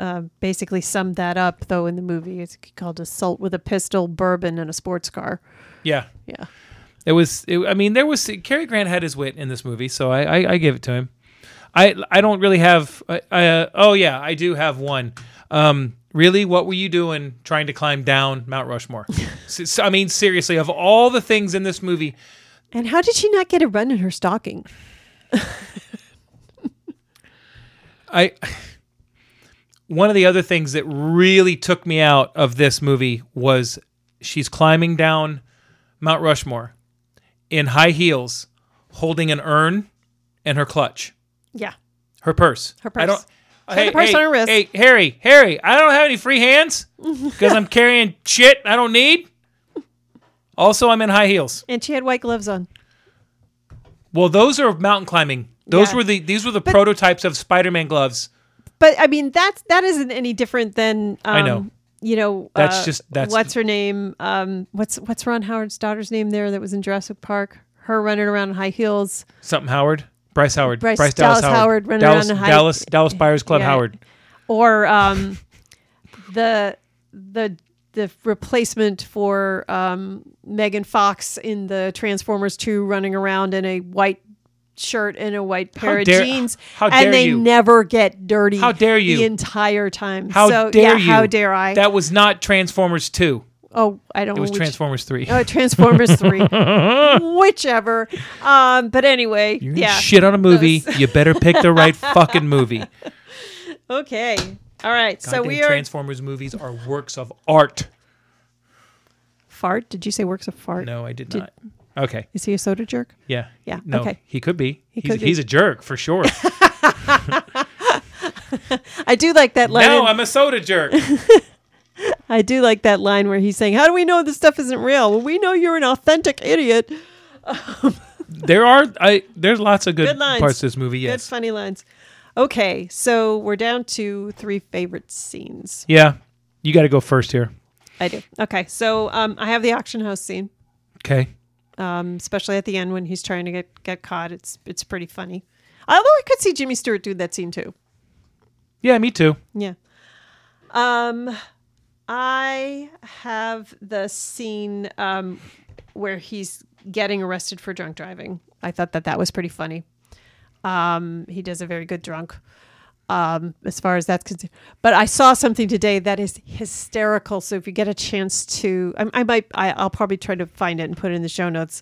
[0.00, 2.40] uh, basically summed that up though in the movie.
[2.40, 5.40] It's called "Assault with a Pistol, Bourbon, and a Sports Car."
[5.82, 6.44] yeah Yeah.
[7.08, 9.88] It was it, I mean there was Cary Grant had his wit in this movie
[9.88, 11.08] so I I, I give it to him.
[11.74, 15.14] I I don't really have I, I, uh, oh yeah I do have one.
[15.50, 19.06] Um, really, what were you doing trying to climb down Mount Rushmore?
[19.78, 22.14] I mean, seriously, of all the things in this movie,
[22.72, 24.66] And how did she not get a run in her stocking?
[28.10, 28.34] I
[29.86, 33.78] one of the other things that really took me out of this movie was
[34.20, 35.40] she's climbing down
[36.00, 36.74] Mount Rushmore
[37.50, 38.46] in high heels,
[38.92, 39.88] holding an urn
[40.44, 41.14] and her clutch,
[41.52, 41.74] Yeah.
[42.22, 42.74] her purse.
[42.80, 43.06] Her I purse.
[43.06, 43.26] don't.
[43.70, 44.48] She had the purse hey, on her wrist.
[44.48, 48.92] Hey, Harry, Harry, I don't have any free hands because I'm carrying shit I don't
[48.92, 49.28] need.
[50.56, 51.64] Also, I'm in high heels.
[51.68, 52.66] And she had white gloves on.
[54.12, 55.48] Well, those are mountain climbing.
[55.66, 55.96] Those Yeah.
[55.96, 58.30] were the these were the prototypes of Spider-Man gloves.
[58.78, 61.66] But I mean, that's that isn't any different than um, I know.
[62.00, 64.14] You know, That's uh, just- that's- what's her name?
[64.20, 67.58] Um, what's what's Ron Howard's daughter's name there that was in Jurassic Park?
[67.80, 69.24] Her running around in high heels.
[69.40, 70.04] Something Howard,
[70.34, 73.60] Bryce Howard, Bryce- Dallas, Dallas Howard, running Dallas, around in high- Dallas, Dallas Buyers Club
[73.60, 73.66] Yeah.
[73.66, 73.98] Howard.
[74.46, 75.38] or um,
[76.32, 76.76] the
[77.12, 77.56] the
[77.92, 84.20] the replacement for um, Megan Fox in the Transformers Two, running around in a white
[84.80, 87.38] shirt and a white pair How of dare- jeans, how dare and they you.
[87.38, 88.58] never get dirty.
[88.58, 89.16] How dare you.
[89.18, 90.30] The entire time.
[90.30, 91.10] How so, dare yeah, you?
[91.12, 91.74] How dare I?
[91.74, 93.44] That was not Transformers Two.
[93.72, 94.36] oh, I don't.
[94.38, 95.26] It was which- Transformers Three.
[95.28, 96.40] Oh, Transformers Three,
[97.20, 98.08] whichever.
[98.42, 99.94] Um, but anyway, You're yeah.
[99.98, 100.82] shit on a movie.
[100.96, 102.84] you better pick the right fucking movie.
[103.90, 104.36] Okay.
[104.84, 105.20] All right.
[105.20, 107.88] so we are Transformers movies are works of art.
[109.48, 109.88] fart.
[109.88, 110.86] Did you say works of fart?
[110.86, 111.52] No, I did Did- not.
[111.98, 112.28] Okay.
[112.32, 113.14] Is he a soda jerk?
[113.26, 113.48] Yeah.
[113.64, 114.20] Yeah, No, okay.
[114.24, 114.82] he could be.
[114.90, 115.26] he's, could be.
[115.26, 116.24] he's a jerk for sure.
[119.06, 119.86] I do like that line.
[119.86, 120.92] no, I'm a soda jerk.
[122.28, 124.78] I do like that line where he's saying, "How do we know this stuff isn't
[124.78, 125.10] real?
[125.10, 126.90] Well, we know you're an authentic idiot."
[128.28, 130.40] there are I there's lots of good, Good lines.
[130.40, 131.28] parts of this movie, Good, yes.
[131.28, 131.84] funny lines.
[132.36, 135.84] Okay, so we're down to three favorite scenes.
[135.88, 136.14] Yeah.
[136.62, 137.50] You got to go first here.
[137.98, 138.22] I do.
[138.38, 140.50] Okay, so um, I have the auction house scene,
[141.04, 141.28] Okay.
[141.78, 144.32] Um, especially at the end when he's trying to get get caught.
[144.32, 145.44] It's it's pretty funny.
[145.86, 147.72] Although I could see Jimmy Stewart do that scene too.
[148.82, 149.36] Yeah, me too.
[149.54, 149.74] Yeah.
[150.70, 151.34] Um,
[152.08, 155.40] I have the scene um,
[155.94, 158.40] where he's getting arrested for drunk driving.
[158.62, 159.84] I thought that that was pretty funny.
[160.64, 162.36] Um, he does a very good drunk.
[163.10, 164.50] Um, as far as that's concerned,
[164.82, 167.40] but I saw something today that is hysterical.
[167.40, 170.44] So if you get a chance to, I, I might, I, I'll probably try to
[170.44, 171.80] find it and put it in the show notes.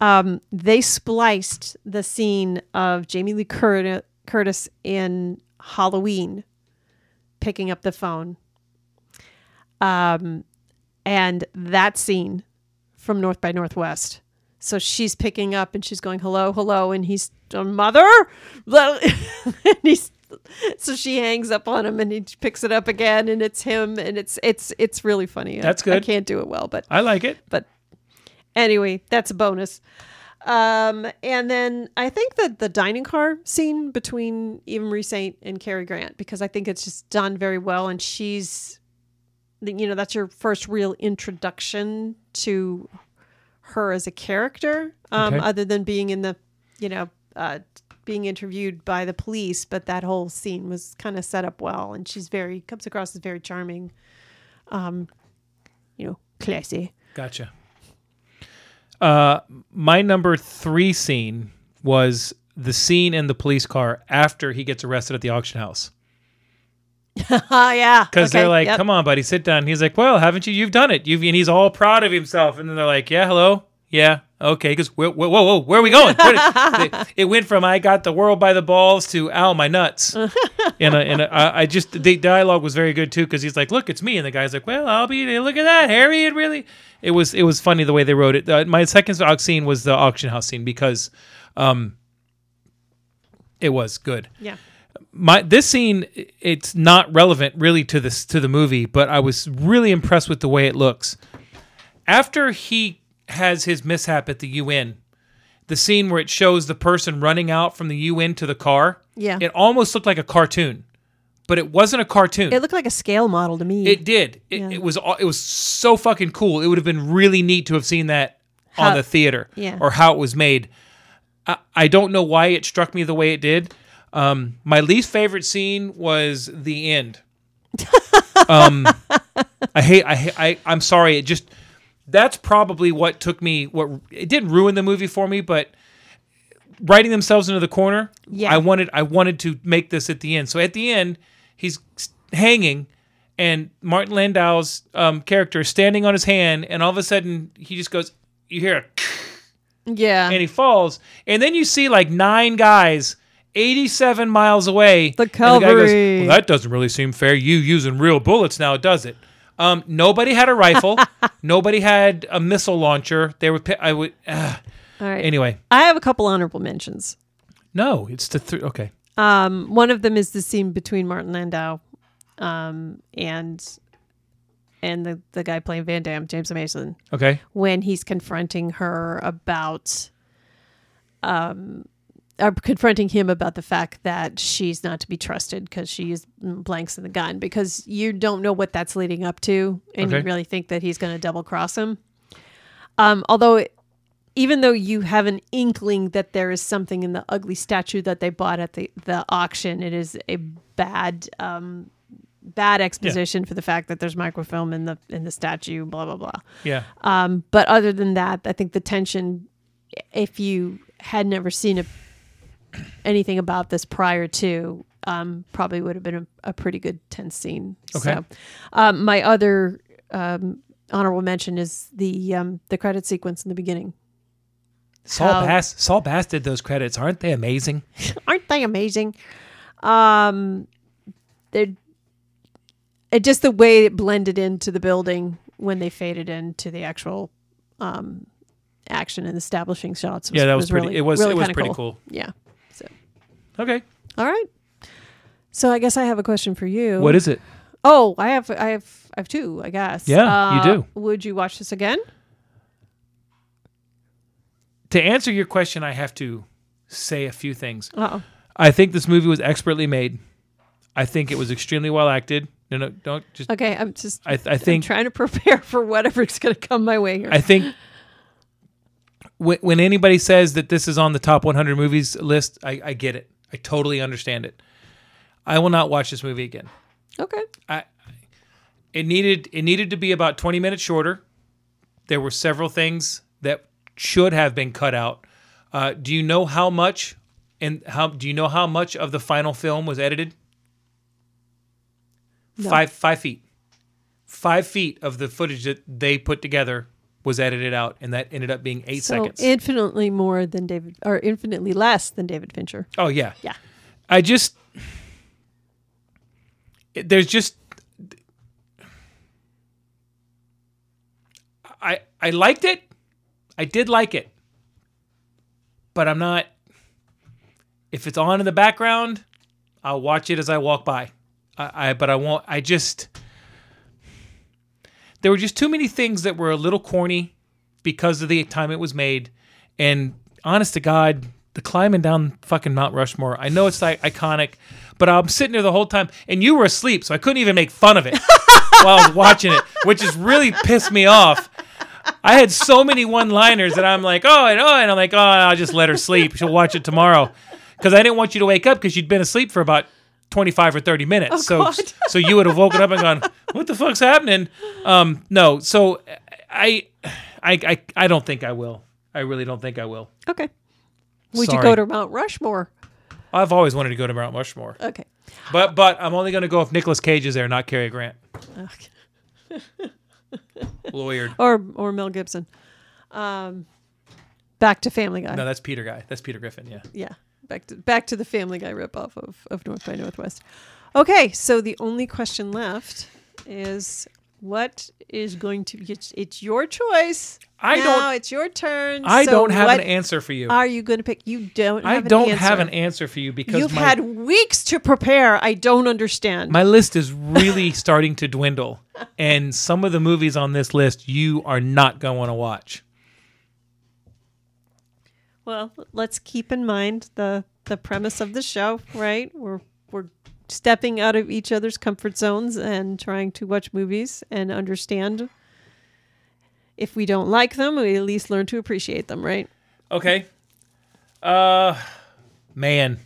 [0.00, 6.42] Um, they spliced the scene of Jamie Lee Curtis, in Halloween
[7.40, 8.36] picking up the phone.
[9.80, 10.44] Um,
[11.04, 12.42] and that scene
[12.96, 14.20] from North by Northwest.
[14.58, 16.90] So she's picking up and she's going, hello, hello.
[16.90, 18.08] And he's, "Uh, mother?
[18.66, 20.10] and he's,
[20.78, 23.98] so she hangs up on him and he picks it up again and it's him
[23.98, 25.58] and it's, it's, it's really funny.
[25.58, 26.02] I- That's I good.
[26.04, 27.38] can't do it well, but I like it.
[27.48, 27.66] but
[28.56, 29.80] anyway, that's a bonus.
[30.46, 35.58] Um, and then I think that the dining car scene between Eva Marie Saint and
[35.58, 38.78] Cary Grant, because I think it's just done very well, and she's,
[39.62, 42.90] you know, that's your first real introduction to
[43.68, 45.42] her as a character, um, Okay.
[45.46, 46.36] other than being in the,
[46.78, 47.60] you know, uh,
[48.04, 49.64] being interviewed by the police.
[49.64, 53.14] But that whole scene was kind of set up well, and she's very comes across
[53.14, 53.92] as very charming,
[54.68, 55.08] um,
[55.96, 56.92] you know, classy.
[57.14, 57.52] Gotcha.
[59.00, 59.40] Uh,
[59.72, 61.50] my number three scene
[61.82, 65.90] was the scene in the police car after he gets arrested at the auction house.
[67.30, 68.76] Oh yeah, Because Okay, they're like, yep.
[68.76, 70.52] "Come on, buddy, sit down." He's like, "Well, haven't you?
[70.52, 71.06] You've done it.
[71.06, 72.58] You've." And he's all proud of himself.
[72.58, 75.90] And then they're like, "Yeah, hello, yeah, okay." because "Whoa, whoa, whoa, where are we
[75.90, 76.34] going?" Where
[76.86, 80.14] it, it went from "I got the world by the balls" to "Ow, my nuts."
[80.80, 83.56] and a, and a, I, I just the dialogue was very good too because he's
[83.56, 85.38] like, "Look, it's me," and the guy's like, "Well, I'll be.
[85.38, 86.24] Look at that, Harry.
[86.24, 86.66] It really."
[87.02, 88.48] It was it was funny the way they wrote it.
[88.48, 91.10] Uh, my second scene was the auction house scene because,
[91.56, 91.96] um,
[93.60, 94.56] it was good Yeah.
[95.12, 96.04] my this scene
[96.40, 100.40] it's not relevant really to this to the movie but i was really impressed with
[100.40, 101.16] the way it looks
[102.06, 104.96] after he has his mishap at the un
[105.66, 109.00] the scene where it shows the person running out from the un to the car
[109.16, 109.38] Yeah.
[109.40, 110.84] it almost looked like a cartoon
[111.46, 113.86] but it wasn't a cartoon It looked like a scale model to me.
[113.86, 114.70] it did it, Yeah.
[114.70, 117.86] it was it was so fucking cool it would have been really neat to have
[117.86, 118.40] seen that
[118.76, 119.78] on the theater Yeah.
[119.80, 120.68] or how it was made
[121.46, 123.74] I, I don't know why it struck me the way it did
[124.12, 127.20] um, my least favorite scene was the end
[128.48, 128.86] um,
[129.74, 131.48] I hate I, hate- I I'm sorry it just
[132.08, 135.70] that's probably what took me what it didn't ruin the movie for me but
[136.80, 138.52] writing themselves into the corner Yeah.
[138.52, 140.48] I wanted I wanted to make this at the end.
[140.48, 141.18] So at the end
[141.56, 141.78] he's
[142.32, 142.86] hanging
[143.38, 147.50] and Martin Landau's um, character is standing on his hand and all of a sudden
[147.56, 148.12] he just goes
[148.48, 148.84] you hear a
[149.86, 150.30] yeah.
[150.30, 151.00] and he falls.
[151.26, 153.16] And then you see like nine guys
[153.56, 155.10] 87 miles away.
[155.10, 155.28] The
[155.60, 155.90] goes,
[156.26, 157.34] well that doesn't really seem fair.
[157.34, 159.16] You using real bullets now does it
[159.58, 160.98] um, nobody had a rifle
[161.42, 164.56] nobody had a missile launcher they were I would uh,
[165.00, 165.24] All right.
[165.24, 167.16] anyway I have a couple honorable mentions.
[167.72, 168.60] no it's the three.
[168.62, 171.78] okay Um, one of them is the scene between Martin Landau,
[172.38, 173.78] um, and
[174.82, 180.10] and the the guy playing Vandamm, James Mason, okay when he's confronting her about,
[181.22, 181.86] um,
[182.38, 186.26] or confronting him about the fact that she's not to be trusted because she used
[186.38, 190.20] blanks in the gun because you don't know what that's leading up to, and you
[190.20, 191.98] really think that he's going to double cross him.
[192.98, 193.64] Um, although.
[194.36, 198.18] Even though you have an inkling that there is something in the ugly statue that
[198.18, 201.88] they bought at the, the auction, it is a bad um,
[202.42, 205.84] bad exposition for the fact that there's microfilm in the in the statue.
[205.84, 206.40] Blah blah blah.
[206.64, 209.46] yeah Um, but other than that, I think the tension,
[210.12, 211.84] if you had never seen a,
[213.04, 217.36] anything about this prior to, um, probably would have been a, a pretty good tense
[217.36, 217.76] scene.
[217.96, 218.14] Okay.
[218.14, 218.24] So,
[218.72, 219.80] um, my other
[220.10, 220.60] um,
[220.92, 223.92] honorable mention is the um, the credit sequence in the beginning.
[225.04, 227.82] Saul How- Bass Saul Bass did those credits aren't they amazing
[228.28, 229.14] Aren't they amazing?
[229.82, 230.66] Um,
[231.50, 231.66] they're
[233.10, 237.30] it just the way it blended into the building when they faded into the actual
[237.80, 238.26] um,
[238.88, 240.30] action and establishing shots.
[240.30, 241.98] Was, Yeah, that was pretty- really, it was- really it was pretty cool.
[242.08, 242.30] Yeah.
[243.58, 243.82] Okay
[244.16, 244.46] all right.
[245.50, 247.00] So I guess I have a question for you.
[247.00, 247.40] what is it
[247.86, 249.60] Oh, I have, I have, I have two.
[249.62, 250.08] I guess.
[250.08, 250.86] Yeah, you Uh, do.
[250.94, 251.98] Would you watch this again?
[254.90, 256.44] to answer your question I have to
[256.88, 258.20] say a few things Uh
[258.56, 260.20] I think this movie was expertly made.
[260.94, 262.46] I think it was extremely well acted.
[262.70, 263.50] No, no, don't just.
[263.50, 263.54] oh.
[263.54, 263.76] Okay.
[263.76, 264.22] I'm just.
[264.24, 264.84] I, I I'm think.
[264.84, 267.30] trying to prepare for whatever's going to come my way here.
[267.32, 267.74] I think.
[269.38, 272.92] When, when anybody says that this is on the top 100 movies list, I, I
[272.92, 273.28] get it.
[273.54, 274.60] I totally understand it.
[275.46, 276.68] I will not watch this movie again.
[277.20, 277.42] okay.
[277.68, 277.84] I,
[278.92, 281.22] it needed it needed to be about 20 minutes shorter.
[282.08, 283.66] There were several things that
[283.96, 285.24] should have been cut out.
[285.72, 287.14] Uh, do you know how much
[287.60, 290.34] and how do you know how much of the final film was edited?
[292.60, 293.44] Five five feet.
[294.26, 296.88] Five feet of the footage that they put together
[297.24, 299.40] was edited out, and that ended up being eight so seconds.
[299.40, 302.86] infinitely more than David, or infinitely less than David Fincher.
[302.98, 303.54] oh yeah, Yeah.
[304.08, 304.56] I just
[306.94, 307.56] there's just
[311.80, 312.82] I I liked it.
[313.58, 314.30] I did like it.
[315.94, 316.46] But I'm not
[317.92, 319.24] if it's on in the background,
[319.82, 321.10] I'll watch it as I walk by.
[321.56, 323.08] I, I but I won't I just
[325.24, 327.34] there were just too many things that were a little corny
[327.82, 329.30] because of the time it was made.
[329.78, 330.12] And
[330.44, 334.54] honest to god the climbing down fucking mount rushmore i know it's like iconic
[334.98, 337.54] but i'm sitting there the whole time and you were asleep so i couldn't even
[337.54, 338.18] make fun of it
[338.82, 341.48] while i was watching it which has really pissed me off.
[342.22, 345.14] I had so many one liners that i'm like oh and oh and i'm like
[345.14, 346.36] oh i'll just let her sleep.
[346.36, 347.32] She'll watch it tomorrow.
[347.78, 349.86] Because i didn't want you to wake up because you'd been asleep for about
[350.34, 351.74] 25 or 30 minutes so God.
[352.08, 354.48] so you would have woken up and gone what the fuck's happening
[354.84, 356.00] um no so
[356.50, 356.88] i
[357.40, 358.82] i i, I don't think i will
[359.14, 360.48] i really don't think i will Okay.
[361.34, 361.58] Would Sorry.
[361.58, 362.68] you go to Mount Rushmore?
[363.32, 365.04] i've always wanted to go to mount rushmore Okay.
[365.52, 368.16] but but i'm only going to go if Nicolas cage is there not Cary grant
[368.58, 369.60] okay.
[370.92, 372.46] lawyered Or or Mel Gibson.
[373.12, 373.66] Um,
[374.58, 375.34] back to Family Guy.
[375.36, 377.12] no that's peter guy that's peter griffin yeah yeah.
[377.48, 380.42] Back to back to the Family Guy ripoff of of North by Northwest.
[380.96, 383.08] Okay, so the only question left
[383.46, 384.06] is
[384.40, 387.38] what is going to be it's, it's your choice.
[387.60, 389.02] I Now don't- it's your turn.
[389.06, 391.22] i So don't have an answer for you Are you going to pick?
[391.26, 391.84] You don't.
[391.84, 395.42] i don't an have an answer for you because You've my, had weeks to prepare.
[395.42, 396.50] I don't understand.
[396.52, 398.80] my list is really starting to dwindle
[399.18, 402.34] and some of the movies on this list you are not going to want to
[402.34, 402.84] watch
[405.44, 409.30] Well, let's keep in mind the the premise of the show, right?
[409.34, 409.60] We're
[409.90, 410.06] we're
[410.48, 415.28] stepping out of each other's comfort zones and trying to watch movies and understand.
[416.76, 419.48] If we don't like them, we at least learn to appreciate them, right?
[419.92, 420.26] Okay.
[421.22, 421.80] Uh,
[422.54, 422.98] man.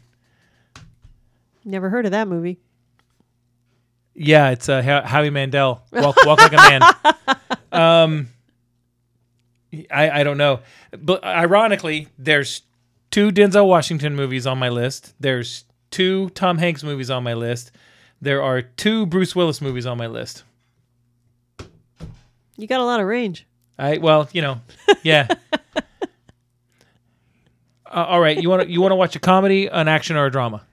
[1.65, 2.59] Never heard of that movie.
[4.15, 5.83] Yeah, it's uh, Ho- Howie Mandel.
[5.93, 6.83] Walk, walk like a man.
[7.71, 8.29] Um,
[9.91, 10.61] I I don't know,
[10.93, 12.63] but ironically, there's
[13.11, 15.15] two Denzel Washington movies on my list.
[15.21, 17.73] There's two Tom Hanks movies on my list.
[18.21, 20.45] There are two Bruce Willis movies on my list.
[22.57, 23.47] You got a lot of range.
[23.79, 24.61] I well, you know,
[25.03, 25.29] yeah.
[25.77, 25.81] uh,
[27.87, 30.31] all right, you want to you want to watch a comedy, an action, or a
[30.31, 30.65] drama?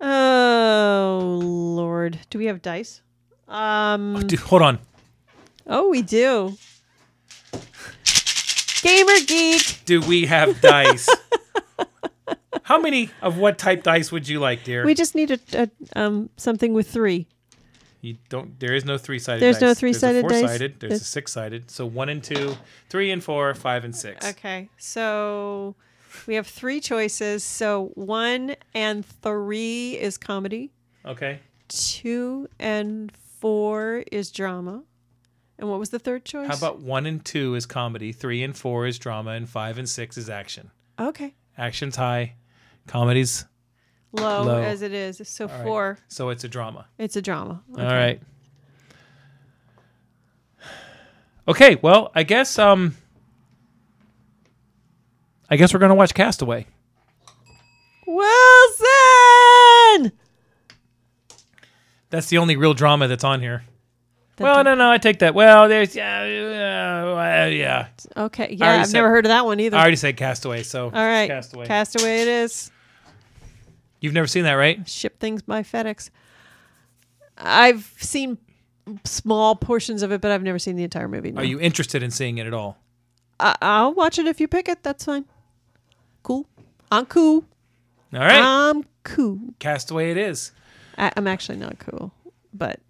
[0.00, 3.00] Oh Lord, do we have dice?
[3.48, 4.26] Um.
[4.26, 4.78] Dude, hold on.
[5.66, 6.56] Oh, we do.
[8.82, 9.82] Gamer geek.
[9.84, 11.08] Do we have dice?
[12.62, 14.84] How many of what type dice would you like, dear?
[14.84, 17.26] We just need a, a um something with three.
[18.00, 18.58] You don't.
[18.58, 19.40] There is no three-sided.
[19.40, 19.62] There's dice.
[19.62, 20.30] no three-sided dice?
[20.30, 20.80] There's a four-sided.
[20.80, 21.70] There's a six-sided.
[21.70, 22.56] So one and two,
[22.88, 24.26] three and four, five and six.
[24.26, 25.74] Okay, so
[26.26, 27.44] we have three choices.
[27.44, 30.70] So one and three is comedy.
[31.04, 31.40] Okay.
[31.68, 34.82] Two and four is drama.
[35.60, 36.48] And what was the third choice?
[36.48, 39.88] How about one and two is comedy, three and four is drama, and five and
[39.88, 40.70] six is action.
[40.98, 42.34] okay, Action's high,
[42.86, 43.44] comedy's
[44.12, 44.62] low, Low.
[44.62, 45.20] as it is.
[45.24, 45.62] So all right.
[45.62, 46.86] four, So it's a drama.
[46.98, 47.62] it's a drama.
[47.76, 48.20] All right.
[51.46, 51.76] Okay.
[51.82, 52.96] Well, I guess um,
[55.50, 56.66] I guess we're gonna watch Castaway.
[58.06, 60.12] Wilson.
[62.08, 63.64] That's the only real drama that's on here.
[64.40, 65.34] Well, no, no, I take that.
[65.34, 67.88] Well, there's yeah, uh, yeah.
[68.16, 69.76] Okay, yeah, I've said- never heard of that one either.
[69.76, 71.66] I already said Castaway, so All right, Castaway.
[71.66, 72.70] Castaway it is.
[74.00, 74.88] You've never seen that, right?
[74.88, 76.10] Ship things by FedEx.
[77.36, 78.38] I've seen
[79.04, 81.32] small portions of it, but I've never seen the entire movie.
[81.32, 81.40] no.
[81.42, 82.78] Are you interested in seeing it at all?
[83.38, 84.82] I- I'll watch it if you pick it.
[84.82, 85.24] That's fine.
[86.22, 86.46] Cool.
[86.90, 87.44] I'm cool.
[88.12, 89.38] All right, I'm cool.
[89.60, 90.50] Castaway it is.
[90.98, 92.12] I, I'm actually not cool,
[92.52, 92.80] but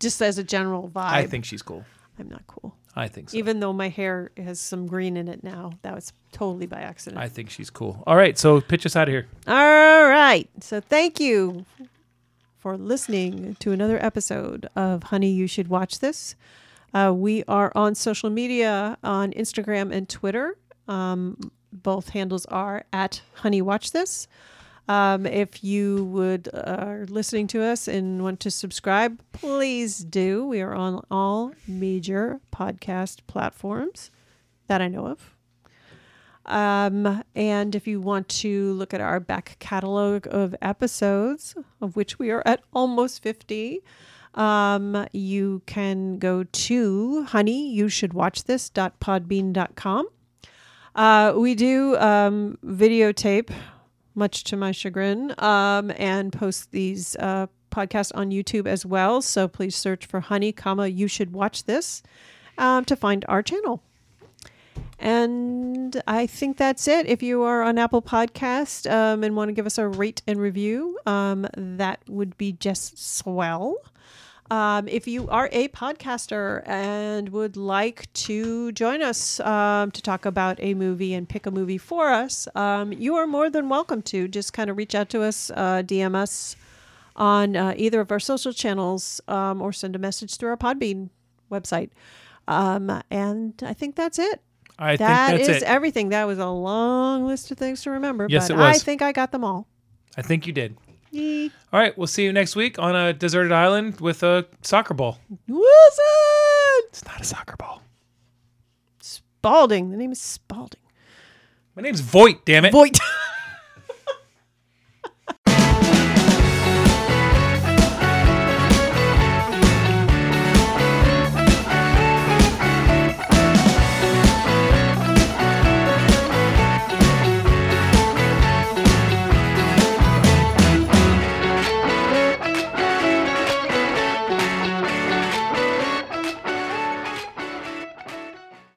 [0.00, 1.84] just as a general vibe, I think she's cool.
[2.18, 2.74] I'm not cool.
[2.96, 3.36] I think so.
[3.36, 7.22] Even though my hair has some green in it now, that was totally by accident.
[7.22, 8.02] I think she's cool.
[8.06, 9.26] All right, so pitch us out of here.
[9.46, 10.48] All right.
[10.60, 11.64] So thank you
[12.58, 16.34] for listening to another episode of Honey, You Should Watch This.
[16.92, 20.56] Uh, we are on social media on Instagram and Twitter.
[20.88, 21.38] Um,
[21.72, 24.26] both handles are at Honey Watch This.
[24.90, 30.44] Um, if you would uh, are listening to us and want to subscribe, please do.
[30.44, 34.10] We are on all major podcast platforms
[34.66, 35.36] that I know of.
[36.44, 42.18] Um, and if you want to look at our back catalog of episodes, of which
[42.18, 43.82] we are at almost 50,
[44.34, 50.08] Um, you can go to honey, you should watch this.podbean.com.
[50.94, 53.50] Uh, we do um, videotape,
[54.14, 59.22] much to my chagrin, um, and post these uh, podcasts on YouTube as well.
[59.22, 62.02] So please search for honey, comma, you should watch this
[62.58, 63.82] um, to find our channel.
[64.98, 67.06] And I think that's it.
[67.06, 70.38] If you are on Apple Podcast um, and want to give us a rate and
[70.38, 73.76] review, um, that would be just swell.
[74.50, 80.24] Um, if you are a podcaster and would like to join us um, to talk
[80.26, 84.02] about a movie and pick a movie for us, um, you are more than welcome
[84.02, 84.26] to.
[84.26, 86.56] Just kind of reach out to us, uh, DM us
[87.14, 91.10] on uh, either of our social channels, um, or send a message through our Podbean
[91.50, 91.90] website.
[92.48, 94.40] Um, and I think that's it.
[94.80, 95.66] I That think is that's it.
[95.68, 96.08] everything.
[96.08, 98.76] That was a long list of things to remember, Yes, but it was.
[98.82, 99.68] I think I got them all.
[100.16, 100.76] I think you did.
[101.12, 105.18] All right, we'll see you next week on a deserted island with a soccer ball.
[105.48, 105.64] Wilson!
[106.88, 107.82] It's not a soccer ball.
[109.00, 109.90] Spalding.
[109.90, 110.80] The name is Spalding.
[111.74, 112.72] My name's Voight, damn it.
[112.72, 112.98] Voight.